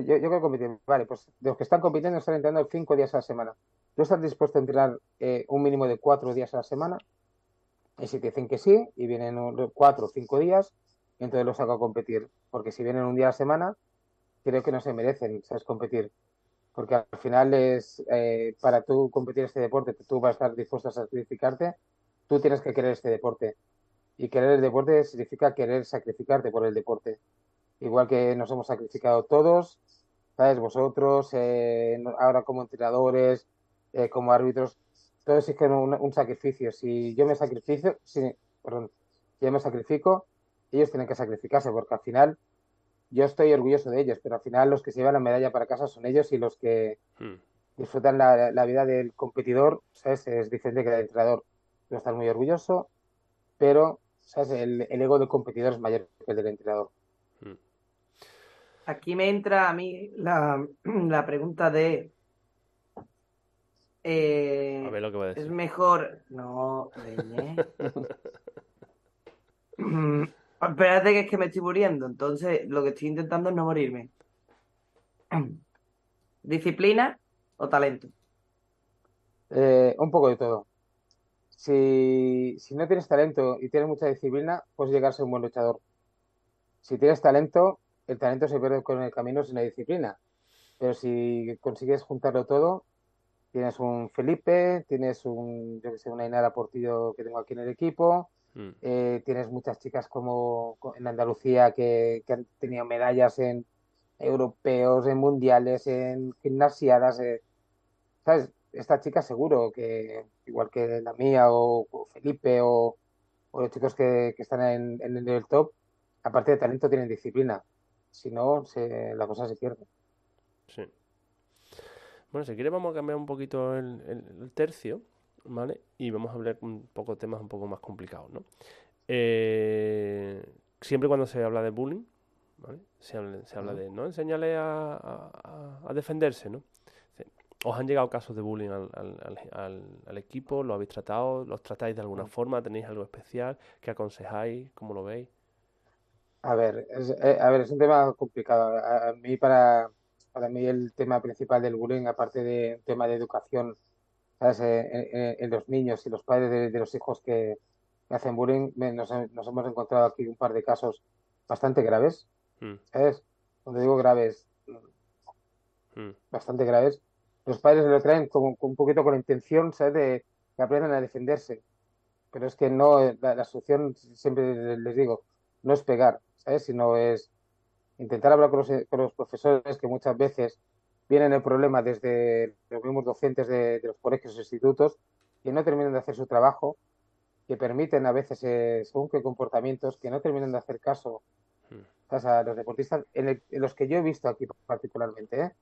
yo, 0.00 0.16
yo 0.16 0.28
quiero 0.28 0.40
competir. 0.40 0.78
Vale, 0.86 1.06
pues 1.06 1.26
los 1.40 1.56
que 1.56 1.62
están 1.62 1.80
compitiendo 1.80 2.18
están 2.18 2.36
entrenando 2.36 2.68
cinco 2.70 2.96
días 2.96 3.14
a 3.14 3.18
la 3.18 3.22
semana. 3.22 3.54
¿Tú 3.94 4.02
estás 4.02 4.20
dispuesto 4.20 4.58
a 4.58 4.60
entrenar 4.60 4.98
eh, 5.20 5.44
un 5.48 5.62
mínimo 5.62 5.86
de 5.86 5.98
cuatro 5.98 6.34
días 6.34 6.52
a 6.54 6.58
la 6.58 6.62
semana? 6.62 6.98
Y 7.98 8.08
si 8.08 8.18
te 8.18 8.28
dicen 8.28 8.48
que 8.48 8.58
sí, 8.58 8.88
y 8.96 9.06
vienen 9.06 9.38
cuatro 9.72 10.06
o 10.06 10.08
cinco 10.08 10.38
días, 10.38 10.74
entonces 11.20 11.46
los 11.46 11.56
saco 11.56 11.72
a 11.72 11.78
competir. 11.78 12.28
Porque 12.50 12.72
si 12.72 12.82
vienen 12.82 13.04
un 13.04 13.14
día 13.14 13.26
a 13.26 13.28
la 13.28 13.32
semana, 13.32 13.76
creo 14.42 14.62
que 14.62 14.72
no 14.72 14.80
se 14.80 14.92
merecen, 14.92 15.42
¿sabes? 15.44 15.64
Competir. 15.64 16.10
Porque 16.74 16.96
al 16.96 17.18
final 17.20 17.54
es, 17.54 18.02
eh, 18.10 18.56
para 18.60 18.82
tú 18.82 19.10
competir 19.10 19.44
este 19.44 19.60
deporte, 19.60 19.94
tú 19.94 20.18
vas 20.18 20.30
a 20.30 20.32
estar 20.32 20.54
dispuesto 20.56 20.88
a 20.88 20.92
sacrificarte, 20.92 21.74
tú 22.26 22.40
tienes 22.40 22.60
que 22.60 22.74
querer 22.74 22.92
este 22.92 23.10
deporte. 23.10 23.56
Y 24.16 24.28
querer 24.28 24.52
el 24.52 24.60
deporte 24.60 25.04
significa 25.04 25.54
querer 25.54 25.84
sacrificarte 25.84 26.50
por 26.50 26.66
el 26.66 26.74
deporte. 26.74 27.20
Igual 27.80 28.08
que 28.08 28.34
nos 28.34 28.50
hemos 28.50 28.66
sacrificado 28.66 29.24
todos, 29.24 29.78
¿sabes? 30.36 30.58
Vosotros, 30.58 31.30
eh, 31.32 31.96
no- 32.00 32.16
ahora 32.18 32.42
como 32.42 32.62
entrenadores, 32.62 33.46
eh, 33.92 34.08
como 34.10 34.32
árbitros, 34.32 34.78
todo 35.24 35.38
es 35.38 35.46
que 35.54 35.64
un, 35.66 35.94
un 35.94 36.12
sacrificio. 36.12 36.72
Si 36.72 37.14
yo 37.14 37.26
me 37.26 37.34
sacrifico, 37.34 37.96
si, 38.02 38.20
perdón, 38.62 38.90
si 39.38 39.46
yo 39.46 39.52
me 39.52 39.60
sacrifico, 39.60 40.26
ellos 40.70 40.90
tienen 40.90 41.06
que 41.08 41.14
sacrificarse, 41.14 41.70
porque 41.70 41.94
al 41.94 42.00
final 42.00 42.38
yo 43.10 43.24
estoy 43.24 43.52
orgulloso 43.52 43.90
de 43.90 44.00
ellos, 44.00 44.20
pero 44.22 44.36
al 44.36 44.40
final 44.42 44.70
los 44.70 44.82
que 44.82 44.92
se 44.92 45.00
llevan 45.00 45.14
la 45.14 45.20
medalla 45.20 45.52
para 45.52 45.66
casa 45.66 45.86
son 45.88 46.06
ellos 46.06 46.32
y 46.32 46.38
los 46.38 46.56
que 46.58 46.98
Hmm. 47.18 47.34
disfrutan 47.76 48.18
la, 48.18 48.50
la 48.52 48.64
vida 48.66 48.84
del 48.86 49.14
competidor, 49.14 49.82
¿sabes? 49.92 50.26
Es 50.26 50.50
diferente 50.50 50.82
que 50.84 50.94
el 50.94 51.00
entrenador. 51.02 51.44
Yo 51.90 51.98
estar 51.98 52.14
muy 52.14 52.28
orgulloso, 52.28 52.90
pero, 53.58 54.00
¿sabes? 54.20 54.50
El, 54.50 54.86
el 54.90 55.02
ego 55.02 55.18
del 55.18 55.28
competidor 55.28 55.74
es 55.74 55.78
mayor 55.80 56.08
que 56.24 56.32
el 56.32 56.36
del 56.36 56.46
entrenador. 56.48 56.90
Aquí 58.86 59.16
me 59.16 59.28
entra 59.28 59.68
a 59.68 59.74
mí 59.74 60.10
la, 60.16 60.66
la 60.84 61.26
pregunta 61.26 61.70
de. 61.70 62.12
eh, 64.02 64.84
A 64.86 64.90
ver 64.90 65.02
lo 65.02 65.10
que 65.12 65.18
va 65.18 65.24
a 65.24 65.28
es 65.34 65.34
decir. 65.34 65.50
mejor. 65.50 66.22
No. 66.28 66.90
Mm, 69.78 70.24
Espérate 70.60 71.12
que 71.12 71.20
es 71.20 71.30
que 71.30 71.38
me 71.38 71.46
estoy 71.46 71.62
muriendo. 71.62 72.06
Entonces, 72.06 72.62
lo 72.68 72.82
que 72.82 72.90
estoy 72.90 73.08
intentando 73.08 73.50
es 73.50 73.56
no 73.56 73.64
morirme. 73.64 74.10
¿Disciplina 76.42 77.18
o 77.56 77.68
talento? 77.68 78.08
Eh, 79.50 79.94
un 79.98 80.10
poco 80.10 80.28
de 80.28 80.36
todo. 80.36 80.68
Si, 81.50 82.56
si 82.58 82.74
no 82.76 82.86
tienes 82.88 83.08
talento 83.08 83.58
y 83.60 83.70
tienes 83.70 83.88
mucha 83.88 84.06
disciplina, 84.08 84.62
puedes 84.76 84.92
llegar 84.94 85.10
a 85.10 85.12
ser 85.12 85.24
un 85.26 85.32
buen 85.32 85.42
luchador. 85.42 85.80
Si 86.82 86.98
tienes 86.98 87.20
talento, 87.20 87.80
el 88.06 88.18
talento 88.18 88.48
se 88.48 88.60
pierde 88.60 88.82
con 88.82 89.02
el 89.02 89.10
camino 89.10 89.44
sin 89.44 89.54
la 89.56 89.62
disciplina. 89.62 90.18
Pero 90.78 90.94
si 90.94 91.56
consigues 91.60 92.02
juntarlo 92.02 92.46
todo, 92.46 92.84
tienes 93.52 93.78
un 93.80 94.10
Felipe, 94.10 94.84
tienes 94.88 95.24
un, 95.24 95.80
yo 95.82 95.92
que 95.92 95.98
sé, 95.98 96.10
una 96.10 96.26
Inara 96.26 96.52
Portillo 96.52 97.14
que 97.14 97.24
tengo 97.24 97.38
aquí 97.38 97.54
en 97.54 97.60
el 97.60 97.68
equipo, 97.70 98.30
Hmm. 98.54 98.70
eh, 98.82 99.22
tienes 99.24 99.48
muchas 99.50 99.78
chicas 99.80 100.08
como 100.08 100.76
co- 100.78 100.94
en 100.96 101.06
Andalucía 101.08 101.72
que, 101.72 102.22
que 102.26 102.32
han 102.34 102.46
tenido 102.60 102.84
medallas 102.84 103.38
en 103.40 103.66
europeos, 104.18 105.06
en 105.08 105.18
mundiales, 105.18 105.86
en 105.88 106.32
gimnasiadas. 106.42 107.18
eh, 107.20 107.42
¿Sabes? 108.24 108.50
Esta 108.72 109.00
chica 109.00 109.22
seguro 109.22 109.70
que, 109.72 110.24
igual 110.46 110.70
que 110.70 111.00
la 111.02 111.12
mía 111.14 111.52
o, 111.52 111.86
o 111.90 112.06
Felipe 112.06 112.60
o, 112.62 112.96
o 113.52 113.60
los 113.60 113.70
chicos 113.70 113.94
que, 113.94 114.34
que 114.36 114.42
están 114.42 114.62
en, 114.62 114.98
en 115.02 115.28
el 115.28 115.46
top, 115.46 115.72
aparte 116.22 116.52
de 116.52 116.56
talento, 116.58 116.88
tienen 116.88 117.08
disciplina. 117.08 117.62
Si 118.14 118.30
no, 118.30 118.64
se- 118.64 119.12
la 119.16 119.26
cosa 119.26 119.48
se 119.48 119.56
pierde. 119.56 119.84
Sí. 120.68 120.84
Bueno, 122.30 122.44
si 122.44 122.54
quieres 122.54 122.72
vamos 122.72 122.92
a 122.92 122.94
cambiar 122.94 123.16
un 123.16 123.26
poquito 123.26 123.76
el, 123.76 124.00
el- 124.06 124.42
el 124.42 124.50
tercio, 124.52 125.02
¿vale? 125.44 125.80
Y 125.98 126.10
vamos 126.10 126.30
a 126.30 126.34
hablar 126.34 126.56
un 126.60 126.86
poco 126.92 127.14
de 127.16 127.20
temas 127.20 127.40
un 127.40 127.48
poco 127.48 127.66
más 127.66 127.80
complicados, 127.80 128.30
¿no? 128.30 128.44
Eh, 129.08 130.42
siempre 130.80 131.08
cuando 131.08 131.26
se 131.26 131.42
habla 131.42 131.60
de 131.62 131.70
bullying, 131.70 132.04
¿vale? 132.58 132.78
Se 133.00 133.16
habla, 133.18 133.44
se 133.46 133.58
habla 133.58 133.74
de, 133.74 133.90
¿no? 133.90 134.06
Enseñarle 134.06 134.56
a, 134.56 134.94
a- 134.94 135.30
a- 135.44 135.80
a 135.90 135.92
defenderse, 135.92 136.48
¿no? 136.50 136.62
¿Os 137.66 137.76
han 137.78 137.88
llegado 137.88 138.08
casos 138.10 138.36
de 138.36 138.42
bullying 138.42 138.68
al, 138.70 138.90
al- 138.92 139.18
al- 139.22 139.48
al- 139.52 139.98
al 140.06 140.18
equipo? 140.18 140.62
¿Lo 140.62 140.74
habéis 140.74 140.90
tratado? 140.90 141.44
¿Los 141.46 141.62
tratáis 141.62 141.96
de 141.96 142.02
alguna 142.02 142.26
forma? 142.26 142.62
¿Tenéis 142.62 142.84
algo 142.84 143.02
especial? 143.02 143.58
¿Qué 143.80 143.90
aconsejáis? 143.90 144.70
¿Cómo 144.72 144.92
lo 144.94 145.02
veis? 145.02 145.28
A 146.46 146.54
ver, 146.54 146.86
es, 146.90 147.08
eh, 147.22 147.38
a 147.40 147.48
ver, 147.50 147.62
es 147.62 147.70
un 147.70 147.78
tema 147.78 148.12
complicado. 148.12 148.76
A, 148.76 149.14
mí, 149.14 149.36
para, 149.38 149.90
para 150.32 150.48
mí, 150.50 150.66
el 150.66 150.92
tema 150.94 151.22
principal 151.22 151.62
del 151.62 151.74
bullying, 151.76 152.06
aparte 152.06 152.42
de 152.44 152.82
tema 152.84 153.06
de 153.08 153.14
educación, 153.14 153.78
¿sabes? 154.38 154.60
Eh, 154.60 154.80
en, 155.12 155.20
en- 155.20 155.36
en 155.40 155.50
los 155.50 155.68
niños 155.68 156.04
y 156.06 156.10
los 156.10 156.22
padres 156.22 156.50
de, 156.50 156.70
de 156.70 156.78
los 156.78 156.94
hijos 156.94 157.20
que, 157.22 157.56
que 158.08 158.14
hacen 158.14 158.36
bullying, 158.36 158.72
me- 158.76 158.92
nos, 158.92 159.10
nos 159.32 159.46
hemos 159.48 159.66
encontrado 159.66 160.04
aquí 160.06 160.26
un 160.26 160.36
par 160.36 160.52
de 160.52 160.62
casos 160.62 161.02
bastante 161.48 161.82
graves, 161.82 162.28
Mm, 162.60 162.74
¿sabes? 162.92 163.22
Cuando 163.64 163.80
digo 163.80 163.96
graves, 163.96 164.46
mm, 165.96 166.10
bastante 166.30 166.64
graves, 166.64 167.00
los 167.46 167.58
padres 167.60 167.84
lo 167.84 168.00
traen 168.00 168.28
como, 168.28 168.56
un 168.60 168.76
poquito 168.76 169.02
con 169.02 169.12
la 169.12 169.18
intención, 169.18 169.72
¿sabes? 169.72 169.94
De 169.94 170.24
que 170.56 170.62
aprendan 170.62 170.92
a 170.92 171.00
defenderse. 171.00 171.62
Pero 172.30 172.46
es 172.46 172.56
que 172.56 172.70
no, 172.70 173.00
eh, 173.00 173.18
la, 173.20 173.34
la 173.34 173.44
solución, 173.44 173.94
siempre 174.14 174.76
les 174.76 174.96
digo, 174.96 175.24
no 175.62 175.74
es 175.74 175.82
pegar, 175.82 176.20
¿sabes? 176.44 176.64
Sino 176.64 176.96
es 176.96 177.30
intentar 177.98 178.32
hablar 178.32 178.50
con 178.50 178.60
los, 178.60 178.68
con 178.88 179.00
los 179.00 179.12
profesores 179.14 179.78
que 179.78 179.86
muchas 179.86 180.16
veces 180.16 180.58
vienen 181.08 181.32
el 181.32 181.42
problema 181.42 181.82
desde 181.82 182.56
los 182.70 182.82
mismos 182.82 183.04
docentes 183.04 183.46
de, 183.48 183.80
de 183.80 183.88
los 183.88 183.96
colegios 183.98 184.36
e 184.36 184.40
institutos 184.40 184.98
que 185.42 185.52
no 185.52 185.62
terminan 185.64 185.92
de 185.92 185.98
hacer 185.98 186.14
su 186.14 186.26
trabajo, 186.26 186.76
que 187.46 187.56
permiten 187.58 188.06
a 188.06 188.12
veces, 188.12 188.42
eh, 188.42 188.82
según 188.84 189.08
qué 189.10 189.22
comportamientos, 189.22 189.98
que 189.98 190.10
no 190.10 190.20
terminan 190.22 190.50
de 190.52 190.58
hacer 190.58 190.80
caso 190.80 191.22
mm, 191.70 191.74
¿sabes? 192.08 192.24
a 192.24 192.42
los 192.42 192.56
deportistas, 192.56 193.04
en, 193.12 193.28
el- 193.28 193.42
en 193.50 193.60
los 193.60 193.74
que 193.74 193.86
yo 193.86 193.98
he 193.98 194.02
visto 194.02 194.28
aquí 194.28 194.46
particularmente, 194.66 195.40
¿eh? 195.40 195.52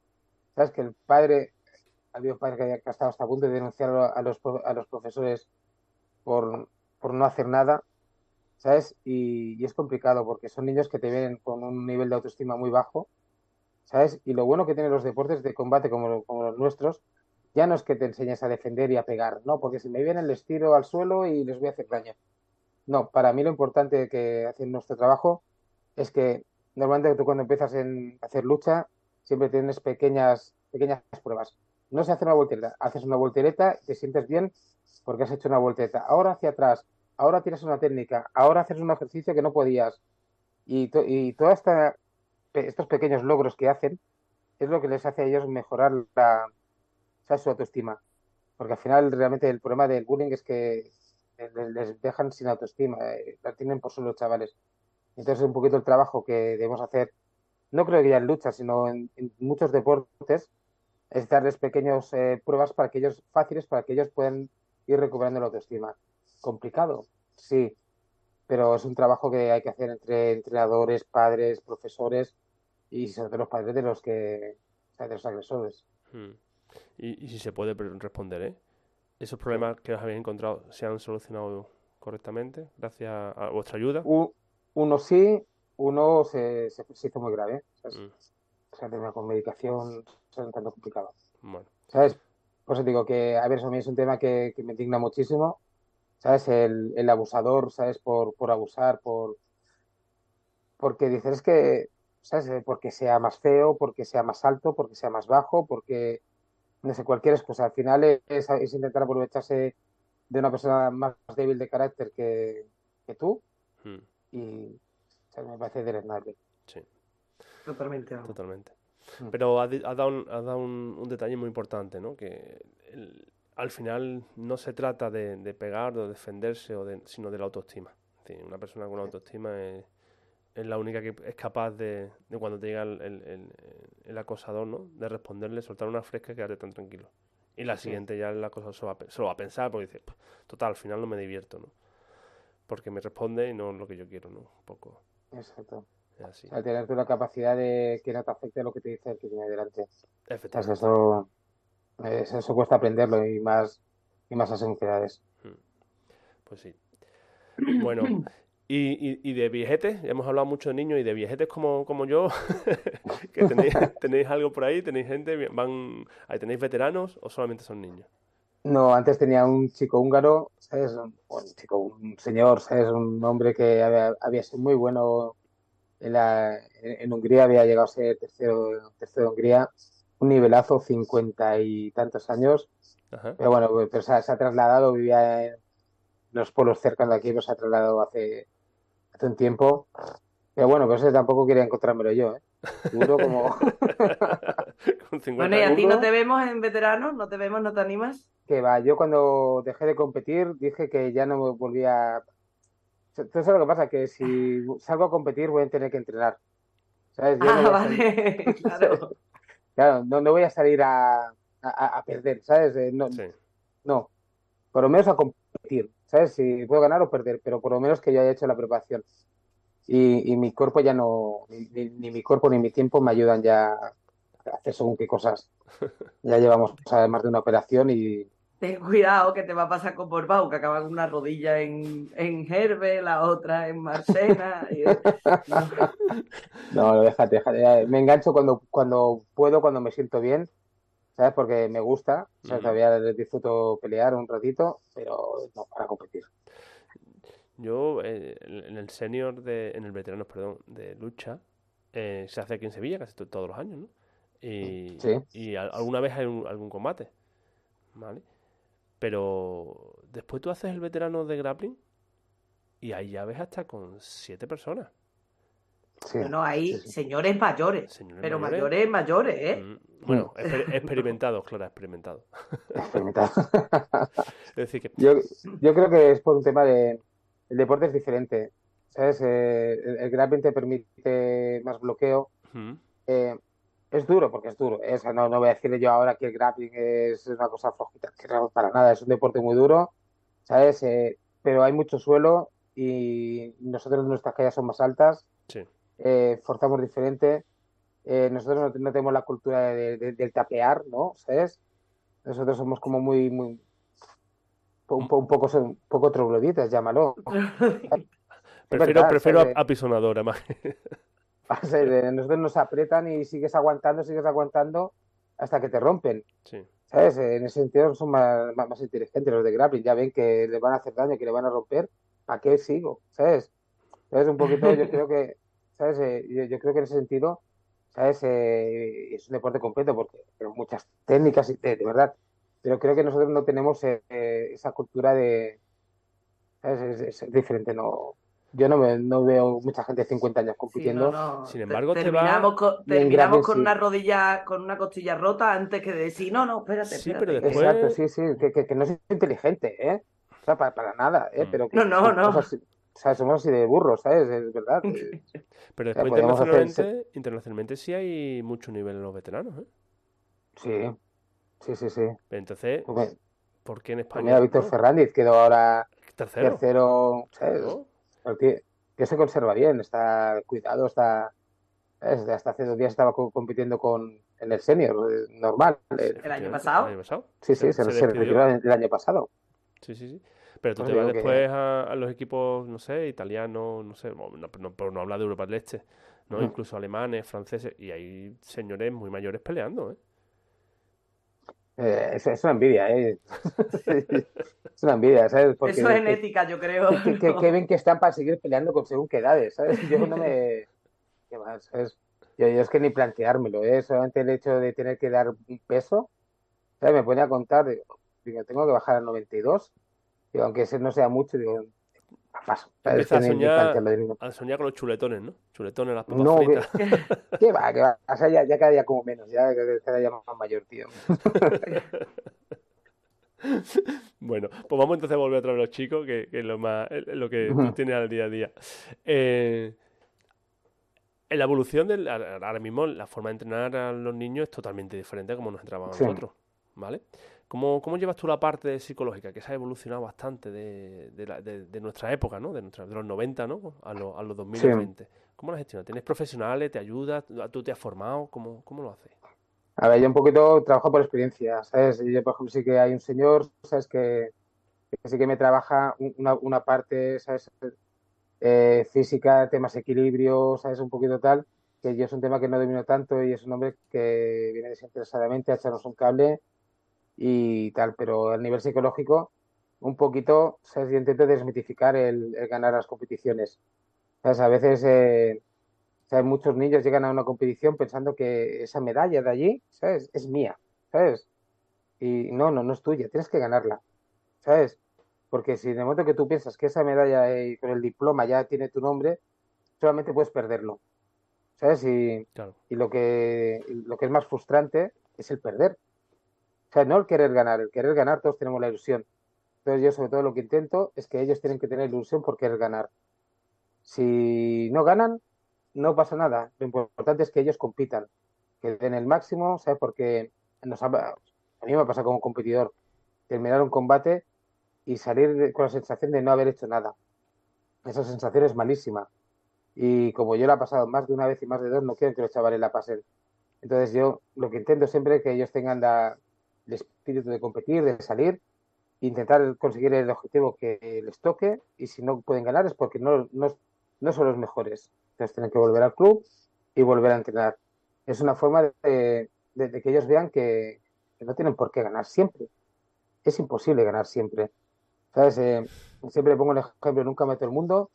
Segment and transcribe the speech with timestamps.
[0.54, 0.70] ¿Sabes?
[0.70, 1.54] Que el padre,
[2.12, 4.86] ha habido padres que ha estado hasta a punto de denunciar a los, a los
[4.86, 5.48] profesores
[6.22, 6.68] por,
[7.00, 7.82] por no hacer nada,
[8.62, 8.94] ¿sabes?
[9.04, 12.56] Y, y es complicado porque son niños que te ven con un nivel de autoestima
[12.56, 13.08] muy bajo,
[13.82, 14.20] ¿sabes?
[14.24, 17.02] Y lo bueno que tienen los deportes de combate como, como los nuestros,
[17.54, 19.58] ya no es que te enseñes a defender y a pegar, ¿no?
[19.58, 22.12] Porque si me vienen les tiro al suelo y les voy a hacer daño.
[22.86, 25.42] No, para mí lo importante que hace nuestro trabajo
[25.96, 26.44] es que
[26.76, 28.86] normalmente tú cuando empiezas en hacer lucha
[29.24, 31.56] siempre tienes pequeñas, pequeñas pruebas.
[31.90, 34.52] No se hace una voltereta, haces una voltereta, te sientes bien
[35.04, 35.98] porque has hecho una voltereta.
[36.06, 36.86] Ahora hacia atrás,
[37.22, 40.00] ahora tienes una técnica, ahora haces un ejercicio que no podías.
[40.66, 41.60] Y, to- y todos
[42.54, 44.00] estos pequeños logros que hacen
[44.58, 46.46] es lo que les hace a ellos mejorar la,
[47.38, 48.00] su autoestima.
[48.56, 50.90] Porque al final realmente el problema del bullying es que
[51.74, 54.56] les, dejan sin autoestima, eh, la tienen por solo chavales.
[55.16, 57.12] Entonces un poquito el trabajo que debemos hacer,
[57.72, 60.50] no creo que ya en lucha, sino en, muchos deportes,
[61.10, 62.10] es darles pequeñas
[62.44, 64.50] pruebas para que ellos, fáciles para que ellos puedan
[64.86, 65.96] ir recuperando la autoestima.
[66.42, 67.06] ¿Complicado?
[67.36, 67.74] Sí,
[68.46, 72.36] pero es un trabajo que hay que hacer entre entrenadores, padres, profesores
[72.90, 74.58] y sobre todo los padres de los que,
[74.98, 75.86] de los agresores.
[76.12, 76.30] mm.
[76.98, 78.56] Y, y si se puede responder, ¿eh?
[79.18, 84.02] ¿Esos problemas que os habéis encontrado se han solucionado correctamente gracias a vuestra ayuda?
[84.74, 85.42] Uno sí,
[85.76, 87.98] uno se, se, se hizo muy grave, ¿sabes?
[87.98, 88.10] Mm,
[88.72, 91.12] O sea, tema con medicación, es un tanto complicado.
[91.40, 92.18] Bueno, ¿Sabes?
[92.64, 94.72] Por eso digo que, a ver, eso a mí es un tema que, que me
[94.72, 95.60] indigna muchísimo.
[96.22, 96.48] ¿Sabes?
[96.48, 97.98] El, el abusador, ¿sabes?
[97.98, 99.36] Por, por abusar, por...
[100.76, 101.88] Porque dices es que,
[102.20, 102.48] ¿sabes?
[102.48, 106.22] Eh, Porque sea más feo, porque sea más alto, porque sea más bajo, porque,
[106.82, 107.66] no sé, cualquier excusa.
[107.66, 109.76] Al final es, es intentar aprovecharse
[110.28, 112.68] de una persona más débil de carácter que,
[113.06, 113.42] que tú
[113.84, 114.80] mm, y,
[115.30, 115.50] ¿sabes?
[115.50, 116.36] Me parece deleznable.
[116.66, 116.80] sí.
[117.64, 118.16] Totalmente.
[118.26, 118.72] Totalmente.
[119.18, 119.30] Mm.
[119.30, 122.16] Pero has dado, un, has dado un, un detalle muy importante, ¿no?
[122.16, 122.60] Que
[122.92, 123.31] el-
[123.62, 127.44] al final no se trata de, de pegar, de defenderse, o de- sino de la
[127.44, 127.94] autoestima.
[128.44, 129.84] Una persona con autoestima es,
[130.54, 133.52] es la única que es capaz de, de cuando te llega el, el- el-
[134.04, 134.88] el acosador, ¿no?
[134.94, 137.08] De responderle, soltar una fresca y quedarte tan tranquilo.
[137.56, 137.84] Y la Sí.
[137.84, 140.00] siguiente ya el acosador se lo va a, se lo va a pensar porque dice,
[140.04, 140.16] "Pues,
[140.48, 141.68] total, al final no me divierto, ¿no?
[142.66, 144.40] Porque me responde y no es lo que yo quiero, ¿no?
[144.40, 145.02] Un poco.
[145.30, 145.84] Exacto.
[146.24, 146.46] Así.
[146.48, 149.10] O sea, tener tú la capacidad de que no te afecte lo que te dice
[149.12, 149.84] el que tiene delante.
[149.84, 150.72] Pues Efectivamente.
[150.74, 151.28] eso,
[152.04, 153.82] es- eso cuesta aprenderlo y más,
[154.28, 155.22] y más qué edades.
[156.44, 156.74] Pues sí.
[157.76, 158.12] Bueno,
[158.68, 162.06] y, y, y de viejetes, hemos hablado mucho de niños y de viejetes como, como
[162.06, 162.28] yo,
[163.32, 167.80] que tenéis, tenéis algo por ahí, tenéis gente, van, ahí tenéis veteranos o solamente son
[167.80, 168.06] niños.
[168.64, 170.92] No, antes tenía un chico húngaro, ¿sabes?
[170.92, 172.86] Un, un chico, un señor, ¿sabes?
[172.90, 175.36] Un hombre que había, había sido muy bueno
[176.00, 179.70] en, la, en, en Hungría, había llegado a ser tercero, tercero de Hungría,
[180.22, 182.70] un nivelazo, cincuenta y tantos años,
[183.10, 183.34] Ajá.
[183.36, 185.56] pero bueno, pero se ha, se ha trasladado, vivía en
[186.32, 188.48] los pueblos cercanos de aquí, pero se ha trasladado hace,
[189.12, 189.88] hace un tiempo.
[190.54, 192.42] Pero bueno, pues ese tampoco quería encontrármelo yo, ¿eh?
[192.92, 193.56] Duro como
[195.10, 197.14] Con 50 Bueno, ¿y a ti no te vemos en veteranos?
[197.14, 197.60] ¿No te vemos?
[197.62, 198.28] ¿No te animas?
[198.46, 198.80] que va.
[198.80, 202.22] Yo cuando dejé de competir dije que ya no me volvía.
[203.16, 203.88] Entonces, lo que pasa?
[203.88, 206.38] Que si salgo a competir voy a tener que entrenar.
[207.12, 207.38] ¿Sabes?
[207.38, 209.16] Yo Ah, vale, claro.
[209.74, 211.28] Claro, no, no voy a salir a,
[211.62, 212.76] a- a perder, ¿sabes?
[212.76, 213.22] Eh, No, Sí.
[213.84, 214.10] no.
[214.70, 216.34] Por lo menos a competir, ¿sabes?
[216.34, 219.04] Si puedo ganar o perder, pero por lo menos que yo haya hecho la preparación.
[219.86, 223.72] Y, y mi cuerpo ya no, ni, mi cuerpo ni mi tiempo me ayudan ya
[223.74, 223.92] a
[224.54, 225.50] hacer según qué cosas.
[226.24, 227.08] Ya llevamos ¿sabes?
[227.10, 228.28] más de una operación y
[228.62, 232.08] Ten cuidado que te va a pasar con Borbao, que acaba con una rodilla en,
[232.14, 234.68] en Herbe, la otra en Marsena.
[234.70, 234.84] y-
[236.72, 237.86] No, déjate, déjate.
[237.88, 240.48] Me engancho cuando, cuando puedo, cuando me siento bien,
[241.16, 241.32] ¿sabes?
[241.34, 242.62] Porque me gusta, ¿sabes?
[242.62, 246.22] Todavía disfruto pelear un ratito, pero no para competir.
[247.56, 251.40] Yo eh, en el senior de, en el veterano, perdón, de lucha,
[251.92, 253.88] eh, se hace aquí en Sevilla casi to- todos los años, ¿no?
[254.40, 255.18] Y, Sí.
[255.32, 257.08] y al- alguna vez hay un- algún combate,
[257.94, 258.22] ¿vale?
[259.02, 261.76] Pero después tú haces el veterano de grappling
[262.80, 264.90] y ahí ya ves hasta con siete personas.
[266.06, 266.18] Sí.
[266.18, 266.88] Bueno, hay Sí, sí.
[266.92, 268.62] señores mayores, Señores pero mayores.
[268.62, 269.56] mayores, mayores, ¿eh?
[269.56, 272.22] Mm, Bueno, exper- experimentados, claro, experimentados.
[274.50, 275.14] Es decir, que Yo,
[275.60, 277.00] yo creo que es por un tema de...
[277.48, 278.52] El deporte es diferente,
[278.90, 279.20] ¿sabes?
[279.20, 282.30] Eh, el, el grappling te permite más bloqueo.
[282.52, 282.72] mm,
[283.08, 283.36] Eh,
[283.92, 284.80] es duro, porque es duro.
[284.98, 288.10] sea, no, no voy a decirle yo ahora que el grappling es una cosa flojita,
[288.18, 289.92] que no, para nada, es un deporte muy duro,
[290.44, 290.82] ¿sabes?
[290.82, 295.66] Eh, pero hay mucho suelo y nosotros nuestras calles son más altas, sí,
[295.98, 297.44] eh, forzamos diferente.
[298.04, 301.12] Eh, nosotros no, no tenemos la cultura de- de- del tapear, ¿no?
[301.16, 301.60] ¿Sabes?
[302.24, 303.60] Nosotros somos como muy, muy
[304.88, 307.14] un, po- un poco, un poco trogloditas, llámalo.
[308.68, 310.42] prefiero, verdad, prefiero apisonadora más
[311.62, 314.94] O sea, de- nosotros nos apretan y sigues aguantando, sigues aguantando
[315.38, 316.24] hasta que te rompen.
[316.44, 317.16] Sí, ¿Sabes?
[317.18, 319.82] En ese sentido son más, más, más inteligentes los de grappling.
[319.82, 321.90] Ya ven que le van a hacer daño, que le van a romper.
[322.26, 323.02] ¿A qué sigo?
[323.10, 323.52] ¿Sabes?
[324.10, 324.28] ¿Sabes?
[324.28, 325.36] Un poquito, yo creo que,
[325.78, 325.98] ¿sabes?
[326.00, 327.42] Eh, yo, yo creo que en ese sentido,
[327.90, 328.22] ¿sabes?
[328.24, 332.14] Eh, es un deporte completo porque pero muchas técnicas, y- de, de verdad.
[332.62, 335.60] Pero creo que nosotros no tenemos eh, eh, esa cultura de,
[336.62, 337.00] ¿sabes?
[337.00, 338.16] Es, es diferente, no.
[338.54, 341.10] Yo no, me, no veo mucha gente de 50 años Sí, compitiendo.
[341.10, 341.46] no, no.
[341.46, 343.60] Sin embargo, te va- terminamos con, Y en terminamos con sí.
[343.60, 347.26] una rodilla, con una costilla rota antes que decir, no, no, espérate, Sí, espérate.
[347.26, 350.02] pero después- Exacto, sí, sí, que, que, que no es inteligente, ¿eh?
[350.42, 351.44] O sea, para, para nada, ¿eh?
[351.46, 351.50] Mm.
[351.50, 352.28] Pero que No, no, no.
[352.38, 352.42] o
[352.94, 354.28] sea, somos así de burros, ¿sabes?
[354.28, 354.82] Es verdad.
[355.74, 359.64] pero después internacionalmente, internacionalmente sí hay mucho nivel en los veteranos, ¿eh?
[360.56, 360.70] Sí,
[361.60, 362.00] sí, sí, sí.
[362.28, 363.16] Pero Entonces, Pues
[363.62, 364.24] ¿por qué en pues España?
[364.24, 364.64] mira, Víctor?
[364.64, 367.62] Fernández quedó ahora Tercero, tercero, ¿sabes?
[367.62, 367.86] ¿no?
[368.24, 368.36] El
[368.96, 371.32] que se conserva bien, está cuidado, está...
[372.00, 375.78] Hasta hace dos días estaba co- compitiendo con, en el senior, eh, normal.
[375.90, 376.86] eh, Efectivamente, pasado?
[376.86, 377.28] El año pasado.
[377.42, 378.18] Sí, sí, se, se se despidió.
[378.18, 379.30] retiró el, el año pasado.
[379.80, 380.22] Sí, sí, sí.
[380.60, 383.94] Pero tú Pues te vas que- después a, a los equipos, no sé, italianos, no
[383.94, 385.82] sé, bueno, no, no- por no hablar de Europa del Este,
[386.28, 386.42] ¿no?
[386.42, 389.96] Incluso alemanes, franceses, y hay señores muy mayores peleando, ¿eh?
[391.78, 393.18] Eh, es, es una envidia, ¿eh?
[394.74, 395.56] Es una envidia, ¿sabes?
[395.56, 396.88] Porque Eso es que- genética, yo creo.
[397.04, 397.40] que, que, ¿no?
[397.40, 399.78] que ven que están para seguir peleando con según qué edades, ¿sabes?
[399.88, 400.66] Yo no me...
[401.28, 401.64] ¿Qué más?
[401.66, 401.96] ¿sabes?
[402.38, 403.82] Yo, yo es que ni planteármelo, ¿eh?
[403.82, 406.10] Solamente el hecho de tener que dar un peso,
[406.80, 406.94] ¿sabes?
[406.94, 407.84] Me ponía a contar, digo,
[408.24, 409.72] digo, tengo que bajar a 92,
[410.32, 411.64] digo, aunque ese no sea mucho, digo,
[412.46, 412.70] paso.
[412.82, 413.10] ¿sabes?
[413.12, 415.34] A Que soñar- A soñar con los chuletones, ¿no?
[415.52, 416.68] Chuletones, las papas No, que- fritas.
[417.40, 417.72] ¿Qué va?
[417.72, 417.98] ¿Qué va?
[418.08, 420.86] O sea, ya, ya cada día como menos, ya cada día más mayor, tío.
[424.20, 426.58] Bueno, pues vamos entonces a volver otra vez a los chicos, que, que es lo
[426.58, 428.52] más, lo que tú tienes al día a día.
[429.04, 429.74] Eh,
[431.28, 434.96] en la evolución del, ahora mismo la forma de entrenar a los niños es totalmente
[434.96, 436.04] diferente a como nos entrenamos Sí.
[436.04, 436.30] nosotros,
[436.76, 437.00] ¿vale?
[437.52, 439.30] ¿Cómo, ¿Cómo, llevas tú la parte psicológica?
[439.30, 442.50] Que se ha evolucionado bastante de, de, nuestra época, ¿no?
[442.54, 443.74] De, nuestra, de los 90, ¿no?
[443.82, 445.06] A, a los 2020.
[445.36, 445.84] ¿Cómo la gestionas?
[445.84, 446.70] ¿Tienes profesionales?
[446.70, 447.24] ¿Te ayudas?
[447.50, 448.28] ¿Tú te has formado?
[448.28, 449.12] ¿Cómo, cómo lo haces?
[449.76, 452.02] A ver, yo un poquito trabajo por experiencia, ¿sabes?
[452.02, 453.86] Yo, por ejemplo, sí que hay un señor, ¿sabes?
[453.86, 454.30] Que,
[455.04, 457.50] sí que me trabaja una, una parte, ¿sabes?
[458.40, 460.80] Eh, física, temas equilibrio, ¿sabes?
[460.80, 461.44] Un poquito tal,
[461.82, 464.70] que yo es un tema que no domino tanto y es un hombre que viene
[464.70, 466.40] desinteresadamente a echarnos un cable
[467.16, 469.32] y tal, pero a nivel psicológico,
[469.80, 470.90] un poquito, ¿sabes?
[470.90, 473.58] Yo intento desmitificar el, ganar las competiciones.
[474.22, 474.40] ¿Sabes?
[474.40, 475.42] A veces, eh,
[476.06, 476.24] ¿sabes?
[476.24, 480.08] Muchos niños llegan a una competición pensando que esa medalla de allí, ¿sabes?
[480.12, 480.58] Es mía,
[480.90, 481.26] ¿sabes?
[481.98, 483.82] Y no, no, no es tuya, tienes que ganarla,
[484.40, 484.78] ¿sabes?
[485.30, 488.24] Porque si en el momento que tú piensas que esa medalla eh, con el diploma
[488.26, 489.18] ya tiene tu nombre,
[489.80, 490.80] solamente puedes perderlo,
[491.56, 491.82] ¿sabes?
[491.84, 492.28] Y,
[492.68, 495.76] y lo, que, lo que es más frustrante es el perder,
[496.72, 499.04] o sea, no el querer ganar, el querer ganar todos tenemos la ilusión.
[499.58, 502.38] Entonces yo sobre todo lo que intento es que ellos tienen que tener ilusión por
[502.38, 502.88] querer ganar.
[503.82, 505.20] Si no ganan,
[505.74, 506.50] no pasa nada.
[506.58, 508.06] Lo importante es que ellos compitan,
[508.62, 509.78] que den el máximo, ¿sabes?
[509.78, 510.88] Porque nos a
[511.66, 512.72] mí me pasa como competidor
[513.26, 514.24] terminar un combate
[514.86, 516.94] y salir con la sensación de no haber hecho nada.
[517.84, 519.10] Esa sensación es malísima.
[519.74, 521.96] Y como yo la he pasado más de una vez y más de dos, no
[521.96, 523.02] quiero que los chavales la pasen.
[523.60, 526.16] Entonces yo lo que intento siempre es que ellos tengan la,
[526.66, 528.40] el espíritu de competir, de salir,
[529.00, 533.28] intentar conseguir el objetivo que les toque y si no pueden ganar es porque no,
[533.32, 534.90] no, son los mejores.
[535.12, 536.24] Entonces tienen que volver al club
[536.74, 537.56] y volver a entrenar.
[538.06, 540.80] Es una forma de, que ellos vean que,
[541.20, 542.48] no tienen por qué ganar siempre.
[543.24, 544.50] Es imposible ganar siempre.
[545.14, 545.38] ¿Sabes?
[545.38, 545.66] Eh,
[546.08, 547.90] siempre pongo el ejemplo, nunca meto el mundo.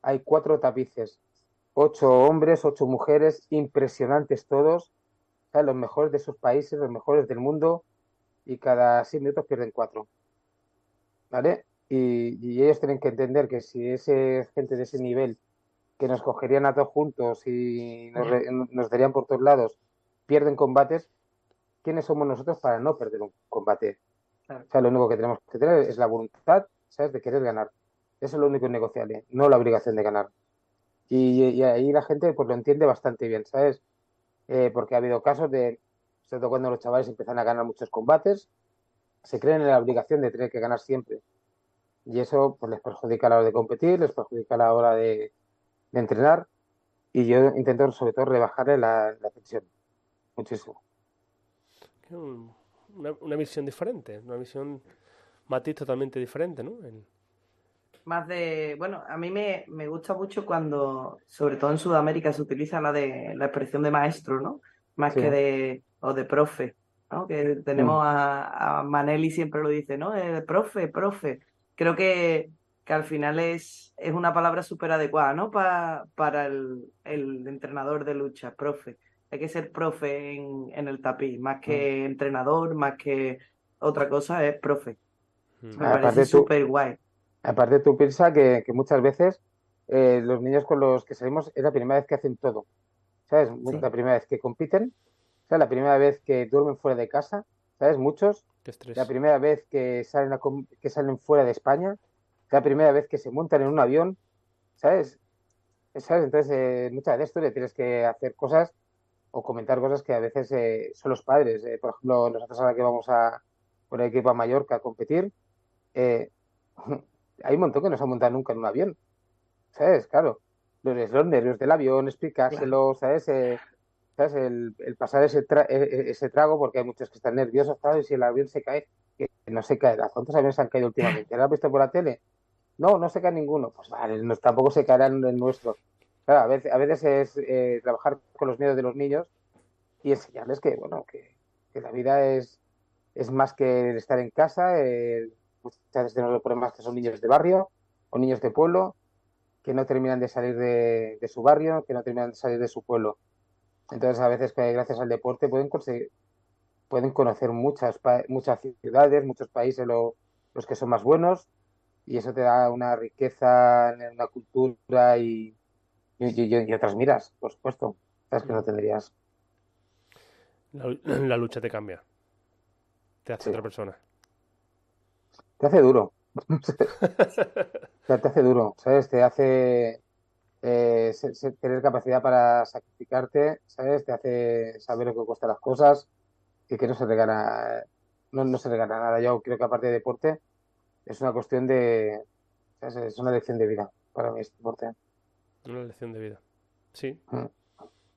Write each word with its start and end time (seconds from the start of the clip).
Hay 0.00 0.20
cuatro 0.20 0.58
tapices, 0.58 1.20
ocho 1.74 2.10
hombres, 2.10 2.64
ocho 2.64 2.86
mujeres, 2.86 3.46
impresionantes 3.50 4.46
todos, 4.46 4.92
los 5.52 5.74
mejores 5.74 6.12
de 6.12 6.18
sus 6.18 6.36
países, 6.36 6.78
los 6.78 6.90
mejores 6.90 7.28
del 7.28 7.38
mundo, 7.38 7.84
y 8.44 8.58
cada 8.58 9.04
seis 9.04 9.22
minutos 9.22 9.46
pierden 9.46 9.70
cuatro. 9.70 10.08
¿Vale? 11.30 11.64
Y, 11.88 12.62
ellos 12.62 12.80
tienen 12.80 12.98
que 12.98 13.08
entender 13.08 13.48
que 13.48 13.60
si 13.60 13.90
ese 13.90 14.48
gente 14.54 14.76
de 14.76 14.84
ese 14.84 14.98
nivel 14.98 15.38
que 15.98 16.08
nos 16.08 16.22
cogerían 16.22 16.66
a 16.66 16.74
todos 16.74 16.88
juntos 16.88 17.46
y 17.46 18.10
nos, 18.70 18.90
darían 18.90 19.12
por 19.12 19.26
todos 19.26 19.42
lados 19.42 19.78
pierden 20.26 20.56
combates, 20.56 21.10
¿quiénes 21.82 22.06
somos 22.06 22.26
nosotros 22.26 22.58
para 22.60 22.80
no 22.80 22.96
perder 22.96 23.22
un 23.22 23.32
combate? 23.48 23.98
O 24.48 24.70
sea, 24.70 24.80
lo 24.80 24.88
único 24.88 25.08
que 25.08 25.16
tenemos 25.16 25.38
que 25.50 25.58
tener 25.58 25.80
es 25.80 25.98
la 25.98 26.06
voluntad, 26.06 26.66
¿sabes?, 26.88 27.12
de 27.12 27.20
querer 27.20 27.42
ganar. 27.42 27.70
Eso 28.20 28.36
es 28.36 28.40
lo 28.40 28.46
único 28.46 28.68
negociable, 28.68 29.24
no 29.30 29.48
la 29.48 29.58
obligación 29.58 29.96
de 29.96 30.02
ganar. 30.02 30.30
Y, 31.08 31.62
ahí 31.62 31.92
la 31.92 32.02
gente 32.02 32.32
pues 32.32 32.48
lo 32.48 32.54
entiende 32.54 32.86
bastante 32.86 33.28
bien, 33.28 33.44
¿sabes? 33.44 33.82
Eh, 34.48 34.70
porque 34.72 34.94
ha 34.94 34.98
habido 34.98 35.22
casos 35.22 35.50
de 35.50 35.78
sobre 36.32 36.40
todo 36.40 36.48
cuando 36.48 36.70
los 36.70 36.78
chavales 36.78 37.08
empiezan 37.08 37.38
a 37.38 37.44
ganar 37.44 37.66
muchos 37.66 37.90
combates, 37.90 38.48
se 39.22 39.38
creen 39.38 39.60
en 39.60 39.66
la 39.66 39.78
obligación 39.78 40.22
de 40.22 40.30
tener 40.30 40.50
que 40.50 40.60
ganar 40.60 40.80
siempre. 40.80 41.20
Y 42.06 42.20
eso 42.20 42.56
pues, 42.58 42.70
les 42.70 42.80
perjudica 42.80 43.26
a 43.26 43.30
la 43.30 43.36
hora 43.36 43.44
de 43.44 43.52
competir, 43.52 44.00
les 44.00 44.12
perjudica 44.12 44.54
a 44.54 44.58
la 44.58 44.72
hora 44.72 44.94
de, 44.94 45.30
entrenar. 45.92 46.46
Y 47.12 47.26
yo 47.26 47.48
intento 47.54 47.92
sobre 47.92 48.14
todo 48.14 48.24
rebajarle 48.24 48.78
la, 48.78 49.14
tensión. 49.34 49.62
Muchísimo. 50.34 50.82
Una, 52.08 53.12
una, 53.20 53.36
visión 53.36 53.66
diferente, 53.66 54.18
una 54.20 54.36
visión 54.36 54.82
matiz 55.48 55.74
totalmente 55.74 56.18
diferente, 56.18 56.62
¿no? 56.62 56.78
Más 58.06 58.26
de, 58.26 58.74
bueno, 58.78 59.04
a 59.06 59.18
mí 59.18 59.30
me, 59.30 59.66
me, 59.68 59.86
gusta 59.86 60.14
mucho 60.14 60.46
cuando, 60.46 61.18
sobre 61.26 61.56
todo 61.56 61.72
en 61.72 61.78
Sudamérica, 61.78 62.32
se 62.32 62.40
utiliza 62.40 62.80
la 62.80 62.90
de 62.90 63.34
la 63.36 63.44
expresión 63.44 63.82
de 63.82 63.90
maestro, 63.90 64.40
¿no? 64.40 64.62
Más 64.96 65.14
que 65.14 65.30
de 65.30 65.82
o 66.00 66.12
de 66.12 66.24
profe, 66.24 66.74
¿no? 67.10 67.26
Que 67.26 67.56
tenemos 67.64 68.02
mm. 68.02 68.06
a, 68.06 68.80
a, 68.80 68.82
Maneli 68.82 69.30
siempre 69.30 69.62
lo 69.62 69.68
dice, 69.68 69.96
¿no? 69.96 70.14
El 70.14 70.44
profe, 70.44 70.88
profe. 70.88 71.40
Creo 71.74 71.96
que, 71.96 72.50
que 72.84 72.92
al 72.92 73.04
final 73.04 73.38
es, 73.38 73.94
es 73.96 74.12
una 74.12 74.34
palabra 74.34 74.62
súper 74.62 74.92
adecuada, 74.92 75.32
¿no? 75.32 75.50
para 75.50 76.04
para 76.14 76.46
el, 76.46 76.84
el, 77.04 77.46
entrenador 77.46 78.04
de 78.04 78.14
lucha, 78.14 78.54
profe. 78.54 78.98
Hay 79.30 79.38
que 79.38 79.48
ser 79.48 79.72
profe 79.72 80.34
en, 80.34 80.70
en 80.74 80.88
el 80.88 81.00
tapiz, 81.00 81.40
más 81.40 81.60
que 81.60 82.02
mm. 82.02 82.06
entrenador, 82.06 82.74
más 82.74 82.96
que 82.98 83.38
otra 83.78 84.08
cosa, 84.08 84.44
es 84.46 84.58
profe. 84.58 84.98
Mm. 85.62 85.68
Me 85.68 85.76
parece 85.76 86.26
súper 86.26 86.66
guay. 86.66 86.96
Aparte, 87.42 87.80
tú 87.80 87.96
piensas 87.96 88.32
que, 88.32 88.62
que 88.64 88.72
muchas 88.72 89.02
veces 89.02 89.40
eh, 89.88 90.20
los 90.22 90.40
niños 90.40 90.64
con 90.64 90.80
los 90.80 91.04
que 91.04 91.14
salimos 91.14 91.50
es 91.54 91.62
la 91.62 91.72
primera 91.72 92.00
vez 92.00 92.06
que 92.06 92.14
hacen 92.14 92.36
todo. 92.36 92.66
¿Sabes? 93.32 93.48
La 93.80 93.90
primera 93.90 94.12
vez 94.12 94.26
que 94.26 94.38
compiten 94.38 94.92
la 95.58 95.68
primera 95.68 95.98
vez 95.98 96.20
que 96.20 96.46
duermen 96.46 96.76
fuera 96.76 96.96
de 96.96 97.08
casa, 97.08 97.44
¿sabes? 97.78 97.98
Muchos. 97.98 98.46
La 98.94 99.06
primera 99.06 99.38
vez 99.38 99.64
que 99.70 100.04
salen, 100.04 100.38
que 100.80 100.90
salen 100.90 101.18
fuera 101.18 101.44
de 101.44 101.50
España. 101.50 101.96
La 102.50 102.62
primera 102.62 102.92
vez 102.92 103.08
que 103.08 103.18
se 103.18 103.30
montan 103.30 103.62
en 103.62 103.68
un 103.68 103.78
avión, 103.78 104.16
¿sabes? 104.76 105.18
¿Sabes? 105.96 106.24
Entonces, 106.24 106.52
eh, 106.52 106.90
muchas 106.92 107.18
veces 107.18 107.32
tú 107.32 107.40
le 107.40 107.50
tienes 107.50 107.72
que 107.74 108.04
hacer 108.04 108.34
cosas 108.34 108.72
o 109.30 109.42
comentar 109.42 109.80
cosas 109.80 110.02
que 110.02 110.12
a 110.12 110.20
veces 110.20 110.52
eh, 110.52 110.92
son 110.94 111.10
los 111.10 111.22
padres. 111.22 111.64
Eh, 111.64 111.78
por 111.78 111.90
ejemplo, 111.90 112.30
nosotros 112.30 112.60
ahora 112.60 112.74
que 112.74 112.82
vamos 112.82 113.08
a 113.08 113.42
con 113.88 114.00
el 114.00 114.08
equipo 114.08 114.30
a 114.30 114.34
Mallorca 114.34 114.76
a 114.76 114.80
competir, 114.80 115.30
hay 115.94 117.54
un 117.54 117.60
montón 117.60 117.82
que 117.82 117.90
no 117.90 117.96
se 117.96 118.02
han 118.02 118.08
montado 118.08 118.32
nunca 118.32 118.52
en 118.52 118.58
un 118.58 118.66
avión. 118.66 118.96
¿Sabes? 119.72 120.06
Claro. 120.06 120.40
Los, 120.82 121.10
los 121.10 121.26
nervios 121.26 121.58
del 121.58 121.70
avión, 121.70 122.08
explicárselo, 122.08 122.94
¿sabes? 122.94 123.28
El, 123.28 124.74
pasar 124.98 125.24
ese, 125.24 125.40
e, 125.40 125.74
e, 125.76 126.10
ese 126.10 126.28
trago, 126.28 126.58
porque 126.58 126.78
hay 126.78 126.84
muchos 126.84 127.08
que 127.08 127.16
están 127.16 127.36
nerviosos, 127.36 127.78
¿sabes? 127.80 128.04
Y 128.04 128.08
si 128.08 128.14
el 128.14 128.22
avión 128.22 128.48
se 128.48 128.62
cae, 128.62 128.88
que 129.16 129.28
no 129.46 129.62
se 129.62 129.78
caerá. 129.78 130.08
¿Cuántos 130.08 130.34
aviones 130.34 130.58
han 130.58 130.68
caído 130.68 130.88
últimamente? 130.88 131.36
¿Lo 131.36 131.44
has 131.44 131.50
visto 131.50 131.70
por 131.70 131.80
la 131.80 131.90
tele? 131.90 132.20
No, 132.78 132.98
no 132.98 133.08
se 133.08 133.20
cae 133.20 133.32
ninguno. 133.32 133.70
Pues 133.70 133.88
vale, 133.88 134.22
no, 134.22 134.36
tampoco 134.36 134.70
se 134.70 134.84
caerá 134.84 135.06
en 135.06 135.24
el 135.24 135.36
nuestro. 135.36 135.76
Claro, 136.24 136.40
a 136.40 136.46
veces, 136.46 136.72
a 136.72 136.78
veces 136.78 137.04
es 137.04 137.36
eh, 137.36 137.80
trabajar 137.82 138.18
con 138.36 138.48
los 138.48 138.58
miedos 138.58 138.76
de 138.76 138.82
los 138.82 138.94
niños 138.94 139.26
y 140.02 140.12
enseñarles 140.12 140.60
que, 140.60 140.76
bueno, 140.76 141.04
que, 141.04 141.32
la 141.74 141.90
vida 141.90 142.26
es, 142.26 142.60
es 143.14 143.30
más 143.30 143.54
que 143.54 143.96
estar 143.96 144.18
en 144.18 144.30
casa. 144.30 144.80
Eh, 144.80 145.28
muchas 145.62 145.80
veces 145.94 146.14
tenemos 146.14 146.34
los 146.34 146.42
problemas 146.42 146.72
que 146.72 146.82
son 146.82 146.94
niños 146.94 147.20
de 147.20 147.28
barrio 147.28 147.70
o 148.10 148.18
niños 148.18 148.40
de 148.40 148.50
pueblo 148.50 148.94
que 149.62 149.74
no 149.74 149.86
terminan 149.86 150.20
de 150.20 150.28
salir 150.28 150.56
de, 150.56 151.18
de 151.20 151.28
su 151.28 151.42
barrio, 151.42 151.84
que 151.86 151.94
no 151.94 152.02
terminan 152.02 152.30
de 152.30 152.36
salir 152.36 152.58
de 152.58 152.68
su 152.68 152.82
pueblo. 152.82 153.18
Entonces, 153.90 154.20
a 154.20 154.28
veces, 154.28 154.54
gracias 154.54 154.98
al 154.98 155.08
deporte, 155.08 155.48
pueden 155.48 155.68
conseguir, 155.68 156.10
pueden 156.88 157.10
conocer 157.10 157.50
muchas, 157.50 158.00
muchas 158.28 158.60
ciudades, 158.80 159.24
muchos 159.24 159.48
países, 159.48 159.86
los 159.86 160.66
que 160.66 160.74
son 160.74 160.88
más 160.88 161.02
buenos, 161.02 161.48
y 162.06 162.16
eso 162.16 162.32
te 162.32 162.40
da 162.40 162.70
una 162.70 162.96
riqueza 162.96 163.92
en 163.92 164.14
una 164.14 164.26
cultura 164.26 165.18
y, 165.18 165.56
y, 166.18 166.74
otras 166.74 166.96
miras, 166.96 167.34
por 167.38 167.52
supuesto, 167.52 167.96
que 168.30 168.52
no 168.52 168.64
tendrías. 168.64 169.12
La, 170.72 171.36
lucha 171.36 171.60
te 171.60 171.68
cambia, 171.68 172.02
te 173.24 173.34
hace 173.34 173.50
otra 173.50 173.62
persona. 173.62 173.96
Te 175.58 175.66
hace 175.66 175.80
duro. 175.80 176.12
te 178.06 178.28
hace 178.28 178.42
duro, 178.42 178.74
¿sabes? 178.78 179.08
Te 179.08 179.22
hace 179.22 180.02
eh, 180.62 181.12
tener 181.60 181.82
capacidad 181.82 182.22
para 182.22 182.64
sacrificarte, 182.64 183.60
¿sabes? 183.66 184.04
Te 184.04 184.12
hace 184.12 184.80
saber 184.80 185.08
lo 185.08 185.14
que 185.14 185.26
cuesta 185.26 185.46
las 185.46 185.60
cosas 185.60 186.08
y 186.68 186.76
que 186.76 186.86
no 186.86 186.94
se 186.94 187.06
te 187.06 187.14
gana 187.14 187.84
no, 188.32 188.44
no 188.44 188.58
se 188.58 188.68
gana 188.70 188.98
nada. 188.98 189.20
Yo 189.20 189.40
creo 189.42 189.58
que 189.58 189.64
aparte 189.64 189.86
de 189.86 189.92
deporte, 189.92 190.40
es 191.04 191.20
una 191.20 191.32
cuestión 191.32 191.66
de. 191.66 192.24
Es, 192.80 192.96
es 192.96 193.18
una 193.18 193.30
lección 193.30 193.58
de 193.58 193.66
vida 193.66 193.90
para 194.12 194.32
mí 194.32 194.40
este 194.40 194.56
deporte. 194.56 194.90
Una 195.66 195.84
lección 195.84 196.12
de 196.12 196.18
vida. 196.18 196.40
Sí. 196.92 197.20
Mm. 197.30 197.46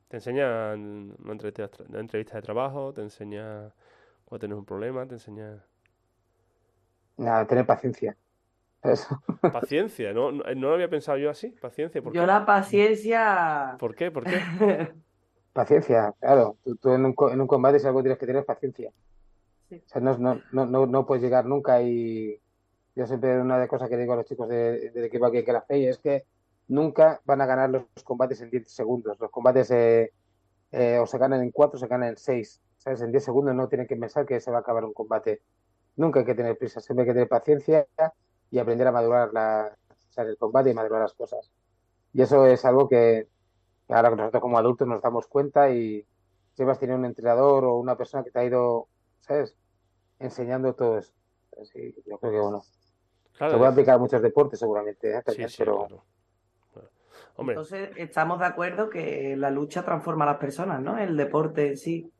Te 0.07 0.17
enseña 0.17 0.73
una 0.73 1.33
entrevista 1.33 2.35
de 2.35 2.41
trabajo, 2.41 2.93
te 2.93 3.01
enseña 3.01 3.73
cuando 4.23 4.39
tienes 4.39 4.57
un 4.57 4.65
problema, 4.65 5.05
te 5.07 5.15
enseña 5.15 5.65
Nada, 7.17 7.45
tener 7.47 7.65
paciencia. 7.65 8.15
¿sabes? 8.81 9.07
paciencia. 9.41 10.13
No, 10.13 10.31
no, 10.31 10.43
no 10.43 10.67
lo 10.69 10.73
había 10.75 10.89
pensado 10.89 11.17
yo 11.17 11.29
así. 11.29 11.49
Paciencia. 11.49 12.01
¿Por 12.01 12.13
Yo 12.13 12.21
qué? 12.21 12.27
la 12.27 12.45
paciencia. 12.45 13.75
¿Por 13.79 13.95
qué? 13.95 14.11
¿Por 14.11 14.23
qué? 14.25 14.39
Paciencia, 15.53 16.13
claro. 16.19 16.57
Tú, 16.63 16.75
tú 16.75 16.91
en, 16.91 17.05
un, 17.05 17.13
co- 17.13 17.31
en 17.31 17.39
un 17.39 17.47
combate 17.47 17.79
si 17.79 17.87
algo 17.87 18.01
tienes 18.01 18.19
que 18.19 18.25
tener 18.25 18.41
es 18.41 18.45
paciencia. 18.45 18.91
Sí. 19.69 19.81
O 19.85 19.87
sea, 19.89 20.01
no, 20.01 20.17
no, 20.17 20.41
no, 20.51 20.65
no, 20.65 20.85
no 20.85 21.05
puedes 21.05 21.23
llegar 21.23 21.45
nunca 21.45 21.81
y 21.81 22.39
yo 22.93 23.07
siempre 23.07 23.39
una 23.39 23.55
de 23.55 23.61
las 23.61 23.69
cosas 23.69 23.89
que 23.89 23.97
digo 23.97 24.13
a 24.13 24.17
los 24.17 24.25
chicos 24.25 24.49
de- 24.49 24.91
del 24.91 25.05
equipo 25.05 25.25
aquí 25.25 25.43
que 25.43 25.53
la 25.53 25.61
fe 25.61 25.87
es 25.89 25.97
que 25.97 26.25
nunca 26.67 27.21
van 27.25 27.39
a 27.41 27.45
ganar 27.45 27.69
los 27.69 27.83
combates 28.03 28.41
en 28.41 28.49
10 28.49 28.69
segundos. 28.69 29.17
Los 29.19 29.31
combates 29.31 29.71
eh, 29.71 30.11
eh, 30.73 30.99
o 30.99 31.07
se 31.07 31.17
ganan 31.17 31.41
en 31.41 31.51
4 31.51 31.77
o 31.77 31.79
se 31.79 31.87
ganan 31.87 32.09
en 32.09 32.17
6. 32.17 32.61
¿Sabes? 32.77 33.01
En 33.01 33.11
10 33.11 33.23
segundos 33.23 33.55
no 33.55 33.67
tienen 33.69 33.87
que 33.87 33.95
pensar 33.95 34.25
que 34.25 34.39
se 34.41 34.51
va 34.51 34.57
a 34.57 34.59
acabar 34.61 34.83
un 34.83 34.93
combate. 34.93 35.41
Nunca 35.97 36.19
hay 36.19 36.25
que 36.25 36.35
tener 36.35 36.57
prisa, 36.57 36.81
siempre 36.81 37.03
hay 37.03 37.07
que 37.07 37.13
tener 37.13 37.29
paciencia 37.29 37.87
y 38.51 38.59
aprender 38.59 38.87
a 38.87 38.91
madurar 38.91 39.31
la, 39.33 39.77
o 39.89 40.11
sea, 40.11 40.23
el 40.23 40.37
combate 40.37 40.71
y 40.71 40.73
madurar 40.73 41.01
las 41.01 41.13
cosas. 41.13 41.51
Y 42.13 42.21
eso 42.21 42.45
es 42.45 42.63
algo 42.65 42.87
que 42.87 43.27
ahora 43.89 44.09
que 44.09 44.15
nosotros 44.15 44.41
como 44.41 44.57
adultos 44.57 44.87
nos 44.87 45.01
damos 45.01 45.27
cuenta 45.27 45.69
y 45.69 46.05
siempre 46.53 46.71
has 46.71 46.79
tenido 46.79 46.97
un 46.97 47.05
entrenador 47.05 47.65
o 47.65 47.75
una 47.75 47.97
persona 47.97 48.23
que 48.23 48.31
te 48.31 48.39
ha 48.39 48.45
ido, 48.45 48.87
¿sabes? 49.19 49.55
Enseñando 50.19 50.73
todo 50.73 50.97
eso. 50.97 51.13
Así, 51.61 51.93
yo 52.05 52.17
creo 52.17 52.31
que 52.31 52.39
bueno. 52.39 52.61
Claro, 53.37 53.51
Se 53.51 53.57
puede 53.57 53.71
aplicar 53.71 53.95
a 53.95 53.97
muchos 53.97 54.21
deportes 54.21 54.59
seguramente, 54.59 55.11
¿eh? 55.11 55.17
sí, 55.17 55.23
También, 55.25 55.49
sí, 55.49 55.55
pero 55.57 55.77
claro. 55.79 56.03
Claro. 56.73 56.89
Hombre, 57.35 57.53
Entonces, 57.55 57.89
estamos 57.97 58.39
de 58.39 58.45
acuerdo 58.45 58.89
que 58.89 59.35
la 59.37 59.51
lucha 59.51 59.83
transforma 59.83 60.23
a 60.23 60.27
las 60.27 60.37
personas, 60.37 60.81
¿no? 60.81 60.97
El 60.97 61.17
deporte 61.17 61.67
en 61.67 61.77
sí. 61.77 62.11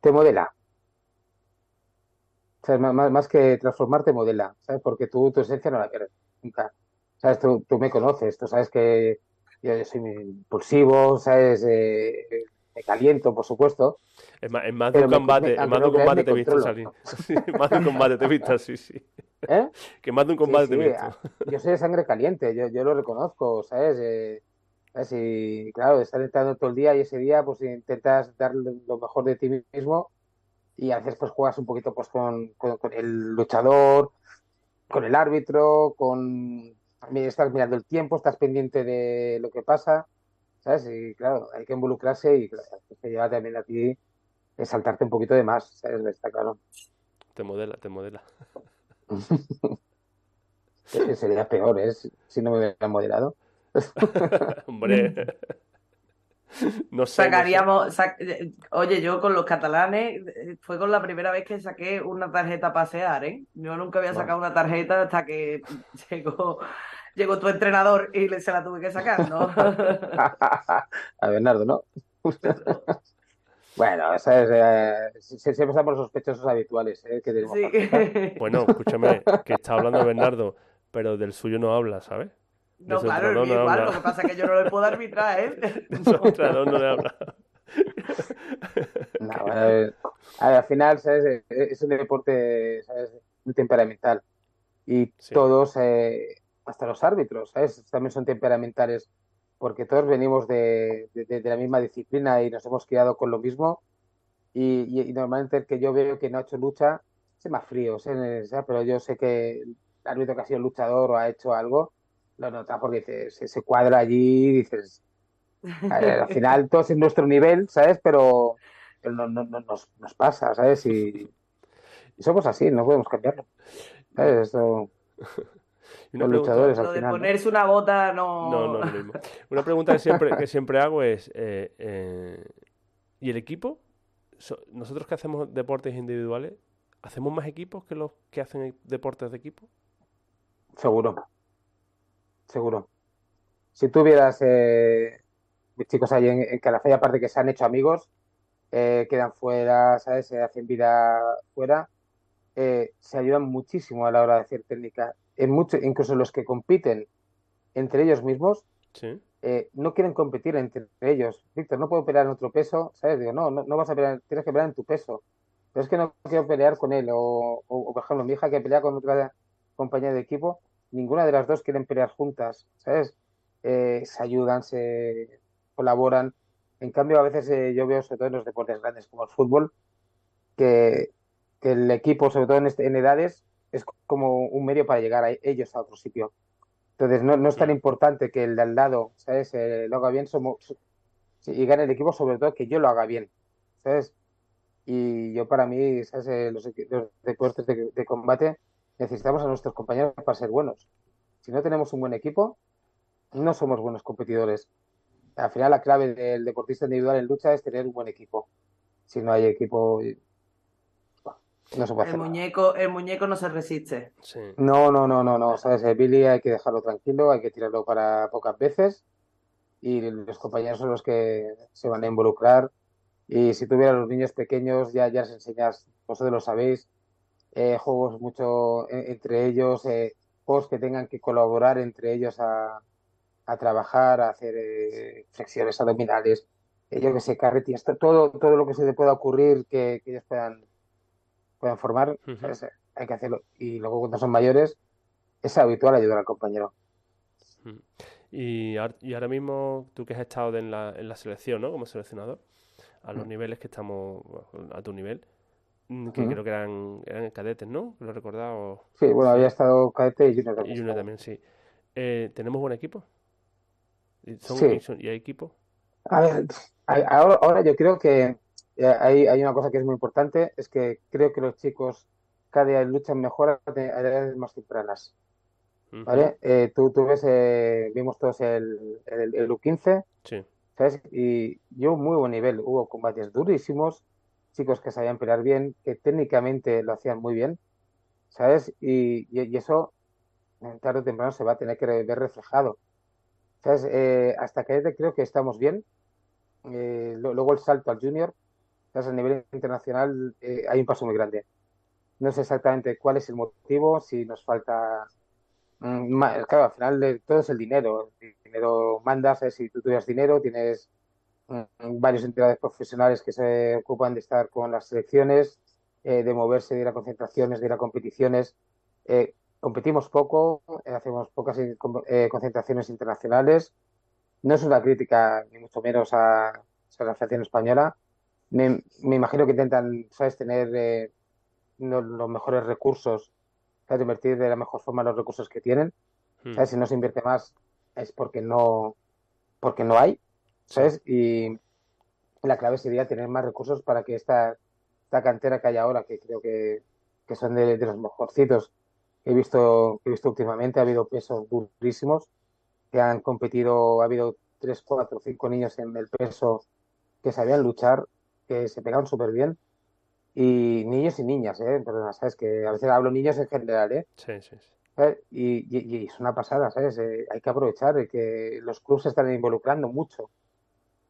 te 0.00 0.10
modela. 0.10 0.52
¿Sabes? 2.68 2.82
Más, 2.82 3.10
más, 3.10 3.28
que 3.28 3.56
transformarte, 3.56 4.12
modela, 4.12 4.54
¿sabes? 4.60 4.82
Porque 4.82 5.06
tú 5.06 5.32
tu 5.32 5.40
esencia 5.40 5.70
no 5.70 5.78
la 5.78 5.88
pierdes 5.88 6.10
nunca. 6.42 6.70
¿Sabes? 7.16 7.38
Tú, 7.38 7.64
tú 7.66 7.78
me 7.78 7.88
conoces, 7.88 8.36
tú 8.36 8.46
sabes 8.46 8.68
que 8.68 9.20
yo 9.62 9.82
soy 9.86 10.00
impulsivo, 10.02 11.16
¿sabes? 11.18 11.64
Eh, 11.66 12.26
me 12.74 12.82
caliento, 12.82 13.34
por 13.34 13.46
supuesto. 13.46 14.00
es 14.42 14.50
más, 14.50 14.66
en 14.66 14.74
más 14.74 14.92
de 14.92 15.00
un 15.00 15.08
combate, 15.08 15.56
me- 15.56 15.64
en 15.64 15.70
más 15.70 15.80
de 15.80 15.86
un 15.86 15.92
combate 15.94 16.24
te 16.24 16.30
he 16.30 16.34
visto 16.34 16.58
salir. 16.60 16.88
Sí, 17.26 17.34
en 17.46 17.56
más 17.56 17.70
de 17.70 17.78
un 17.78 17.84
combate 17.84 18.18
te 18.18 18.24
he 18.26 18.28
visto, 18.28 18.58
sí, 18.58 18.76
sí. 18.76 19.02
¿Eh? 19.48 19.68
Que 20.02 20.10
en 20.10 20.14
más 20.14 20.26
de 20.26 20.32
un 20.32 20.36
Sí, 20.38 20.42
combate 20.44 20.68
te 20.68 20.74
he 20.74 20.76
sí, 20.76 20.88
visto. 20.90 21.06
a- 21.06 21.18
yo 21.50 21.58
soy 21.58 21.70
de 21.72 21.78
sangre 21.78 22.04
caliente, 22.04 22.54
yo, 22.54 22.68
yo 22.68 22.84
lo 22.84 22.92
reconozco, 22.94 23.62
¿sabes? 23.62 23.98
Eh, 23.98 24.42
¿sabes? 24.92 25.12
Y 25.12 25.72
claro, 25.72 26.02
estar 26.02 26.20
entrando 26.20 26.54
todo 26.56 26.68
el 26.68 26.76
día 26.76 26.94
y 26.94 27.00
ese 27.00 27.16
día 27.16 27.42
pues 27.42 27.62
intentas 27.62 28.36
dar 28.36 28.52
lo 28.54 28.98
mejor 28.98 29.24
de 29.24 29.36
ti 29.36 29.48
mismo 29.72 30.10
y 30.78 30.92
a 30.92 31.00
veces 31.00 31.16
pues 31.18 31.32
juegas 31.32 31.58
un 31.58 31.66
poquito 31.66 31.92
pues 31.92 32.08
con, 32.08 32.54
con- 32.54 32.78
con 32.78 32.92
el 32.92 33.32
luchador, 33.32 34.12
con 34.88 35.04
el 35.04 35.14
árbitro, 35.14 35.94
con... 35.98 36.74
Estás 37.14 37.52
mirando 37.52 37.76
el 37.76 37.84
tiempo, 37.84 38.16
estás 38.16 38.36
pendiente 38.36 38.82
de 38.84 39.38
lo 39.40 39.50
que 39.50 39.62
pasa, 39.62 40.06
¿sabes? 40.60 40.86
Y 40.90 41.14
claro, 41.14 41.48
hay 41.54 41.64
que 41.64 41.72
involucrarse 41.72 42.36
y 42.36 42.48
claro, 42.48 42.64
te 43.00 43.10
lleva 43.10 43.28
también 43.28 43.56
a 43.56 43.62
ti 43.62 43.96
saltarte 44.64 45.04
un 45.04 45.10
poquito 45.10 45.34
de 45.34 45.42
más, 45.44 45.68
¿sabes? 45.78 46.04
Está 46.06 46.30
claro. 46.30 46.58
Te 47.34 47.42
modela, 47.42 47.76
te 47.76 47.88
modela. 47.88 48.22
Sería 50.84 51.48
peor, 51.48 51.78
¿eh? 51.80 51.92
Si 51.92 52.40
no 52.42 52.50
me 52.52 52.58
hubieran 52.58 52.90
moderado. 52.90 53.36
Hombre. 54.66 55.14
No 56.60 56.70
sé. 56.70 56.86
no 56.90 57.06
sé. 57.06 57.22
Sacaríamos, 57.24 57.98
sac- 57.98 58.16
eh, 58.20 58.52
oye, 58.70 59.00
yo 59.02 59.20
con 59.20 59.32
los 59.34 59.44
catalanes 59.44 60.22
eh, 60.26 60.56
fue 60.60 60.78
con 60.78 60.90
la 60.90 61.02
primera 61.02 61.30
vez 61.30 61.44
que 61.44 61.60
saqué 61.60 62.00
una 62.00 62.30
tarjeta 62.32 62.68
a 62.68 62.72
pasear, 62.72 63.24
¿eh? 63.24 63.44
Yo 63.54 63.76
nunca 63.76 63.98
había 63.98 64.12
Bueno. 64.12 64.22
sacado 64.22 64.38
una 64.38 64.54
tarjeta 64.54 65.02
hasta 65.02 65.24
que 65.26 65.62
llegó, 66.10 66.58
llegó 67.14 67.38
tu 67.38 67.48
entrenador 67.48 68.10
y 68.14 68.28
le- 68.28 68.40
se 68.40 68.52
la 68.52 68.64
tuve 68.64 68.80
que 68.80 68.90
sacar, 68.90 69.28
¿no? 69.28 69.40
A 71.20 71.28
Bernardo, 71.28 71.64
¿no? 71.64 71.82
Bueno, 73.76 74.18
¿sabes? 74.18 74.50
Eh, 74.52 75.12
si- 75.20 75.38
si- 75.38 75.54
siempre 75.54 75.70
estamos 75.70 75.94
los 75.94 76.04
sospechosos 76.06 76.46
habituales 76.46 77.04
¿eh? 77.04 77.22
que 77.24 77.32
tenemos. 77.32 77.56
Sí. 77.56 78.34
Bueno, 78.38 78.64
escúchame, 78.66 79.22
que 79.44 79.52
está 79.54 79.74
hablando 79.74 80.04
Bernardo, 80.04 80.56
pero 80.90 81.16
del 81.16 81.32
suyo 81.32 81.58
no 81.60 81.74
habla, 81.74 82.00
¿sabes? 82.00 82.30
No, 82.80 83.00
claro, 83.00 83.32
no 83.34 83.44
igual, 83.44 83.68
habla. 83.68 83.84
lo 83.86 83.92
que 83.92 84.00
pasa 84.00 84.22
es 84.22 84.28
que 84.30 84.36
yo 84.36 84.46
no 84.46 84.62
le 84.62 84.70
puedo 84.70 84.84
arbitrar, 84.84 85.40
¿eh? 85.60 85.86
De 85.88 86.04
su 86.04 86.10
entrenador 86.24 86.66
no 86.66 86.78
le 86.78 86.86
habla. 86.86 87.16
No, 89.20 89.34
bueno, 89.42 89.68
eh, 89.68 89.94
a 90.38 90.48
ver, 90.48 90.56
al 90.58 90.64
final, 90.66 90.98
¿sabes? 90.98 91.24
Eh, 91.26 91.44
Es 91.48 91.82
un 91.82 91.90
deporte, 91.90 92.82
¿sabes? 92.84 93.12
Muy 93.44 93.54
temperamental. 93.54 94.22
Y 94.86 95.12
Sí. 95.18 95.34
todos, 95.34 95.76
eh, 95.76 96.36
hasta 96.64 96.86
los 96.86 97.02
árbitros, 97.04 97.50
¿sabes? 97.50 97.84
También 97.90 98.10
son 98.12 98.24
temperamentales, 98.24 99.10
porque 99.58 99.84
todos 99.84 100.06
venimos 100.06 100.46
de, 100.48 101.10
de- 101.14 101.24
de- 101.24 101.40
de 101.40 101.50
la 101.50 101.56
misma 101.56 101.80
disciplina 101.80 102.42
y 102.42 102.50
nos 102.50 102.64
hemos 102.64 102.86
criado 102.86 103.16
con 103.16 103.30
lo 103.30 103.38
mismo. 103.38 103.82
Y, 104.54 104.84
y- 104.88 105.10
y 105.10 105.12
normalmente 105.12 105.56
el 105.58 105.66
que 105.66 105.78
yo 105.78 105.92
veo 105.92 106.18
que 106.18 106.30
no 106.30 106.38
ha 106.38 106.42
hecho 106.42 106.56
lucha, 106.56 107.02
es 107.42 107.50
más 107.50 107.66
frío, 107.66 107.98
¿sabes? 107.98 108.50
pero 108.66 108.82
yo 108.82 108.98
sé 108.98 109.16
que 109.16 109.60
el 109.62 109.76
árbitro 110.04 110.34
que 110.34 110.42
ha 110.42 110.46
sido 110.46 110.60
luchador 110.60 111.10
o 111.12 111.16
ha 111.16 111.28
hecho 111.28 111.52
algo, 111.54 111.92
lo 112.38 112.50
nota 112.50 112.78
porque 112.80 112.98
dice, 112.98 113.30
se, 113.30 113.48
se 113.48 113.62
cuadra 113.62 113.98
allí 113.98 114.46
y 114.48 114.52
dices, 114.58 115.02
ver, 115.62 116.20
al 116.20 116.28
final 116.28 116.68
todos 116.68 116.90
en 116.90 116.98
nuestro 117.00 117.26
nivel, 117.26 117.68
¿sabes? 117.68 118.00
Pero, 118.02 118.56
pero 119.00 119.14
no, 119.14 119.28
no- 119.28 119.44
no- 119.44 119.60
nos, 119.60 119.88
nos 119.98 120.14
pasa, 120.14 120.54
¿sabes? 120.54 120.86
Y, 120.86 121.28
y 122.16 122.22
somos 122.22 122.46
así, 122.46 122.70
no 122.70 122.84
podemos 122.84 123.08
cambiarlo. 123.08 123.44
¿Sabes? 124.14 124.46
Esto, 124.48 124.58
una 125.18 126.26
los 126.26 126.28
pregunta- 126.28 126.36
luchadores 126.36 126.78
al 126.78 126.84
Lo 126.86 126.92
de 126.92 126.98
final. 126.98 127.10
¿no? 127.12 127.18
ponerse 127.18 127.48
una 127.48 127.64
bota 127.66 128.12
no... 128.12 128.50
No, 128.50 128.68
no 128.78 128.84
es 128.84 128.92
lo 128.92 128.98
mismo. 128.98 129.12
Una 129.50 129.62
pregunta 129.64 129.92
que 129.92 129.98
siempre, 129.98 130.36
que 130.36 130.46
siempre 130.46 130.80
hago 130.80 131.02
es, 131.02 131.30
eh, 131.34 131.74
eh, 131.78 132.44
¿y 133.20 133.30
el 133.30 133.36
equipo? 133.36 133.80
So- 134.38 134.62
nosotros 134.72 135.06
que 135.08 135.14
hacemos 135.14 135.52
deportes 135.52 135.94
individuales, 135.94 136.52
¿hacemos 137.02 137.32
más 137.32 137.46
equipos 137.46 137.84
que 137.84 137.96
los 137.96 138.12
que 138.30 138.40
hacen 138.40 138.76
deportes 138.84 139.32
de 139.32 139.36
equipo? 139.38 139.68
Seguro. 140.76 141.16
Seguro. 142.48 142.88
Si 143.72 143.88
tuvieras 143.88 144.38
eh, 144.40 145.20
chicos 145.86 146.10
ahí 146.12 146.28
en, 146.28 146.42
en 146.42 146.58
Calafell, 146.58 146.92
aparte 146.92 147.20
que 147.20 147.28
se 147.28 147.38
han 147.38 147.48
hecho 147.48 147.64
amigos, 147.64 148.08
eh, 148.72 149.06
quedan 149.08 149.32
fuera, 149.32 149.98
¿sabes? 149.98 150.26
Se 150.26 150.42
hacen 150.42 150.66
vida 150.66 151.20
fuera, 151.54 151.88
eh, 152.56 152.92
se 152.98 153.18
ayudan 153.18 153.42
muchísimo 153.44 154.06
a 154.06 154.10
la 154.10 154.22
hora 154.22 154.34
de 154.36 154.40
hacer 154.40 154.64
técnica. 154.66 155.14
En 155.36 155.50
mucho, 155.50 155.76
incluso 155.76 156.14
los 156.14 156.32
que 156.32 156.44
compiten 156.44 157.06
entre 157.74 158.02
ellos 158.02 158.22
mismos, 158.24 158.64
Sí. 158.94 159.22
eh, 159.42 159.68
no 159.74 159.94
quieren 159.94 160.14
competir 160.14 160.56
entre 160.56 160.86
ellos. 161.00 161.46
Víctor, 161.54 161.78
no 161.78 161.88
puedo 161.88 162.04
pelear 162.04 162.26
en 162.26 162.32
otro 162.32 162.50
peso, 162.50 162.90
¿sabes? 162.94 163.20
Digo, 163.20 163.32
no, 163.32 163.50
no, 163.50 163.62
no 163.64 163.76
vas 163.76 163.90
a 163.90 163.94
pelear, 163.94 164.20
tienes 164.26 164.44
que 164.44 164.52
pelear 164.52 164.68
en 164.70 164.74
tu 164.74 164.82
peso. 164.84 165.22
Pero 165.72 165.84
es 165.84 165.88
que 165.90 165.98
no 165.98 166.14
quiero 166.24 166.46
pelear 166.46 166.76
con 166.78 166.92
él. 166.92 167.08
O, 167.12 167.62
o, 167.68 167.78
o, 167.78 167.92
por 167.94 168.02
ejemplo, 168.02 168.24
mi 168.24 168.32
hija 168.32 168.50
que 168.50 168.60
pelea 168.60 168.80
con 168.80 168.96
otra 168.96 169.32
compañía 169.76 170.12
de 170.12 170.20
equipo, 170.20 170.58
ninguna 170.90 171.26
de 171.26 171.32
las 171.32 171.46
dos 171.46 171.62
quieren 171.62 171.86
pelear 171.86 172.10
juntas, 172.10 172.66
¿sabes? 172.78 173.14
Eh, 173.62 174.02
se 174.04 174.22
ayudan, 174.22 174.62
se 174.62 175.40
colaboran. 175.74 176.34
En 176.80 176.92
cambio, 176.92 177.18
a 177.18 177.22
veces 177.22 177.48
eh, 177.50 177.74
yo 177.74 177.86
veo, 177.86 178.02
sobre 178.02 178.18
todo 178.18 178.26
en 178.28 178.34
los 178.34 178.44
deportes 178.44 178.80
grandes 178.80 179.06
como 179.08 179.24
el 179.24 179.30
fútbol, 179.30 179.72
que, 180.56 181.10
que 181.60 181.72
el 181.72 181.90
equipo, 181.90 182.30
sobre 182.30 182.46
todo 182.46 182.58
en, 182.58 182.66
este- 182.66 182.86
en 182.86 182.96
edades, 182.96 183.44
es 183.72 183.84
como 184.06 184.46
un 184.46 184.64
medio 184.64 184.86
para 184.86 185.00
llegar 185.00 185.24
a 185.24 185.30
ellos 185.42 185.74
a 185.74 185.80
otro 185.80 185.96
sitio. 185.96 186.34
Entonces, 186.92 187.22
no, 187.22 187.36
no 187.36 187.48
es 187.48 187.56
tan 187.56 187.70
importante 187.70 188.30
que 188.30 188.44
el 188.44 188.56
de 188.56 188.62
al 188.62 188.74
lado, 188.74 189.12
¿sabes? 189.16 189.54
Eh, 189.54 189.86
lo 189.88 189.96
haga 189.98 190.10
bien 190.10 190.26
somos, 190.26 190.74
y 191.46 191.66
gane 191.66 191.84
el 191.84 191.90
equipo, 191.90 192.12
sobre 192.12 192.38
todo 192.38 192.54
que 192.54 192.66
yo 192.68 192.78
lo 192.80 192.88
haga 192.88 193.06
bien, 193.06 193.30
¿sabes? 193.84 194.14
Y 194.84 195.34
yo 195.34 195.48
para 195.48 195.66
mí, 195.66 196.04
¿sabes? 196.04 196.26
Eh, 196.28 196.50
los, 196.52 196.68
los 196.90 197.10
deportes 197.22 197.66
de, 197.66 197.90
de 197.94 198.04
combate 198.04 198.58
necesitamos 198.98 199.42
a 199.42 199.48
nuestros 199.48 199.74
compañeros 199.74 200.14
para 200.24 200.34
ser 200.38 200.50
buenos. 200.50 200.88
Si 201.40 201.52
no 201.52 201.62
tenemos 201.62 201.92
un 201.92 202.00
buen 202.00 202.12
equipo, 202.14 202.58
no 203.32 203.54
somos 203.54 203.80
buenos 203.80 204.02
competidores. 204.02 204.68
Al 205.36 205.50
final, 205.50 205.70
la 205.70 205.80
clave 205.82 206.14
del 206.14 206.44
deportista 206.44 206.86
individual 206.86 207.16
en 207.16 207.26
lucha 207.26 207.54
es 207.54 207.62
tener 207.62 207.86
un 207.86 207.92
buen 207.92 208.08
equipo. 208.08 208.48
Si 209.06 209.20
no 209.22 209.32
hay 209.32 209.46
equipo, 209.46 210.00
no 211.76 211.86
se 211.86 211.94
puede 211.94 212.08
El 212.08 212.08
hacer 212.08 212.20
nada. 212.20 212.30
muñeco, 212.30 212.74
el 212.74 212.90
muñeco 212.90 213.26
no 213.26 213.36
se 213.36 213.48
resiste. 213.48 214.14
Sí. 214.22 214.40
No, 214.56 214.90
no, 214.90 215.06
no, 215.06 215.22
no, 215.22 215.38
no, 215.38 215.56
sabes, 215.58 215.82
el 215.84 215.96
Billy 215.96 216.24
hay 216.24 216.40
que 216.40 216.50
dejarlo 216.50 216.82
tranquilo, 216.82 217.30
hay 217.30 217.40
que 217.40 217.50
tirarlo 217.50 217.84
para 217.84 218.28
pocas 218.30 218.58
veces 218.58 219.04
y 219.80 220.00
los 220.02 220.38
compañeros 220.38 220.78
son 220.78 220.90
los 220.90 221.02
que 221.02 221.54
se 221.72 221.88
van 221.88 222.04
a 222.04 222.08
involucrar 222.08 222.72
Y 223.28 223.54
si 223.54 223.66
tuviera 223.68 223.92
los 223.94 224.08
niños 224.08 224.32
pequeños, 224.32 224.92
ya, 224.92 225.08
ya 225.08 225.22
les 225.22 225.32
enseñas, 225.32 225.86
vosotros 226.06 226.32
lo 226.32 226.40
sabéis, 226.40 226.88
eh, 227.62 227.78
juegos 227.84 228.20
mucho 228.20 228.88
e, 228.90 229.12
entre 229.12 229.46
ellos, 229.46 229.84
eh, 229.86 230.14
juegos 230.44 230.68
que 230.68 230.78
tengan 230.84 231.08
que 231.08 231.20
colaborar 231.20 231.78
entre 231.78 232.14
ellos 232.14 232.40
a, 232.40 232.80
a 233.46 233.56
trabajar, 233.58 234.20
a 234.22 234.30
hacer 234.30 234.54
eh, 234.58 235.26
flexiones 235.32 235.80
abdominales, 235.80 236.46
eh, 236.90 237.00
yo 237.02 237.12
que 237.14 237.20
sé, 237.20 237.36
carretillas, 237.36 237.84
todo, 238.00 238.30
todo 238.32 238.56
lo 238.56 238.66
que 238.66 238.74
se 238.74 238.84
le 238.86 238.94
pueda 238.94 239.12
ocurrir 239.14 239.66
que, 239.70 240.00
que 240.04 240.12
ellos 240.12 240.24
puedan, 240.28 240.64
puedan 241.58 241.78
formar. 241.78 242.18
¿sabes? 242.40 242.66
hay 242.94 243.06
que 243.06 243.14
hacerlo. 243.14 243.42
Y 243.58 243.78
luego 243.78 244.00
cuando 244.00 244.18
son 244.18 244.30
mayores, 244.30 244.76
es 245.42 245.58
habitual 245.58 245.94
ayudar 245.96 246.18
al 246.18 246.24
compañero. 246.26 246.74
Y, 248.30 248.76
ar- 248.76 248.96
y 249.00 249.14
ahora 249.14 249.28
mismo, 249.28 249.90
tú 249.94 250.04
que 250.06 250.14
has 250.14 250.20
estado 250.20 250.56
en 250.58 250.70
la, 250.70 250.94
en 250.96 251.08
la 251.08 251.16
selección, 251.16 251.62
¿no? 251.62 251.70
Como 251.72 251.86
seleccionador, 251.86 252.40
a 253.02 253.12
los 253.12 253.24
Mm. 253.24 253.28
niveles 253.28 253.58
que 253.58 253.68
estamos, 253.68 254.22
a 254.72 254.82
tu 254.82 254.92
nivel, 254.92 255.24
mm, 255.88 256.10
que 256.10 256.28
creo 256.28 256.44
que 256.44 256.50
eran, 256.50 257.02
eran 257.06 257.30
cadetes, 257.30 257.68
¿no? 257.68 257.96
Lo 258.00 258.10
he 258.10 258.12
recordado. 258.12 258.84
Sí, 259.00 259.06
bueno, 259.12 259.30
había 259.30 259.46
estado 259.46 259.90
cadete 259.92 260.28
y 260.28 260.34
junior 260.34 260.54
Y 260.56 260.56
también. 260.56 260.76
Junior 260.76 260.94
estaba. 260.94 260.96
también, 260.96 261.18
sí. 261.18 261.40
Eh, 261.94 262.30
¿tenemos 262.34 262.60
buen 262.60 262.72
equipo? 262.74 263.04
¿Y, 264.22 264.36
son, 264.36 264.56
Sí. 264.58 264.66
y, 264.70 264.80
son- 264.80 265.00
y 265.00 265.08
hay 265.08 265.16
equipo? 265.16 265.56
A 266.10 266.20
ver, 266.20 266.46
ahora, 266.86 267.34
ahora 267.42 267.62
yo 267.62 267.76
creo 267.76 267.98
que 267.98 268.36
eh, 268.76 268.86
hay, 269.00 269.26
hay 269.26 269.42
una 269.42 269.52
cosa 269.54 269.70
que 269.70 269.78
es 269.78 269.84
muy 269.84 269.94
importante, 269.94 270.52
es 270.56 270.68
que 270.68 271.00
creo 271.10 271.32
que 271.32 271.40
los 271.40 271.56
chicos 271.56 272.06
cada 272.50 272.66
día 272.66 272.82
luchan 272.84 273.20
mejor 273.20 273.60
a 273.66 273.70
edades 273.72 274.36
más 274.36 274.54
tempranas. 274.54 275.14
¿Vale? 275.90 276.38
Eh, 276.42 276.72
tú, 276.74 276.90
tú 276.92 277.06
ves, 277.06 277.22
eh, 277.26 277.92
vimos 277.94 278.18
todos 278.18 278.40
el, 278.42 279.00
el, 279.06 279.34
el 279.34 279.50
U15, 279.50 280.04
Sí. 280.24 280.44
¿sabes? 280.76 281.00
Y 281.10 281.60
yo 281.70 281.96
muy 281.96 282.16
buen 282.16 282.32
nivel. 282.32 282.60
Hubo 282.60 282.88
combates 282.88 283.32
durísimos, 283.32 284.04
chicos 284.52 284.80
que 284.80 284.90
sabían 284.90 285.18
pelear 285.18 285.42
bien, 285.42 285.74
que 285.84 285.94
técnicamente 285.94 286.82
lo 286.82 286.92
hacían 286.92 287.20
muy 287.20 287.34
bien, 287.34 287.58
¿sabes? 288.28 288.72
Y, 288.80 289.28
eso 289.56 289.92
tarde 290.80 291.00
o 291.00 291.04
temprano 291.04 291.32
se 291.32 291.44
va 291.44 291.52
a 291.52 291.58
tener 291.58 291.78
que 291.78 291.86
ver 291.86 292.18
reflejado. 292.18 292.78
¿Sabes? 293.62 293.84
Eh, 293.90 294.34
hasta 294.38 294.64
que 294.64 294.82
creo 294.96 295.14
que 295.14 295.22
estamos 295.22 295.58
bien. 295.58 295.84
Eh, 296.64 297.14
luego 297.18 297.52
el 297.52 297.58
salto 297.58 297.90
al 297.90 298.00
junior, 298.00 298.34
¿sabes? 298.92 299.08
A 299.08 299.12
nivel 299.12 299.44
internacional 299.52 300.34
eh, 300.40 300.64
hay 300.68 300.80
un 300.80 300.86
paso 300.86 301.06
muy 301.06 301.14
grande. 301.14 301.46
No 302.18 302.32
sé 302.32 302.42
exactamente 302.42 302.98
cuál 302.98 303.16
es 303.18 303.28
el 303.28 303.36
motivo, 303.36 304.00
si 304.00 304.24
nos 304.24 304.44
falta 304.44 305.06
Mm, 305.80 306.20
Claro, 306.48 306.64
al 306.64 306.72
final 306.72 307.22
todo 307.26 307.40
es 307.40 307.50
el 307.50 307.58
dinero. 307.58 308.12
El 308.20 308.34
dinero 308.44 309.00
manda, 309.04 309.34
¿sabes? 309.34 309.54
Si 309.54 309.68
tú 309.70 309.80
tuvieras 309.80 310.06
dinero, 310.06 310.40
tienes 310.40 310.88
mm, 311.48 312.00
varios 312.00 312.24
entidades 312.24 312.58
profesionales 312.58 313.22
que 313.22 313.32
se 313.32 313.76
ocupan 313.76 314.14
de 314.14 314.20
estar 314.20 314.48
con 314.48 314.70
las 314.70 314.86
selecciones, 314.86 315.58
eh, 316.04 316.22
de 316.22 316.34
moverse, 316.34 316.74
de 316.74 316.82
ir 316.82 316.88
a 316.88 316.92
concentraciones, 316.92 317.60
de 317.60 317.66
ir 317.66 317.72
a 317.72 317.76
competiciones. 317.76 318.54
Eh, 319.04 319.34
competimos 319.60 320.08
poco, 320.08 320.62
eh, 320.84 320.92
hacemos 320.92 321.28
pocas 321.30 321.58
concentraciones 322.30 322.88
internacionales. 322.90 323.72
No 324.42 324.54
es 324.54 324.62
una 324.62 324.80
crítica, 324.80 325.44
ni 325.50 325.58
mucho 325.58 325.82
menos 325.82 326.12
a, 326.12 326.50
a 326.50 327.04
la 327.04 327.14
Federación 327.14 327.42
Española. 327.42 327.96
Me, 328.50 328.82
me 329.02 329.16
imagino 329.16 329.44
que 329.44 329.50
intentan, 329.52 330.06
¿sabes?, 330.10 330.36
tener 330.36 331.10
lo- 331.78 332.00
los 332.00 332.28
mejores 332.28 332.64
recursos, 332.64 333.32
¿sabes? 333.86 334.00
invertir 334.02 334.38
de 334.38 334.48
la 334.48 334.56
mejor 334.56 334.80
forma 334.82 335.02
los 335.02 335.16
recursos 335.16 335.48
que 335.48 335.60
tienen. 335.60 335.92
Mm. 336.44 336.54
¿sabes? 336.54 336.70
Si 336.70 336.76
no 336.76 336.86
se 336.86 336.94
invierte 336.94 337.22
más 337.22 337.52
es 337.96 338.12
porque 338.12 338.40
no, 338.40 338.94
porque 339.60 339.82
no 339.84 339.98
hay, 339.98 340.20
¿sabes? 340.68 341.02
Y 341.06 341.58
la 342.42 342.58
clave 342.58 342.78
sería 342.78 343.06
tener 343.06 343.28
más 343.28 343.44
recursos 343.44 343.82
para 343.82 344.04
que 344.04 344.14
esta, 344.14 344.58
esta 345.04 345.22
cantera 345.22 345.60
que 345.60 345.68
hay 345.68 345.76
ahora, 345.76 346.04
que 346.04 346.18
creo 346.20 346.40
que, 346.40 346.82
que 347.26 347.34
son 347.36 347.54
de, 347.54 347.76
de 347.78 347.86
los 347.86 347.98
mejorcitos 347.98 348.72
que 349.24 349.32
he 349.32 349.34
visto, 349.34 350.00
que 350.04 350.10
he 350.10 350.12
visto 350.12 350.28
últimamente, 350.30 350.78
ha 350.80 350.82
habido 350.82 351.08
pesos 351.08 351.48
durísimos 351.50 352.28
que 352.92 353.00
han 353.00 353.20
competido, 353.20 354.02
ha 354.02 354.06
habido 354.06 354.36
tres, 354.58 354.82
cuatro, 354.82 355.20
cinco 355.20 355.48
niños 355.48 355.78
en 355.78 355.96
el 355.96 356.08
peso 356.08 356.64
que 357.22 357.32
sabían 357.32 357.62
luchar, 357.62 358.06
que 358.48 358.68
se 358.68 358.82
pegaban 358.82 359.06
súper 359.06 359.32
bien. 359.32 359.58
Y 360.34 360.84
niños 360.86 361.18
y 361.18 361.24
niñas, 361.24 361.60
¿eh? 361.60 361.82
Perdona, 361.84 362.12
¿sabes? 362.12 362.36
Que 362.36 362.66
a 362.66 362.72
veces 362.72 362.88
hablo 362.90 363.10
niños 363.10 363.38
en 363.38 363.48
general, 363.48 363.92
¿eh? 363.92 364.06
Sí, 364.16 364.40
sí, 364.40 364.56
sí. 364.58 364.70
Y, 365.30 365.58
y- 365.78 365.96
y 366.02 366.06
es 366.06 366.18
una 366.20 366.34
pasada, 366.34 366.70
¿sabes? 366.70 366.98
Eh, 366.98 367.26
hay 367.30 367.40
que 367.40 367.50
aprovechar 367.50 367.94
de 367.94 368.08
que 368.08 368.58
los 368.62 368.80
clubes 368.80 369.04
se 369.04 369.08
están 369.10 369.32
involucrando 369.32 369.88
mucho, 369.88 370.30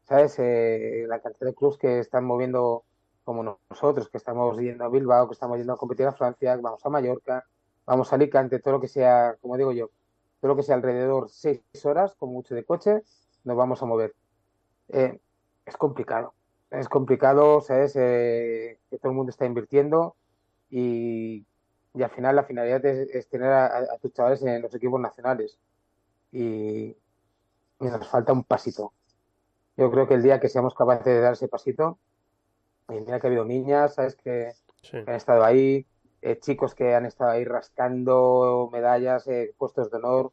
¿sabes? 0.09 0.35
Eh, 0.39 1.05
la 1.09 1.21
cantidad 1.21 1.47
de 1.47 1.55
clubes 1.55 1.79
que 1.79 1.99
están 2.01 2.25
moviendo 2.25 2.85
como 3.25 3.43
no- 3.43 3.61
nosotros, 3.69 4.09
que 4.09 4.17
estamos 4.17 4.57
yendo 4.59 4.85
a 4.85 4.89
Bilbao, 4.89 5.29
que 5.29 5.33
estamos 5.35 5.57
yendo 5.59 5.73
a 5.73 5.77
competir 5.77 6.07
a 6.07 6.13
Francia, 6.13 6.57
vamos 6.57 6.85
a 6.85 6.89
Mallorca, 6.89 7.45
vamos 7.87 8.11
a 8.13 8.15
Alicante, 8.17 8.59
todo 8.59 8.75
lo 8.75 8.81
que 8.81 8.89
sea, 8.89 9.37
como 9.41 9.57
digo 9.57 9.73
yo, 9.73 9.91
todo 10.41 10.49
lo 10.49 10.57
que 10.57 10.63
sea 10.63 10.75
alrededor 10.75 11.29
seis 11.31 11.61
horas, 11.85 12.15
con 12.15 12.31
mucho 12.33 12.55
de 12.55 12.65
coche, 12.65 13.03
nos 13.45 13.57
vamos 13.57 13.83
a 13.83 13.87
mover. 13.87 14.15
Eh, 14.89 15.19
es 15.65 15.77
complicado, 15.77 16.35
es 16.71 16.89
complicado, 16.89 17.61
¿sabes? 17.61 17.93
Eh, 17.95 18.79
que 18.89 18.97
todo 18.99 19.11
el 19.11 19.17
mundo 19.17 19.29
está 19.31 19.45
invirtiendo 19.45 20.17
y, 20.69 21.47
al 21.95 22.09
final 22.11 22.35
la 22.37 22.43
finalidad 22.45 22.85
es, 22.85 23.29
tener 23.29 23.49
a, 23.51 23.65
a- 23.79 23.97
tus 24.01 24.13
chavales 24.13 24.41
en 24.43 24.61
los 24.61 24.73
equipos 24.75 24.99
nacionales 25.01 25.59
y 26.31 26.97
nos 27.79 28.07
falta 28.09 28.33
un 28.33 28.43
pasito. 28.45 28.93
Yo 29.79 29.89
creo 29.89 30.07
que 30.09 30.15
el 30.15 30.21
día 30.21 30.41
que 30.41 30.49
seamos 30.49 30.75
capaces 30.75 31.05
de 31.05 31.21
dar 31.21 31.33
ese 31.33 31.47
pasito, 31.47 31.99
y 32.89 32.99
mira 32.99 33.19
que 33.19 33.27
ha 33.27 33.29
habido 33.29 33.45
niñas, 33.45 33.95
¿sabes? 33.95 34.15
Que, 34.17 34.51
Sí. 34.81 34.97
han 34.97 35.15
estado 35.15 35.43
ahí, 35.45 35.85
eh, 36.21 36.37
chicos 36.39 36.75
que 36.75 36.95
han 36.95 37.05
estado 37.05 37.31
ahí 37.31 37.45
rascando 37.45 38.69
medallas, 38.73 39.25
eh, 39.27 39.53
puestos 39.57 39.89
de 39.89 39.97
honor, 39.97 40.31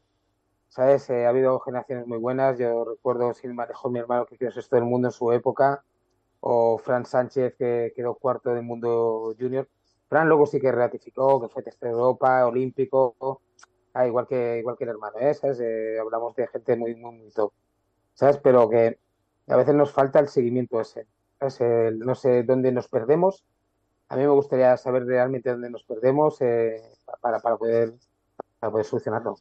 ¿sabes? 0.67 1.09
Eh, 1.09 1.25
ha 1.25 1.29
habido 1.29 1.59
generaciones 1.61 2.07
muy 2.07 2.17
buenas. 2.17 2.57
Yo 2.57 2.83
recuerdo 2.83 3.33
sin 3.33 3.55
lejos 3.55 3.91
mi 3.91 3.99
hermano 3.99 4.25
que 4.25 4.37
quedó 4.37 4.51
sexto 4.51 4.75
del 4.75 4.85
mundo 4.85 5.07
en 5.09 5.11
su 5.13 5.31
época, 5.31 5.83
o 6.41 6.77
Fran 6.77 7.05
Sánchez 7.05 7.55
que 7.57 7.93
quedó 7.95 8.15
cuarto 8.15 8.53
del 8.53 8.63
mundo 8.63 9.33
junior. 9.39 9.67
Fran 10.09 10.27
luego 10.27 10.45
sí 10.45 10.59
que 10.59 10.71
ratificó, 10.71 11.41
que 11.41 11.47
fue 11.47 11.63
tercero 11.63 11.87
de 11.87 11.97
Europa, 11.97 12.45
olímpico, 12.45 13.41
ah, 13.93 14.07
igual 14.07 14.27
que, 14.27 14.59
igual 14.59 14.77
que 14.77 14.83
el 14.85 14.91
hermano, 14.91 15.17
¿eh? 15.19 15.33
¿Sabes? 15.33 15.59
Eh, 15.61 15.97
hablamos 15.99 16.35
de 16.35 16.47
gente 16.47 16.75
muy, 16.75 16.95
muy, 16.95 17.15
muy 17.15 17.31
top, 17.31 17.51
¿sabes? 18.13 18.37
Pero 18.37 18.69
que 18.69 18.97
a 19.47 19.55
veces 19.57 19.75
nos 19.75 19.91
falta 19.91 20.19
el 20.19 20.27
seguimiento 20.27 20.79
ese, 20.81 21.05
no 21.93 22.15
sé 22.15 22.43
dónde 22.43 22.71
nos 22.71 22.87
perdemos. 22.87 23.45
A 24.09 24.15
mí 24.15 24.21
me 24.23 24.29
gustaría 24.29 24.75
saber 24.77 25.05
realmente 25.05 25.49
dónde 25.49 25.69
nos 25.69 25.83
perdemos 25.83 26.41
eh, 26.41 26.81
para, 27.21 27.39
para 27.39 27.57
poder, 27.57 27.93
para 28.59 28.71
poder 28.71 28.85
solucionarlo. 28.85 29.35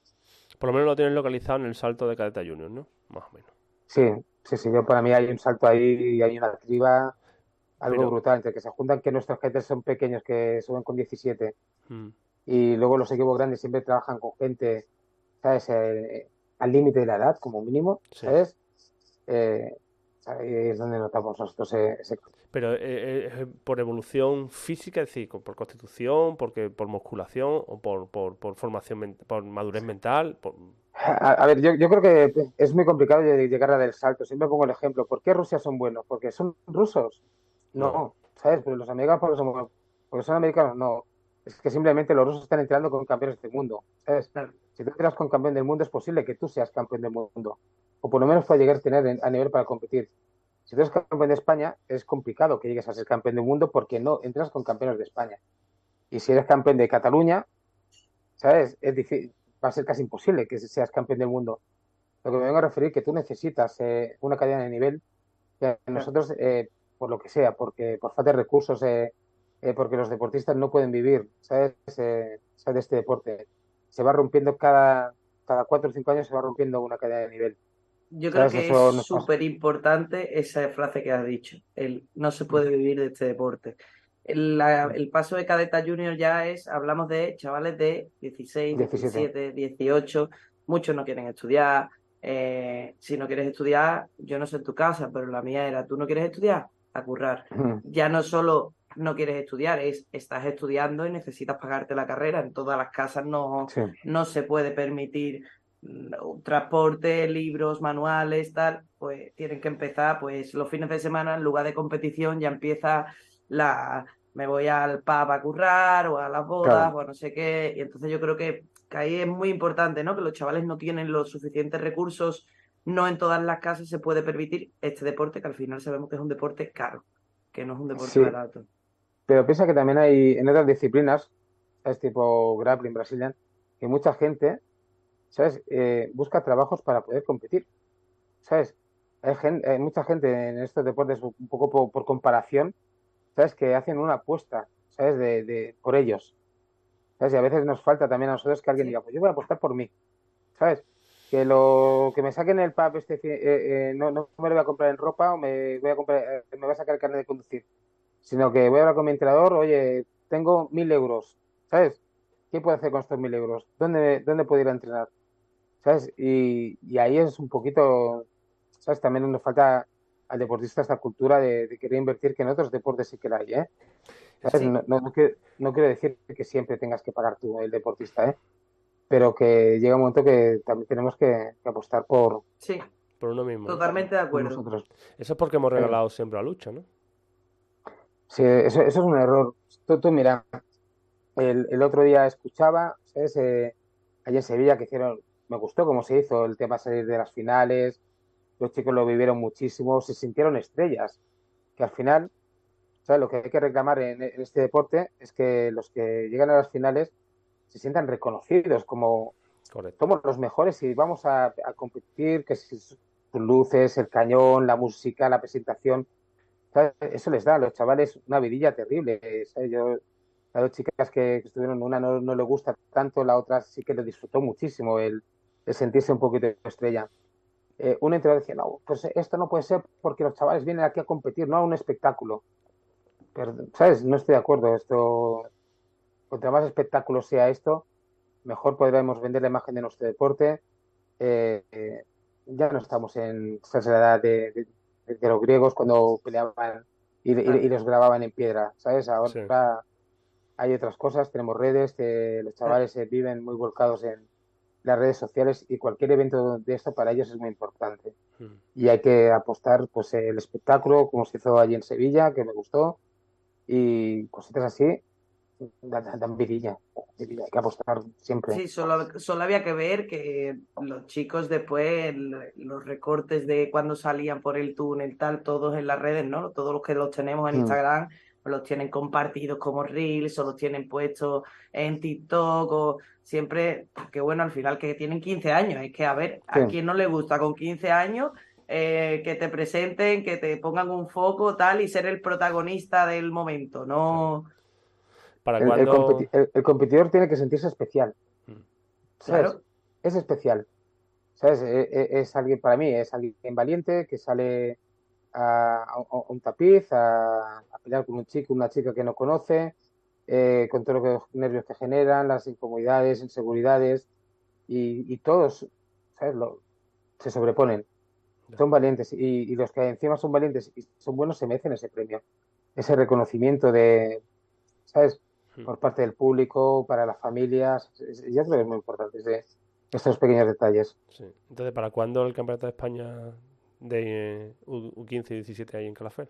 Por 0.58 0.68
lo 0.68 0.72
menos 0.72 0.86
lo 0.86 0.96
tienes 0.96 1.14
localizado 1.14 1.58
en 1.60 1.66
el 1.66 1.74
salto 1.74 2.08
de 2.08 2.16
cadeta 2.16 2.40
junior, 2.40 2.70
¿no? 2.70 2.86
Más 3.08 3.24
o 3.24 3.32
menos. 3.34 3.50
Sí, 3.86 4.10
sí, 4.42 4.56
sí, 4.56 4.70
yo 4.72 4.84
para 4.84 5.02
mí 5.02 5.12
hay 5.12 5.26
un 5.30 5.38
salto 5.38 5.66
ahí 5.66 6.16
y 6.16 6.22
hay 6.22 6.38
una 6.38 6.56
criba, 6.56 7.16
algo 7.78 7.96
Pero- 7.96 8.10
brutal, 8.10 8.36
entre 8.38 8.52
que 8.52 8.60
se 8.60 8.70
juntan 8.70 9.00
que 9.00 9.12
nuestros 9.12 9.38
cadetes 9.38 9.66
son 9.66 9.82
pequeños, 9.82 10.22
que 10.22 10.60
suben 10.62 10.82
con 10.82 10.96
17, 10.96 11.54
Mm. 11.88 12.08
y 12.46 12.76
luego 12.76 12.96
los 12.98 13.12
equipos 13.12 13.36
grandes 13.38 13.60
siempre 13.60 13.82
trabajan 13.82 14.18
con 14.18 14.32
gente, 14.38 14.86
¿sabes? 15.42 15.68
Eh, 15.68 16.28
al 16.58 16.72
límite 16.72 17.00
de 17.00 17.06
la 17.06 17.16
edad, 17.16 17.36
como 17.38 17.62
mínimo, 17.62 18.00
Sí. 18.10 18.26
¿sabes? 18.26 18.56
Eh, 19.28 19.76
ahí 20.26 20.54
es 20.70 20.78
donde 20.78 20.98
notamos 20.98 21.38
nosotros 21.38 21.72
eh, 21.74 21.96
ese... 22.00 22.18
Pero 22.50 22.72
eh, 22.74 22.78
eh, 22.80 23.30
¿es 23.42 23.46
por 23.64 23.80
evolución 23.80 24.48
física, 24.50 25.00
es 25.02 25.08
decir, 25.08 25.28
por 25.28 25.54
constitución, 25.56 26.36
porque 26.36 26.70
por 26.70 26.88
musculación 26.88 27.62
o 27.66 27.78
por, 27.80 28.08
por, 28.08 28.36
por 28.36 28.54
formación, 28.56 29.16
por 29.26 29.44
madurez 29.44 29.82
mental. 29.82 30.36
por- 30.40 30.54
A, 30.94 31.32
a 31.32 31.46
ver, 31.46 31.60
yo, 31.60 31.74
yo 31.74 31.88
creo 31.88 32.00
que 32.02 32.32
es 32.56 32.74
muy 32.74 32.84
complicado 32.84 33.22
lle- 33.22 33.48
llegar 33.48 33.70
a 33.70 33.78
del 33.78 33.92
salto. 33.92 34.24
Siempre 34.24 34.48
pongo 34.48 34.64
el 34.64 34.70
ejemplo. 34.70 35.04
¿Por 35.06 35.20
qué 35.22 35.34
Rusia 35.34 35.58
son 35.58 35.76
buenos? 35.78 36.04
¿Porque 36.06 36.32
son 36.32 36.54
rusos? 36.66 37.22
No, 37.74 37.92
No. 37.92 38.14
¿sabes? 38.36 38.60
Pero 38.64 38.76
los 38.76 38.88
americanos, 38.88 39.20
porque 39.20 39.36
son, 39.36 39.52
buenos? 39.52 39.70
porque 40.08 40.24
son 40.24 40.36
americanos, 40.36 40.76
no. 40.76 41.04
Es 41.44 41.60
que 41.60 41.70
simplemente 41.70 42.14
los 42.14 42.26
rusos 42.26 42.42
están 42.44 42.60
entrando 42.60 42.90
con 42.90 43.04
campeones 43.04 43.40
del 43.42 43.52
mundo, 43.52 43.84
¿sabes? 44.04 44.30
Si 44.74 44.82
tú 44.82 44.90
entras 44.90 45.14
con 45.14 45.28
campeón 45.28 45.54
del 45.54 45.62
mundo, 45.64 45.84
es 45.84 45.90
posible 45.90 46.24
que 46.24 46.34
tú 46.34 46.48
seas 46.48 46.70
campeón 46.70 47.02
del 47.02 47.12
mundo. 47.12 47.58
O 48.06 48.10
por 48.10 48.20
lo 48.20 48.26
menos 48.28 48.44
puedas 48.46 48.60
llegar 48.60 48.76
a 48.76 48.80
tener 48.88 49.04
en- 49.06 49.20
a 49.22 49.30
nivel 49.30 49.50
para 49.50 49.64
competir. 49.64 50.08
Si 50.64 50.76
tú 50.76 50.80
eres 50.80 50.90
campeón 50.92 51.28
de 51.28 51.34
España, 51.34 51.76
es 51.88 52.04
complicado 52.04 52.60
que 52.60 52.68
llegues 52.68 52.86
a 52.88 52.94
ser 52.94 53.04
campeón 53.04 53.34
del 53.34 53.44
mundo 53.44 53.70
porque 53.74 53.98
no 53.98 54.20
entras 54.22 54.50
con 54.50 54.62
campeones 54.62 54.98
de 54.98 55.04
España. 55.10 55.38
Y 56.10 56.20
si 56.20 56.30
eres 56.32 56.46
campeón 56.46 56.76
de 56.76 56.86
Cataluña, 56.88 57.46
¿sabes? 58.36 58.76
Es 58.80 58.94
difícil, 58.94 59.34
va 59.64 59.70
a 59.70 59.72
ser 59.72 59.84
casi 59.84 60.02
imposible 60.02 60.46
que 60.46 60.58
seas 60.60 60.90
campeón 60.92 61.18
del 61.18 61.28
mundo. 61.28 61.60
Lo 62.22 62.30
que 62.30 62.36
me 62.38 62.44
vengo 62.44 62.58
a 62.58 62.68
referir 62.68 62.88
es 62.88 62.94
que 62.94 63.02
tú 63.02 63.12
necesitas 63.12 63.74
eh, 63.80 64.16
una 64.20 64.36
cadena 64.36 64.62
de 64.62 64.70
nivel 64.70 65.02
que 65.58 65.78
nosotros, 65.86 66.32
eh, 66.38 66.68
por 66.98 67.10
lo 67.10 67.18
que 67.18 67.28
sea, 67.28 67.56
porque 67.56 67.98
por 68.00 68.14
falta 68.14 68.30
de 68.30 68.36
recursos, 68.36 68.80
eh, 68.84 69.12
porque 69.74 69.96
los 69.96 70.10
deportistas 70.10 70.54
no 70.54 70.70
pueden 70.70 70.92
vivir, 70.92 71.28
¿sabes? 71.40 71.74
¿sabes? 71.86 72.74
De 72.74 72.80
este 72.80 72.96
deporte. 72.96 73.48
Se 73.88 74.04
va 74.04 74.12
rompiendo 74.12 74.56
cada, 74.56 75.12
cada 75.44 75.64
cuatro 75.64 75.90
o 75.90 75.92
cinco 75.92 76.12
años, 76.12 76.28
se 76.28 76.34
va 76.34 76.40
rompiendo 76.42 76.80
una 76.80 76.98
cadena 76.98 77.20
de 77.20 77.30
nivel. 77.30 77.56
Yo 78.10 78.30
creo 78.30 78.48
que 78.48 78.68
es 78.68 79.06
súper 79.06 79.42
importante 79.42 80.38
esa 80.38 80.68
frase 80.70 81.02
que 81.02 81.12
has 81.12 81.24
dicho, 81.26 81.56
el 81.74 82.04
no 82.14 82.30
se 82.30 82.44
puede 82.44 82.70
vivir 82.70 83.00
de 83.00 83.06
este 83.06 83.24
deporte. 83.26 83.76
El, 84.24 84.58
la- 84.58 84.90
el 84.94 85.08
paso 85.10 85.36
de 85.36 85.46
cadeta 85.46 85.82
junior 85.84 86.16
ya 86.16 86.46
es, 86.46 86.66
hablamos 86.68 87.08
de 87.08 87.34
chavales 87.36 87.76
de 87.78 88.08
16, 88.20 88.76
17. 88.78 89.18
17, 89.20 89.52
18, 89.52 90.30
muchos 90.66 90.94
no 90.96 91.04
quieren 91.04 91.26
estudiar. 91.26 91.88
eh, 92.22 92.94
si 92.98 93.16
no 93.16 93.26
quieres 93.28 93.46
estudiar, 93.48 94.06
yo 94.18 94.38
no 94.38 94.46
sé 94.46 94.56
en 94.56 94.64
tu 94.64 94.74
casa, 94.74 95.10
pero 95.12 95.26
la 95.26 95.42
mía 95.42 95.68
era, 95.68 95.86
¿tú 95.86 95.96
no 95.96 96.06
quieres 96.06 96.24
estudiar? 96.24 96.66
A 96.94 97.04
currar. 97.04 97.44
Ya 97.84 98.08
no 98.08 98.22
solo 98.24 98.74
no 98.96 99.14
quieres 99.14 99.36
estudiar, 99.36 99.78
es 99.78 100.06
estás 100.10 100.44
estudiando 100.46 101.06
y 101.06 101.10
necesitas 101.10 101.58
pagarte 101.58 101.94
la 101.94 102.06
carrera. 102.06 102.40
En 102.40 102.52
todas 102.52 102.76
las 102.78 102.90
casas 102.90 103.24
no, 103.26 103.66
Sí. 103.68 103.82
no 104.04 104.24
se 104.24 104.42
puede 104.42 104.70
permitir 104.72 105.44
transporte, 106.42 107.28
libros, 107.28 107.80
manuales, 107.80 108.52
tal, 108.52 108.82
pues 108.98 109.34
tienen 109.34 109.60
que 109.60 109.68
empezar, 109.68 110.18
pues 110.20 110.54
los 110.54 110.68
fines 110.68 110.88
de 110.88 110.98
semana, 110.98 111.34
en 111.34 111.42
lugar 111.42 111.64
de 111.64 111.74
competición, 111.74 112.40
ya 112.40 112.48
empieza 112.48 113.06
la, 113.48 114.04
me 114.34 114.46
voy 114.46 114.68
al 114.68 115.02
pub 115.02 115.30
a 115.30 115.40
currar 115.42 116.08
o 116.08 116.18
a 116.18 116.28
las 116.28 116.46
bodas 116.46 116.72
Claro. 116.74 116.96
o 116.96 117.00
a 117.00 117.04
no 117.04 117.14
sé 117.14 117.32
qué, 117.32 117.74
y 117.76 117.80
entonces 117.80 118.10
yo 118.10 118.20
creo 118.20 118.36
que, 118.36 118.64
que 118.88 118.96
ahí 118.96 119.14
es 119.16 119.26
muy 119.26 119.48
importante, 119.50 120.04
¿no? 120.04 120.14
Que 120.14 120.22
los 120.22 120.32
chavales 120.32 120.64
no 120.64 120.76
tienen 120.76 121.10
los 121.12 121.30
suficientes 121.30 121.80
recursos, 121.80 122.46
no 122.84 123.08
en 123.08 123.18
todas 123.18 123.42
las 123.42 123.58
casas 123.60 123.88
se 123.88 123.98
puede 123.98 124.22
permitir 124.22 124.70
este 124.80 125.04
deporte, 125.04 125.40
que 125.40 125.48
al 125.48 125.54
final 125.54 125.80
sabemos 125.80 126.08
que 126.08 126.16
es 126.16 126.22
un 126.22 126.28
deporte 126.28 126.70
caro, 126.70 127.04
que 127.52 127.64
no 127.64 127.74
es 127.74 127.80
un 127.80 127.88
deporte 127.88 128.10
Sí. 128.10 128.20
barato. 128.20 128.64
Pero 129.26 129.44
piensa 129.44 129.66
que 129.66 129.74
también 129.74 129.98
hay 129.98 130.38
en 130.38 130.48
otras 130.48 130.66
disciplinas, 130.66 131.28
¿sabes? 131.82 131.98
Tipo 131.98 132.56
grappling, 132.58 132.94
Brazilian, 132.94 133.34
que 133.80 133.88
mucha 133.88 134.14
gente, 134.14 134.60
¿sabes? 135.36 135.62
Eh, 135.68 136.10
busca 136.14 136.44
trabajos 136.44 136.82
para 136.82 137.02
poder 137.04 137.24
competir, 137.24 137.68
¿sabes? 138.42 138.76
Hay, 139.22 139.36
gen- 139.36 139.62
hay 139.66 139.78
mucha 139.80 140.04
gente 140.04 140.28
en 140.50 140.58
estos 140.60 140.84
deportes, 140.84 141.20
un 141.22 141.48
poco 141.48 141.70
por, 141.70 141.90
por 141.92 142.04
comparación, 142.06 142.74
¿sabes? 143.36 143.54
Que 143.54 143.74
hacen 143.74 143.98
una 143.98 144.14
apuesta, 144.16 144.68
¿sabes? 144.90 145.18
De, 145.18 145.44
de- 145.44 145.78
por 145.82 145.96
ellos, 145.96 146.36
¿sabes? 147.18 147.34
Y 147.34 147.36
a 147.36 147.40
veces 147.42 147.64
nos 147.64 147.82
falta 147.82 148.08
también 148.08 148.30
a 148.30 148.32
nosotros 148.34 148.62
que 148.62 148.70
alguien 148.70 148.88
diga, 148.88 149.02
pues 149.02 149.14
yo 149.14 149.20
voy 149.20 149.28
a 149.28 149.32
apostar 149.32 149.58
por 149.58 149.74
mí, 149.74 149.90
¿sabes? 150.58 150.84
Que 151.30 151.44
lo 151.44 152.12
que 152.14 152.22
me 152.22 152.32
saquen 152.32 152.60
el 152.60 152.74
pub 152.74 152.96
este, 152.96 153.16
eh, 153.16 153.90
eh, 153.90 153.94
no, 153.96 154.10
no 154.12 154.30
me 154.38 154.48
lo 154.50 154.54
voy 154.56 154.62
a 154.62 154.66
comprar 154.66 154.90
en 154.90 154.96
ropa 154.98 155.34
o 155.34 155.38
me 155.38 155.78
voy 155.80 155.90
a 155.90 155.96
comprar, 155.96 156.24
eh, 156.52 156.56
me 156.58 156.66
voy 156.66 156.72
a 156.72 156.76
sacar 156.76 156.94
el 156.96 157.00
carnet 157.00 157.20
de 157.20 157.26
conducir 157.26 157.66
sino 158.22 158.52
que 158.52 158.68
voy 158.70 158.78
a 158.80 158.82
hablar 158.82 158.96
con 158.96 159.06
mi 159.06 159.12
entrenador, 159.12 159.54
oye, 159.54 160.06
tengo 160.28 160.68
mil 160.72 160.92
euros, 160.92 161.38
¿sabes? 161.70 162.02
¿Qué 162.52 162.60
puedo 162.60 162.76
hacer 162.76 162.90
con 162.92 163.00
estos 163.02 163.18
mil 163.18 163.34
euros? 163.34 163.68
¿Dónde, 163.78 164.20
dónde 164.20 164.44
puedo 164.46 164.62
ir 164.62 164.68
a 164.68 164.72
entrenar? 164.72 165.08
¿Sabes? 165.86 166.12
Y, 166.16 166.76
y 166.82 166.98
ahí 166.98 167.16
es 167.16 167.38
un 167.38 167.48
poquito, 167.48 168.26
¿sabes? 168.80 169.00
También 169.00 169.30
nos 169.30 169.40
falta 169.40 169.86
al 170.26 170.38
deportista 170.40 170.80
esta 170.80 170.96
cultura 170.96 171.38
de, 171.38 171.68
de 171.68 171.78
querer 171.78 171.98
invertir, 172.00 172.34
que 172.34 172.42
en 172.42 172.48
otros 172.48 172.72
deportes 172.72 173.06
sí 173.08 173.18
que 173.18 173.28
la 173.28 173.36
hay, 173.36 173.54
¿eh? 173.54 173.68
¿Sabes? 174.42 174.62
Sí. 174.62 174.68
No, 174.68 174.82
no, 174.88 175.00
no 175.00 175.12
quiero, 175.12 175.36
no 175.60 175.72
quiero 175.72 175.88
decir 175.88 176.18
que 176.26 176.42
siempre 176.42 176.76
tengas 176.76 177.02
que 177.02 177.12
pagar 177.12 177.36
tú 177.40 177.60
el 177.60 177.70
deportista, 177.70 178.30
¿eh? 178.30 178.36
Pero 179.06 179.32
que 179.32 179.78
llega 179.78 179.94
un 179.94 180.00
momento 180.00 180.24
que 180.24 180.60
también 180.66 180.88
tenemos 180.88 181.16
que, 181.16 181.52
que 181.62 181.68
apostar 181.68 182.04
por, 182.04 182.42
Sí, 182.58 182.80
Por 183.20 183.28
uno 183.30 183.44
mismo. 183.44 183.68
totalmente 183.68 184.16
de 184.16 184.22
acuerdo. 184.22 184.48
nosotros. 184.48 184.90
Eso 185.18 185.34
es 185.34 185.38
porque 185.38 185.58
hemos 185.58 185.72
regalado 185.72 186.10
siempre 186.10 186.40
a 186.40 186.42
lucha, 186.42 186.72
¿no? 186.72 186.82
Sí, 188.26 188.42
eso, 188.42 188.80
eso 188.82 188.88
es 188.88 188.96
un 189.06 189.16
error. 189.16 189.54
Tú, 189.86 190.00
tú 190.00 190.10
mira, 190.10 190.44
el, 191.36 191.68
el 191.70 191.82
otro 191.84 192.02
día 192.02 192.26
escuchaba, 192.26 192.96
¿sabes? 193.04 193.36
Eh, 193.36 193.72
allá 194.24 194.38
en 194.38 194.42
Sevilla 194.42 194.76
que 194.76 194.82
hicieron, 194.82 195.20
me 195.48 195.56
gustó 195.56 195.84
cómo 195.84 196.02
se 196.02 196.18
hizo 196.18 196.44
el 196.44 196.56
tema 196.56 196.78
salir 196.78 197.06
de 197.06 197.18
las 197.18 197.32
finales, 197.32 198.00
los 198.58 198.72
chicos 198.72 198.94
lo 198.94 199.06
vivieron 199.06 199.38
muchísimo, 199.38 200.00
se 200.00 200.14
sintieron 200.14 200.56
estrellas, 200.56 201.20
que 201.76 201.84
al 201.84 201.90
final, 201.90 202.30
¿sabes? 203.02 203.20
Lo 203.20 203.28
que 203.28 203.36
hay 203.36 203.50
que 203.50 203.60
reclamar 203.60 203.98
en, 203.98 204.22
en 204.22 204.40
este 204.40 204.60
deporte 204.60 205.10
es 205.20 205.32
que 205.32 205.70
los 205.70 205.90
que 205.90 206.28
llegan 206.30 206.50
a 206.50 206.56
las 206.56 206.70
finales 206.70 207.12
se 207.68 207.78
sientan 207.78 208.06
reconocidos 208.06 208.84
como 208.84 209.34
Correcto. 209.70 209.98
somos 209.98 210.20
los 210.24 210.38
mejores 210.38 210.82
y 210.82 210.94
vamos 210.94 211.26
a, 211.26 211.46
a 211.46 211.72
competir, 211.74 212.44
que 212.44 212.56
si 212.56 212.78
sus 212.78 212.98
luces, 213.32 213.98
el 213.98 214.08
cañón, 214.08 214.66
la 214.66 214.76
música, 214.76 215.28
la 215.28 215.40
presentación, 215.40 216.06
¿sabes? 216.72 216.94
eso 217.00 217.30
les 217.30 217.44
da 217.44 217.56
a 217.56 217.58
los 217.58 217.72
chavales 217.72 218.18
una 218.26 218.40
vidilla 218.40 218.74
terrible. 218.74 219.20
¿sabes? 219.52 219.70
Yo, 219.70 219.96
las 220.54 220.62
dos 220.62 220.72
chicas 220.72 221.10
que, 221.10 221.40
que 221.42 221.48
estuvieron, 221.48 221.82
una 221.82 222.00
no, 222.00 222.20
no 222.20 222.34
le 222.34 222.42
gusta 222.42 222.74
tanto, 222.92 223.24
la 223.24 223.36
otra 223.36 223.60
sí 223.60 223.82
que 223.82 223.92
le 223.92 224.02
disfrutó 224.02 224.40
muchísimo 224.40 224.98
el, 224.98 225.22
el 225.66 225.74
sentirse 225.74 226.12
un 226.12 226.18
poquito 226.18 226.46
estrella. 226.64 227.08
Eh, 227.78 227.98
un 228.00 228.14
entrenador 228.14 228.40
decía, 228.42 228.54
no, 228.54 228.80
pues 228.86 229.04
esto 229.04 229.36
no 229.36 229.48
puede 229.48 229.62
ser 229.62 229.82
porque 230.00 230.24
los 230.24 230.34
chavales 230.34 230.64
vienen 230.64 230.84
aquí 230.84 231.00
a 231.00 231.04
competir, 231.04 231.48
no 231.48 231.56
a 231.58 231.62
un 231.64 231.74
espectáculo. 231.74 232.42
Pero, 233.34 233.54
¿sabes? 233.74 234.02
No 234.04 234.16
estoy 234.16 234.32
de 234.34 234.38
acuerdo. 234.38 234.74
Esto, 234.74 235.42
contra 236.28 236.50
más 236.50 236.64
espectáculo 236.64 237.20
sea 237.20 237.50
esto, 237.50 237.84
mejor 238.44 238.76
podremos 238.78 239.20
vender 239.20 239.42
la 239.42 239.48
imagen 239.48 239.74
de 239.74 239.82
nuestro 239.82 240.06
deporte. 240.06 240.62
Eh, 241.18 241.64
eh, 241.72 242.04
ya 242.46 242.70
no 242.70 242.78
estamos 242.78 243.16
en 243.16 243.60
esa 243.62 243.78
edad 243.80 244.22
de, 244.22 244.52
de- 244.52 244.66
de 245.14 245.28
los 245.28 245.40
griegos 245.40 245.74
cuando 245.74 246.18
peleaban 246.24 246.84
y, 247.24 247.32
y- 247.38 247.40
y 247.64 247.68
los 247.68 247.84
grababan 247.84 248.22
en 248.22 248.30
piedra, 248.32 248.72
¿sabes? 248.76 249.08
Ahora 249.08 249.30
Sí. 249.30 249.40
hay 250.56 250.74
otras 250.74 250.96
cosas, 250.96 251.30
tenemos 251.30 251.56
redes, 251.56 251.92
que 251.92 252.40
los 252.44 252.54
chavales 252.54 252.96
eh, 252.96 253.04
viven 253.04 253.44
muy 253.44 253.54
volcados 253.54 254.02
en 254.04 254.26
las 254.86 254.98
redes 254.98 255.16
sociales 255.16 255.66
y 255.68 255.78
cualquier 255.78 256.12
evento 256.12 256.58
de 256.58 256.74
esto 256.74 256.92
para 256.94 257.10
ellos 257.10 257.28
es 257.28 257.36
muy 257.36 257.48
importante. 257.48 258.14
Mm. 258.38 258.44
Y 258.76 258.88
hay 258.88 259.00
que 259.00 259.30
apostar, 259.32 259.88
pues, 259.88 260.14
el 260.14 260.38
espectáculo, 260.38 261.08
como 261.10 261.24
se 261.24 261.38
hizo 261.38 261.58
allí 261.58 261.74
en 261.74 261.82
Sevilla, 261.82 262.32
que 262.32 262.44
me 262.44 262.52
gustó, 262.52 262.98
y 263.66 264.26
cositas 264.28 264.64
así, 264.64 265.02
dan, 265.82 266.36
vidilla, 266.36 266.78
hay 267.18 267.26
que 267.50 267.58
apostar 267.58 268.02
siempre. 268.16 268.54
Sí, 268.54 268.68
solo, 268.68 269.18
solo 269.18 269.42
había 269.42 269.64
que 269.64 269.72
ver 269.72 270.06
que 270.06 270.56
los 270.80 271.06
chicos 271.06 271.48
después, 271.48 272.04
el- 272.14 272.52
los 272.56 272.84
recortes 272.84 273.46
de 273.46 273.70
cuando 273.70 273.96
salían 273.96 274.40
por 274.40 274.56
el 274.56 274.74
túnel, 274.74 275.16
tal, 275.16 275.42
todos 275.42 275.76
en 275.76 275.86
las 275.86 275.98
redes, 275.98 276.24
¿no? 276.26 276.50
Todos 276.50 276.72
los 276.74 276.82
que 276.82 276.94
los 276.94 277.10
tenemos 277.10 277.48
en 277.50 277.56
Mm. 277.56 277.60
Instagram, 277.60 278.08
los 278.48 278.62
tienen 278.62 278.88
compartidos 278.88 279.58
como 279.58 279.82
Reels 279.82 280.38
o 280.38 280.44
los 280.44 280.56
tienen 280.56 280.88
puestos 280.88 281.42
en 281.72 282.00
TikTok 282.00 282.72
o 282.72 282.98
siempre, 283.22 283.86
que 284.12 284.20
bueno, 284.20 284.42
al 284.42 284.50
final 284.52 284.78
que 284.78 284.94
tienen 284.94 285.20
15 285.20 285.52
años, 285.52 285.82
es 285.84 285.92
que 285.92 286.06
a 286.06 286.14
ver, 286.14 286.40
a 286.46 286.66
quién 286.66 286.86
no 286.86 286.94
le 286.94 287.06
gusta 287.06 287.38
con 287.38 287.54
15 287.54 287.90
años 287.90 288.30
eh, 288.68 289.20
que 289.24 289.34
te 289.36 289.48
presenten, 289.48 290.22
que 290.24 290.36
te 290.36 290.56
pongan 290.58 290.90
un 290.90 291.08
foco, 291.08 291.56
tal, 291.56 291.80
y 291.80 291.88
ser 291.88 292.06
el 292.06 292.20
protagonista 292.20 293.06
del 293.06 293.30
momento, 293.32 293.84
no... 293.86 294.44
¿Para 295.42 295.58
El, 295.58 295.64
el 295.64 295.68
cuándo? 295.68 295.92
competi- 296.08 296.28
el- 296.32 296.50
el 296.52 296.62
competidor 296.62 297.10
tiene 297.10 297.28
que 297.28 297.36
sentirse 297.36 297.68
especial. 297.68 298.14
Mm. 298.46 298.52
¿Sabes? 299.20 299.42
Claro. 299.50 299.60
Es 300.02 300.14
especial. 300.16 300.66
¿Sabes? 301.34 301.62
E- 301.62 301.88
e- 301.92 302.20
Es, 302.20 302.34
alguien, 302.34 302.60
para 302.60 302.76
mí, 302.76 302.88
es 302.92 303.12
alguien 303.14 303.34
valiente 303.54 304.06
que 304.08 304.18
sale 304.18 304.78
a, 305.36 305.82
a- 305.84 306.06
a 306.10 306.22
un 306.28 306.40
tapiz 306.40 306.92
a, 306.92 307.58
a 307.58 307.78
pelear 307.82 308.04
con 308.06 308.16
un 308.16 308.26
chico, 308.26 308.54
una 308.54 308.68
chica 308.70 308.92
que 308.94 309.04
no 309.04 309.14
conoce, 309.14 309.74
eh, 310.26 310.66
con 310.70 310.84
todos 310.84 311.02
los 311.02 311.22
nervios 311.34 311.64
que 311.64 311.74
generan, 311.74 312.26
las 312.28 312.46
incomodidades, 312.46 313.22
inseguridades, 313.22 314.08
y, 314.68 315.12
y 315.12 315.18
todos, 315.18 315.66
¿sabes? 316.18 316.34
Lo- 316.34 316.60
se 317.20 317.30
sobreponen. 317.30 317.86
Son 318.58 318.70
valientes 318.70 319.12
y, 319.12 319.16
y 319.18 319.56
los 319.56 319.72
que 319.72 319.88
encima 319.88 320.16
son 320.16 320.30
valientes 320.32 320.70
y 320.76 320.82
son 320.98 321.16
buenos 321.16 321.36
se 321.38 321.46
merecen 321.46 321.72
ese 321.72 321.88
premio, 321.88 322.22
ese 322.76 322.94
reconocimiento 322.94 323.72
de, 323.72 324.22
¿sabes? 324.84 325.20
Mm. 325.56 325.64
Por 325.64 325.78
parte 325.78 326.02
del 326.02 326.12
público, 326.14 326.84
para 326.86 327.06
las 327.06 327.18
familias. 327.18 327.90
Yo 327.98 328.42
creo 328.44 328.54
que 328.56 328.60
es 328.60 328.66
muy 328.66 328.76
importante 328.76 329.18
ese- 329.18 329.44
estos 329.92 330.18
pequeños 330.18 330.46
detalles. 330.46 330.96
Sí. 331.08 331.24
Entonces, 331.50 331.72
¿para 331.72 331.90
cuándo 331.90 332.24
el 332.26 332.34
Campeonato 332.34 332.66
de 332.66 332.70
España 332.70 333.32
de 333.88 334.46
eh, 334.48 334.52
U- 334.66 334.92
U15 335.04 335.30
y 335.30 335.34
17 335.36 335.76
ahí 335.76 335.86
en 335.86 335.94
Calafell? 335.94 336.28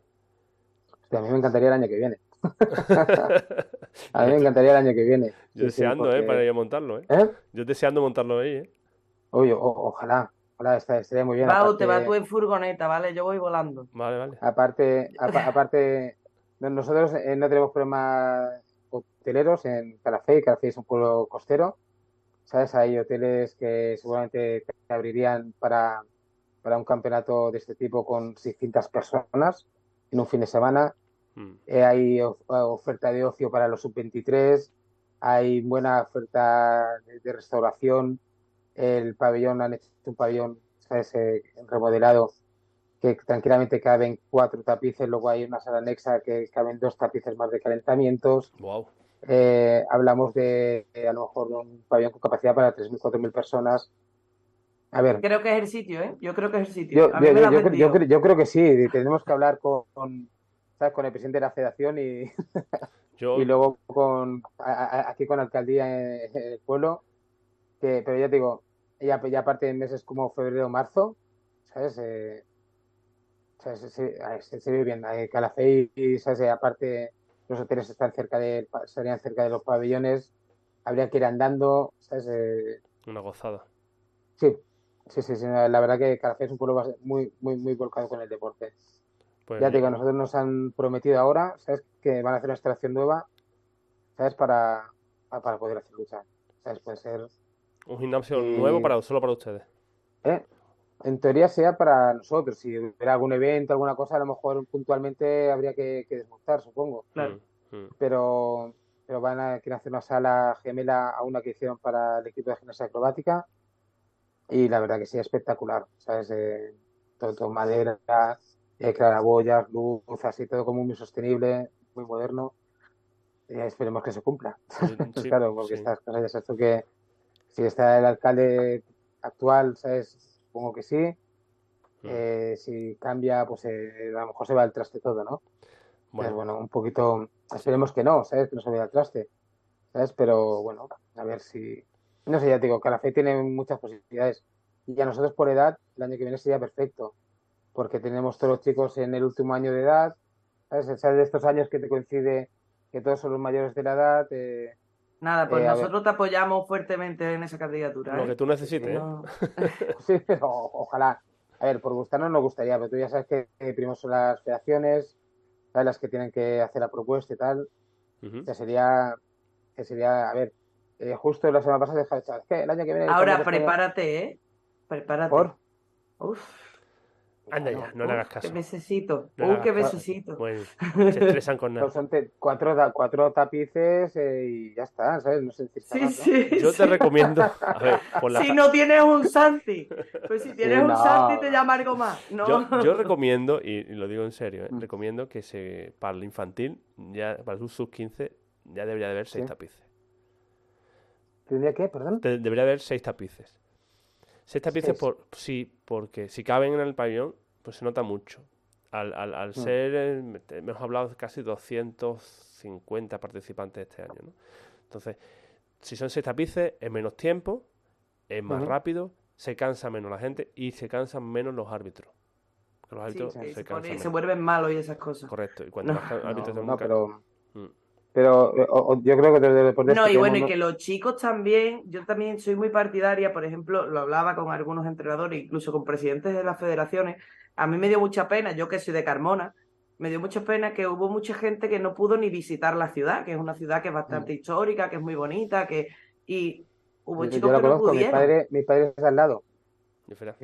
Hostia, 1.03 1.19
a 1.19 1.23
mí 1.23 1.29
me 1.31 1.39
encantaría 1.39 1.69
el 1.69 1.75
año 1.75 1.89
que 1.89 1.97
viene. 1.97 2.17
A 4.13 4.25
mí 4.27 4.33
me 4.33 4.39
encantaría 4.39 4.71
el 4.73 4.77
año 4.77 4.95
que 4.95 5.05
viene. 5.05 5.27
Yo 5.27 5.33
Sí, 5.33 5.55
sí, 5.55 5.65
deseando, 5.83 6.13
¿eh? 6.15 6.23
Para 6.23 6.43
ir 6.45 6.51
a 6.51 6.53
montarlo, 6.53 6.99
¿eh? 6.99 7.07
¿Eh? 7.09 7.31
Yo 7.53 7.65
deseando 7.65 8.01
montarlo 8.01 8.39
ahí, 8.41 8.57
¿eh? 8.57 8.71
Oye, 9.31 9.53
o- 9.53 9.59
ojalá, 9.61 10.31
ojalá 10.57 10.77
esta- 10.77 10.99
estaría 10.99 11.25
muy 11.25 11.37
bien. 11.37 11.49
Pau, 11.49 11.77
te 11.77 11.87
vas 11.87 12.05
tú 12.05 12.15
en 12.15 12.27
furgoneta, 12.27 12.87
¿vale? 12.87 13.15
Yo 13.15 13.25
voy 13.25 13.39
volando. 13.39 13.89
Vale, 13.93 14.19
vale. 14.19 14.39
Aparte, 14.41 15.11
apa- 15.19 15.47
aparte, 15.47 16.19
no- 16.61 16.71
nosotros 16.71 17.13
eh, 17.15 17.37
no 17.37 17.49
tenemos 17.49 17.73
problemas 17.73 18.63
hoteleros 18.91 19.65
en 19.65 19.99
Calafell. 19.99 20.45
Calafell 20.45 20.71
es 20.71 20.77
un 20.77 20.85
pueblo 20.85 21.27
costero. 21.27 21.79
¿Sabes? 22.45 22.75
Hay 22.77 22.97
hoteles 22.97 23.57
que 23.57 23.97
seguramente 23.99 24.65
te 24.87 24.95
abrirían 24.95 25.53
para, 25.59 26.01
para 26.67 26.79
un 26.79 26.85
campeonato 26.85 27.53
de 27.53 27.59
este 27.59 27.77
tipo 27.77 28.05
con 28.05 28.37
600 28.37 28.89
personas 28.89 29.65
en 30.11 30.19
un 30.19 30.27
fin 30.27 30.41
de 30.41 30.49
semana. 30.49 30.97
Mm. 31.37 31.53
Eh, 31.65 31.85
hay 31.85 32.21
of- 32.21 32.39
oferta 32.49 33.13
de 33.13 33.25
ocio 33.25 33.53
para 33.53 33.69
los 33.69 33.83
sub-23. 33.83 34.69
Hay 35.21 35.61
buena 35.61 36.03
oferta 36.03 36.99
de, 37.07 37.21
de 37.21 37.33
restauración. 37.33 38.19
El 38.75 39.15
pabellón, 39.15 39.63
han 39.63 39.75
hecho 39.75 39.89
un 40.07 40.17
pabellón 40.17 40.59
¿sabes? 40.81 41.15
Eh, 41.15 41.45
remodelado, 41.69 42.33
que 43.01 43.15
tranquilamente 43.15 43.81
caben 43.81 44.19
cuatro 44.29 44.65
tapices, 44.65 45.09
luego 45.09 45.29
hay 45.29 45.45
una 45.45 45.61
sala 45.61 45.79
anexa 45.79 46.19
que 46.19 46.49
caben 46.49 46.81
dos 46.81 46.97
tapices 46.97 47.37
más 47.37 47.53
de 47.53 47.61
calentamientos. 47.61 48.53
Wow. 48.59 48.89
Eh, 49.23 49.85
hablamos 49.89 50.35
de, 50.35 50.89
a 51.09 51.13
lo 51.13 51.23
mejor 51.29 51.53
un 51.53 51.85
pabellón 51.87 52.11
con 52.11 52.21
capacidad 52.23 52.57
para 52.57 52.75
3.000, 52.75 52.99
4.000 52.99 53.31
personas. 53.31 53.89
A 54.97 55.03
ver. 55.03 55.21
Creo 55.21 55.43
que 55.43 55.55
es 55.55 55.63
el 55.63 55.69
sitio, 55.69 56.01
¿eh? 56.01 56.17
Yo 56.23 56.35
creo 56.35 56.51
que 56.51 56.63
es 56.63 56.69
el 56.69 56.75
sitio. 56.75 57.11
Yo, 58.09 58.21
creo 58.23 58.37
que 58.37 58.47
sí, 58.47 58.89
tenemos 58.91 59.23
que 59.25 59.33
hablar 59.33 59.59
con, 59.59 59.85
¿sabes? 60.79 60.95
con 60.95 61.05
el 61.05 61.13
presidente 61.13 61.37
de 61.37 61.41
la 61.41 61.51
federación 61.51 61.99
y, 61.99 62.33
y 63.21 63.45
luego 63.45 63.79
con 63.87 64.43
aquí 64.57 65.27
con 65.27 65.37
la 65.37 65.43
alcaldía 65.43 66.25
en, 66.25 66.31
el 66.35 66.61
pueblo. 66.65 67.03
Que, 67.79 68.01
pero 68.07 68.19
ya 68.19 68.31
te 68.31 68.37
digo, 68.37 68.63
ya, 68.99 69.21
ya 69.29 69.41
aparte 69.41 69.67
de 69.67 69.75
meses 69.75 70.03
como 70.03 70.33
febrero 70.33 70.65
o 70.65 70.71
marzo, 70.71 71.15
¿sabes? 71.75 71.99
Eh, 71.99 72.43
¿sabes? 73.59 73.81
Se, 73.81 74.61
se, 74.61 74.71
vive 74.71 74.85
bien. 74.85 75.05
Calafé 75.31 75.91
y, 75.95 76.19
¿sabes? 76.19 76.41
aparte 76.49 77.13
los 77.49 77.61
hoteles 77.61 77.91
están 77.91 78.15
cerca 78.15 78.39
de, 78.39 78.67
estarían 78.83 79.21
cerca 79.21 79.45
de 79.45 79.51
los 79.51 79.63
pabellones, 79.63 80.33
habría 80.87 81.11
que 81.11 81.19
ir 81.19 81.27
andando, 81.27 81.93
¿sabes? 81.99 82.27
Eh, 82.29 82.81
Una 83.07 83.21
gozada. 83.21 83.67
Sí, 84.37 84.57
sí, 85.09 85.23
sí, 85.23 85.47
la 85.47 85.81
verdad 85.81 85.99
que 85.99 86.19
Calafé 86.19 86.45
es 86.45 86.51
un 86.51 86.59
pueblo 86.59 86.97
muy, 87.01 87.33
muy, 87.41 87.57
muy 87.57 87.75
volcado 87.75 88.09
con 88.09 88.21
el 88.21 88.29
deporte. 88.29 88.73
Pues 89.47 89.61
ya 89.61 89.71
te 89.71 89.77
digo, 89.77 89.89
nosotros 89.91 90.15
nos 90.15 90.35
han 90.35 90.73
prometido 90.73 91.21
ahora, 91.21 91.55
¿sabes? 91.59 91.85
Que 92.01 92.21
van 92.23 92.35
a 92.35 92.39
hacer 92.39 92.49
una 92.49 92.55
instalación 92.55 92.93
nueva, 92.95 93.29
¿sabes? 94.17 94.35
Para, 94.35 94.93
para 95.31 95.59
poder 95.59 95.79
hacer 95.79 95.93
lucha. 95.93 96.25
¿Sabes? 96.65 96.81
Puede 96.81 96.97
ser... 96.97 97.29
Un 97.87 97.99
gimnasio 97.99 98.41
nuevo 98.41 98.83
para 98.83 99.01
solo 99.03 99.21
para 99.21 99.33
ustedes. 99.33 99.63
¿Eh? 100.25 100.45
En 101.05 101.21
teoría 101.21 101.49
sea 101.49 101.77
para 101.77 102.15
nosotros. 102.15 102.59
Si 102.59 102.77
hubiera 102.77 103.13
algún 103.13 103.33
evento, 103.33 103.73
alguna 103.73 103.95
cosa, 103.95 104.17
a 104.17 104.19
lo 104.19 104.27
mejor 104.27 104.67
puntualmente 104.67 105.53
habría 105.53 105.75
que, 105.75 106.05
desmontar, 106.11 106.61
supongo. 106.63 107.05
Claro. 107.13 107.39
Mm, 107.71 107.77
mm. 107.77 107.89
Pero, 107.99 108.75
pero 109.07 109.21
van 109.21 109.39
a 109.39 109.61
quieren 109.61 109.79
hacer 109.79 109.93
una 109.93 110.01
sala 110.01 110.59
gemela 110.63 111.11
a 111.11 111.23
una 111.23 111.41
que 111.41 111.51
hicieron 111.51 111.79
para 111.79 112.19
el 112.19 112.27
equipo 112.27 112.51
de 112.51 112.57
gimnasia 112.57 112.87
acrobática. 112.87 113.47
Y 114.49 114.69
la 114.69 114.81
verdad 114.81 114.99
que 114.99 115.07
sí, 115.07 115.19
espectacular. 115.19 115.87
¿Sabes? 115.99 116.31
Eh, 116.31 116.75
todo, 117.19 117.51
madera, 117.51 117.99
eh, 118.79 118.93
claraboyas, 118.93 119.71
luz, 119.71 120.03
así, 120.23 120.47
todo 120.47 120.65
como 120.65 120.85
muy 120.85 120.97
sostenible, 120.97 121.71
muy 121.95 122.05
moderno. 122.05 122.55
Y 123.49 123.59
esperemos 123.59 124.03
que 124.03 124.13
se 124.13 124.23
cumpla. 124.23 124.59
claro, 125.23 125.55
porque 125.55 125.75
estas 125.75 126.01
cosas 126.01 126.23
ya 126.23 126.29
sabes 126.29 126.59
que 126.59 126.85
si 127.51 127.63
está 127.63 127.99
el 127.99 128.05
alcalde 128.05 128.83
actual, 129.23 129.77
¿sabes? 129.77 130.37
supongo 130.57 130.73
que 130.73 130.83
sí. 130.83 130.97
Mm. 130.97 132.09
Eh, 132.09 132.57
si 132.57 132.97
cambia, 132.97 133.47
pues 133.47 133.65
eh, 133.65 134.13
a 134.17 134.21
lo 134.21 134.27
mejor 134.29 134.47
se 134.47 134.55
va 134.55 134.63
al 134.63 134.73
traste 134.73 135.01
todo, 135.01 135.25
¿no? 135.25 135.43
Bueno. 136.13 136.35
bueno, 136.35 136.59
un 136.59 136.69
poquito, 136.69 137.29
esperemos 137.55 137.93
que 137.93 138.03
no, 138.03 138.25
¿sabes? 138.25 138.49
Que 138.49 138.57
no 138.57 138.63
se 138.63 138.71
vaya 138.71 138.85
al 138.85 138.91
traste, 138.91 139.29
¿sabes? 139.93 140.13
Pero 140.13 140.63
bueno, 140.63 140.89
a 141.17 141.25
ver 141.25 141.41
si, 141.41 141.85
no 142.27 142.41
sé, 142.41 142.49
ya 142.49 142.61
te 142.61 142.67
digo, 142.67 142.81
que 142.81 142.91
la 142.91 142.99
fe 142.99 143.13
tiene 143.13 143.41
muchas 143.43 143.79
posibilidades. 143.79 144.45
Y 144.87 145.01
a 145.01 145.05
nosotros 145.05 145.33
por 145.33 145.49
edad, 145.49 145.79
el 145.97 146.03
año 146.03 146.17
que 146.17 146.25
viene 146.25 146.39
sería 146.39 146.59
perfecto, 146.59 147.15
porque 147.73 148.01
tenemos 148.01 148.39
todos 148.39 148.57
los 148.57 148.61
chicos 148.61 148.99
en 148.99 149.15
el 149.15 149.25
último 149.25 149.55
año 149.55 149.73
de 149.73 149.83
edad, 149.83 150.17
¿sabes? 150.69 151.01
¿Sabes 151.01 151.17
de 151.19 151.23
estos 151.23 151.45
años 151.45 151.69
que 151.69 151.79
te 151.79 151.89
coincide 151.89 152.51
que 152.93 153.01
todos 153.01 153.21
son 153.21 153.33
los 153.33 153.41
mayores 153.41 153.75
de 153.75 153.83
la 153.83 153.93
edad? 153.95 154.27
Eh, 154.31 154.77
Nada, 155.21 155.49
pues 155.49 155.65
eh, 155.65 155.67
nosotros 155.67 156.03
te 156.03 156.11
apoyamos 156.11 156.67
fuertemente 156.67 157.33
en 157.33 157.43
esa 157.43 157.59
candidatura. 157.59 158.17
Lo 158.17 158.25
¿eh? 158.25 158.29
que 158.29 158.37
tú 158.37 158.47
necesites. 158.47 158.91
¿eh? 158.91 159.01
sí, 160.01 160.19
pero 160.27 160.49
ojalá. 160.51 161.21
A 161.59 161.67
ver, 161.67 161.81
por 161.81 161.95
gustarnos 161.95 162.31
nos 162.31 162.43
gustaría, 162.43 162.77
pero 162.77 162.91
tú 162.91 162.97
ya 162.97 163.09
sabes 163.09 163.27
que 163.27 163.49
primero 163.59 163.95
son 163.95 164.11
las 164.11 164.43
federaciones, 164.43 165.17
¿sabes? 165.73 165.87
las 165.87 165.99
que 165.99 166.09
tienen 166.09 166.31
que 166.31 166.61
hacer 166.61 166.81
la 166.81 166.89
propuesta 166.89 167.33
y 167.33 167.37
tal. 167.37 167.69
Que 168.21 168.55
sería, 168.55 169.15
que 169.77 169.85
sería, 169.85 170.29
a 170.29 170.35
ver, 170.35 170.53
justo 171.19 171.51
la 171.51 171.61
semana 171.61 171.79
pasada 171.79 172.03
de 172.03 172.19
es 172.19 172.47
que 172.49 172.63
el 172.63 172.71
año 172.71 172.85
que 172.85 172.95
viene. 172.95 173.07
Ahora 173.09 173.43
prepárate, 173.45 174.19
¿eh? 174.19 174.39
Prepárate. 174.89 175.31
¿Por? 175.31 175.57
Uf. 176.19 176.67
Anda 177.49 177.71
ya, 177.71 177.93
no 177.95 178.07
le 178.07 178.13
hagas 178.13 178.29
caso. 178.29 178.49
Qué 178.49 178.55
necesito. 178.55 179.31
No 179.37 179.61
qué 179.61 179.71
necesito. 179.71 180.37
Bueno, 180.37 180.63
se 181.13 181.25
estresan 181.25 181.57
con 181.57 181.75
nada. 181.75 181.89
Son 181.91 182.11
cuatro, 182.41 182.75
cuatro 182.93 183.33
tapices 183.33 184.17
eh, 184.17 184.47
y 184.49 184.75
ya 184.75 184.83
está, 184.83 185.21
¿sabes? 185.21 185.43
No 185.43 185.53
sé 185.53 185.69
sí, 185.77 186.09
sí, 186.09 186.49
Yo 186.61 186.73
te 186.73 186.87
recomiendo. 186.87 187.43
A 187.43 187.79
ver, 187.79 188.01
Si 188.43 188.53
no 188.53 188.71
tienes 188.73 189.01
un 189.01 189.29
Santi, 189.29 189.89
pues 190.27 190.43
si 190.43 190.55
tienes 190.55 190.83
un 190.83 190.97
Santi 190.97 191.39
te 191.39 191.53
llama 191.53 191.75
algo 191.75 191.95
más. 191.95 192.21
No. 192.33 192.83
Yo, 192.83 192.95
recomiendo, 192.95 193.61
y, 193.63 193.85
lo 193.85 194.09
digo 194.09 194.25
en 194.25 194.33
serio, 194.33 194.65
¿eh? 194.65 194.69
mm. 194.69 194.81
recomiendo 194.81 195.29
que 195.29 195.43
se, 195.43 195.95
para 196.01 196.19
el 196.19 196.25
infantil, 196.25 196.83
ya 197.13 197.37
para 197.45 197.59
el 197.59 197.69
sub 197.69 197.91
15, 197.91 198.33
ya 198.65 198.87
debería 198.87 199.07
de 199.07 199.13
haber 199.13 199.29
seis 199.29 199.47
tapices. 199.47 199.86
¿Tendría 201.47 201.73
qué, 201.75 201.89
perdón? 201.89 202.21
debería 202.21 202.63
haber 202.63 202.81
seis 202.81 203.03
tapices. 203.03 203.57
Seis 204.45 204.63
tapices, 204.63 204.99
por, 204.99 205.27
sí, 205.33 205.73
porque 205.85 206.29
si 206.29 206.45
caben 206.45 206.75
en 206.75 206.81
el 206.81 206.95
pabellón, 206.95 207.35
pues 207.63 207.77
se 207.77 207.85
nota 207.85 208.03
mucho. 208.03 208.43
Al, 208.93 209.13
al, 209.13 209.51
mm. 209.51 209.53
ser, 209.53 210.43
hemos 210.51 210.81
hablado 210.81 211.09
de 211.09 211.17
casi 211.17 211.43
250 211.43 213.19
participantes 213.19 213.89
este 213.89 214.03
año, 214.03 214.15
¿no? 214.23 214.33
Entonces, 214.85 215.17
si 215.81 215.97
son 215.97 216.11
seis 216.11 216.25
tapices, 216.25 216.75
es 216.81 216.91
menos 216.91 217.17
tiempo, 217.17 217.65
es 218.29 218.43
más 218.43 218.65
rápido, 218.65 219.13
se 219.37 219.57
cansa 219.57 219.91
menos 219.91 220.11
la 220.11 220.19
gente 220.19 220.51
y 220.55 220.73
se 220.73 220.89
cansan 220.89 221.25
menos 221.25 221.55
los 221.55 221.71
árbitros. 221.71 222.13
Los 222.91 223.01
árbitros 223.01 223.33
se, 223.33 223.53
se, 223.53 223.99
se, 223.99 224.09
vuelven 224.09 224.41
malos 224.41 224.73
y 224.73 224.77
esas 224.77 224.97
cosas. 224.97 225.29
Correcto. 225.29 225.65
Y 225.65 225.71
cuando 225.71 225.95
los 225.95 226.03
árbitros 226.25 226.55
no, 226.65 226.77
pero... 226.77 227.23
Mm 227.55 227.67
pero 228.17 228.57
eh, 228.57 228.67
yo 229.03 229.15
creo 229.19 229.35
que 229.35 229.41
desde 229.41 229.95
No, 229.95 230.09
y 230.09 230.17
bueno, 230.17 230.39
y 230.39 230.47
que 230.47 230.57
los 230.57 230.79
chicos 230.79 231.21
también, 231.21 231.83
yo 231.85 232.03
también 232.07 232.41
soy 232.41 232.57
muy 232.57 232.71
partidaria, 232.71 233.31
por 233.31 233.45
ejemplo, 233.45 233.87
lo 233.87 234.01
hablaba 234.01 234.35
con 234.35 234.51
algunos 234.51 234.87
entrenadores, 234.87 235.45
incluso 235.45 235.71
con 235.71 235.85
presidentes 235.85 236.35
de 236.35 236.43
las 236.43 236.59
federaciones, 236.59 237.23
a 237.57 237.67
mí 237.67 237.77
me 237.77 237.89
dio 237.89 238.01
mucha 238.01 238.27
pena, 238.27 238.53
yo 238.53 238.71
que 238.71 238.79
soy 238.79 238.95
de 238.95 239.05
Carmona, 239.05 239.55
me 239.99 240.09
dio 240.09 240.19
mucha 240.19 240.41
pena 240.45 240.73
que 240.73 240.87
hubo 240.87 241.11
mucha 241.11 241.35
gente 241.35 241.69
que 241.69 241.79
no 241.79 241.93
pudo 241.93 242.17
ni 242.17 242.31
visitar 242.31 242.75
la 242.75 242.89
ciudad, 242.89 243.23
que 243.27 243.33
es 243.33 243.39
una 243.39 243.55
ciudad 243.55 243.83
que 243.83 243.89
es 243.89 243.95
bastante 243.95 244.33
mm. 244.33 244.37
histórica, 244.37 244.89
que 244.89 244.97
es 244.97 245.03
muy 245.03 245.15
bonita, 245.15 245.67
que 245.67 245.89
y 246.27 246.65
hubo 247.05 247.27
chicos 247.27 247.61
que 247.61 247.69
no 247.69 247.79
pudieron. 247.79 248.13
Mi 248.13 248.19
padre, 248.19 248.47
mi 248.49 248.63
padre 248.63 248.95
está 248.97 249.09
al 249.09 249.17
lado. 249.17 249.43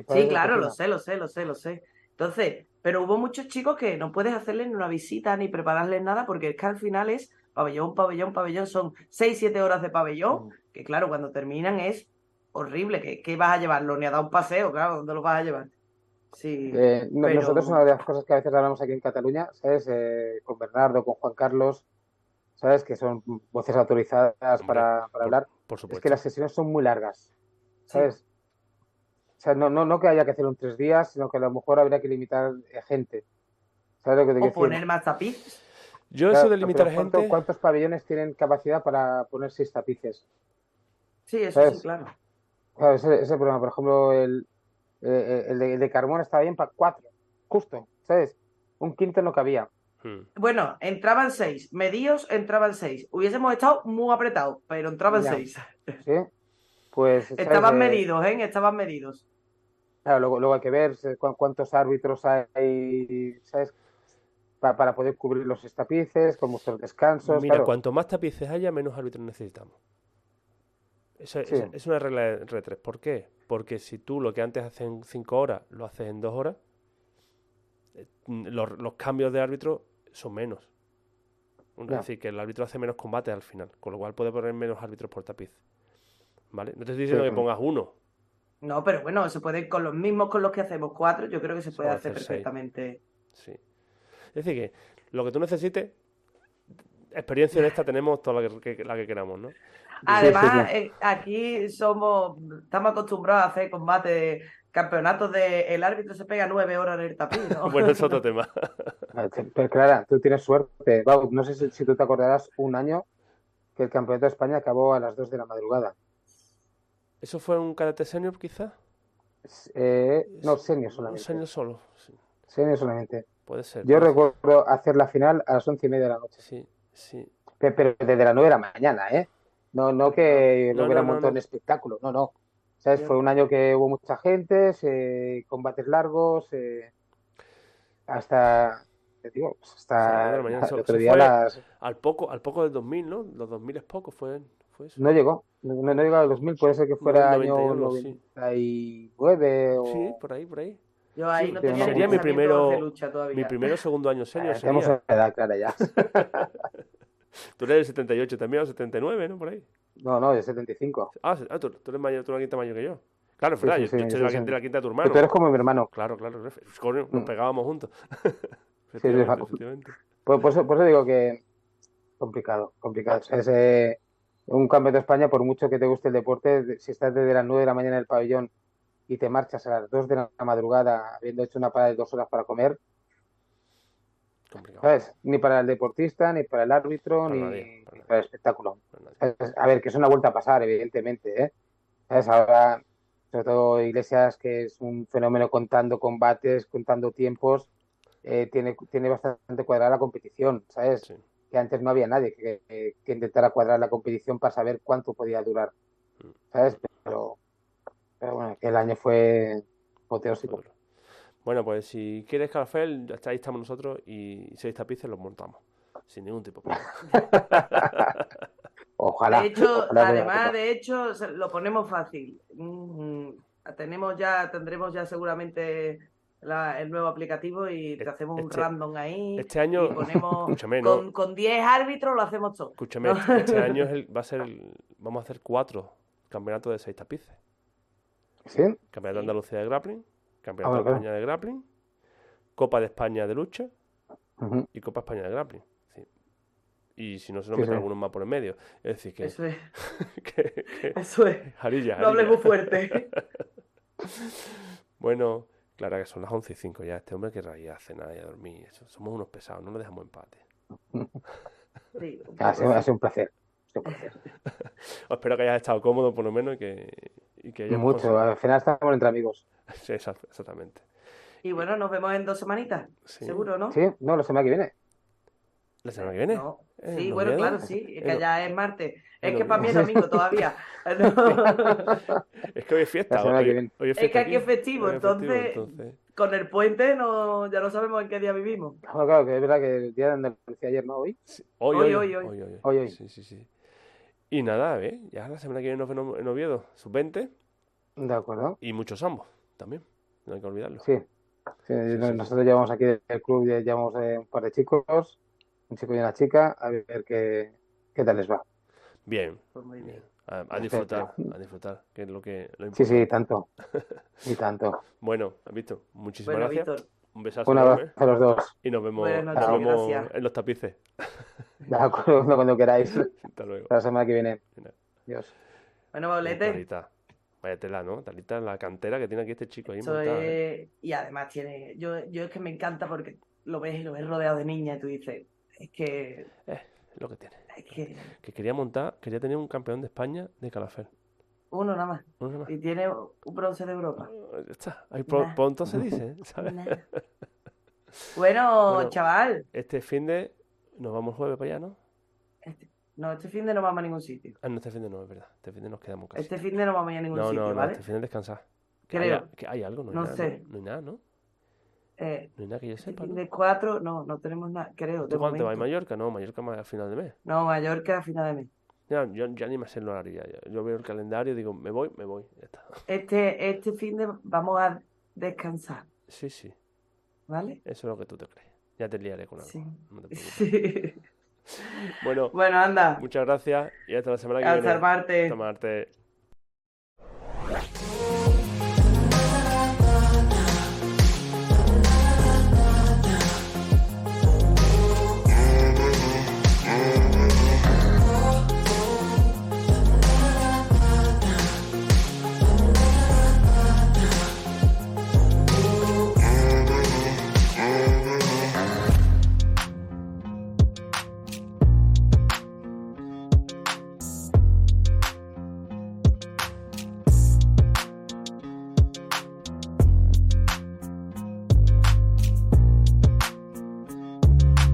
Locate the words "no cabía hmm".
49.21-50.21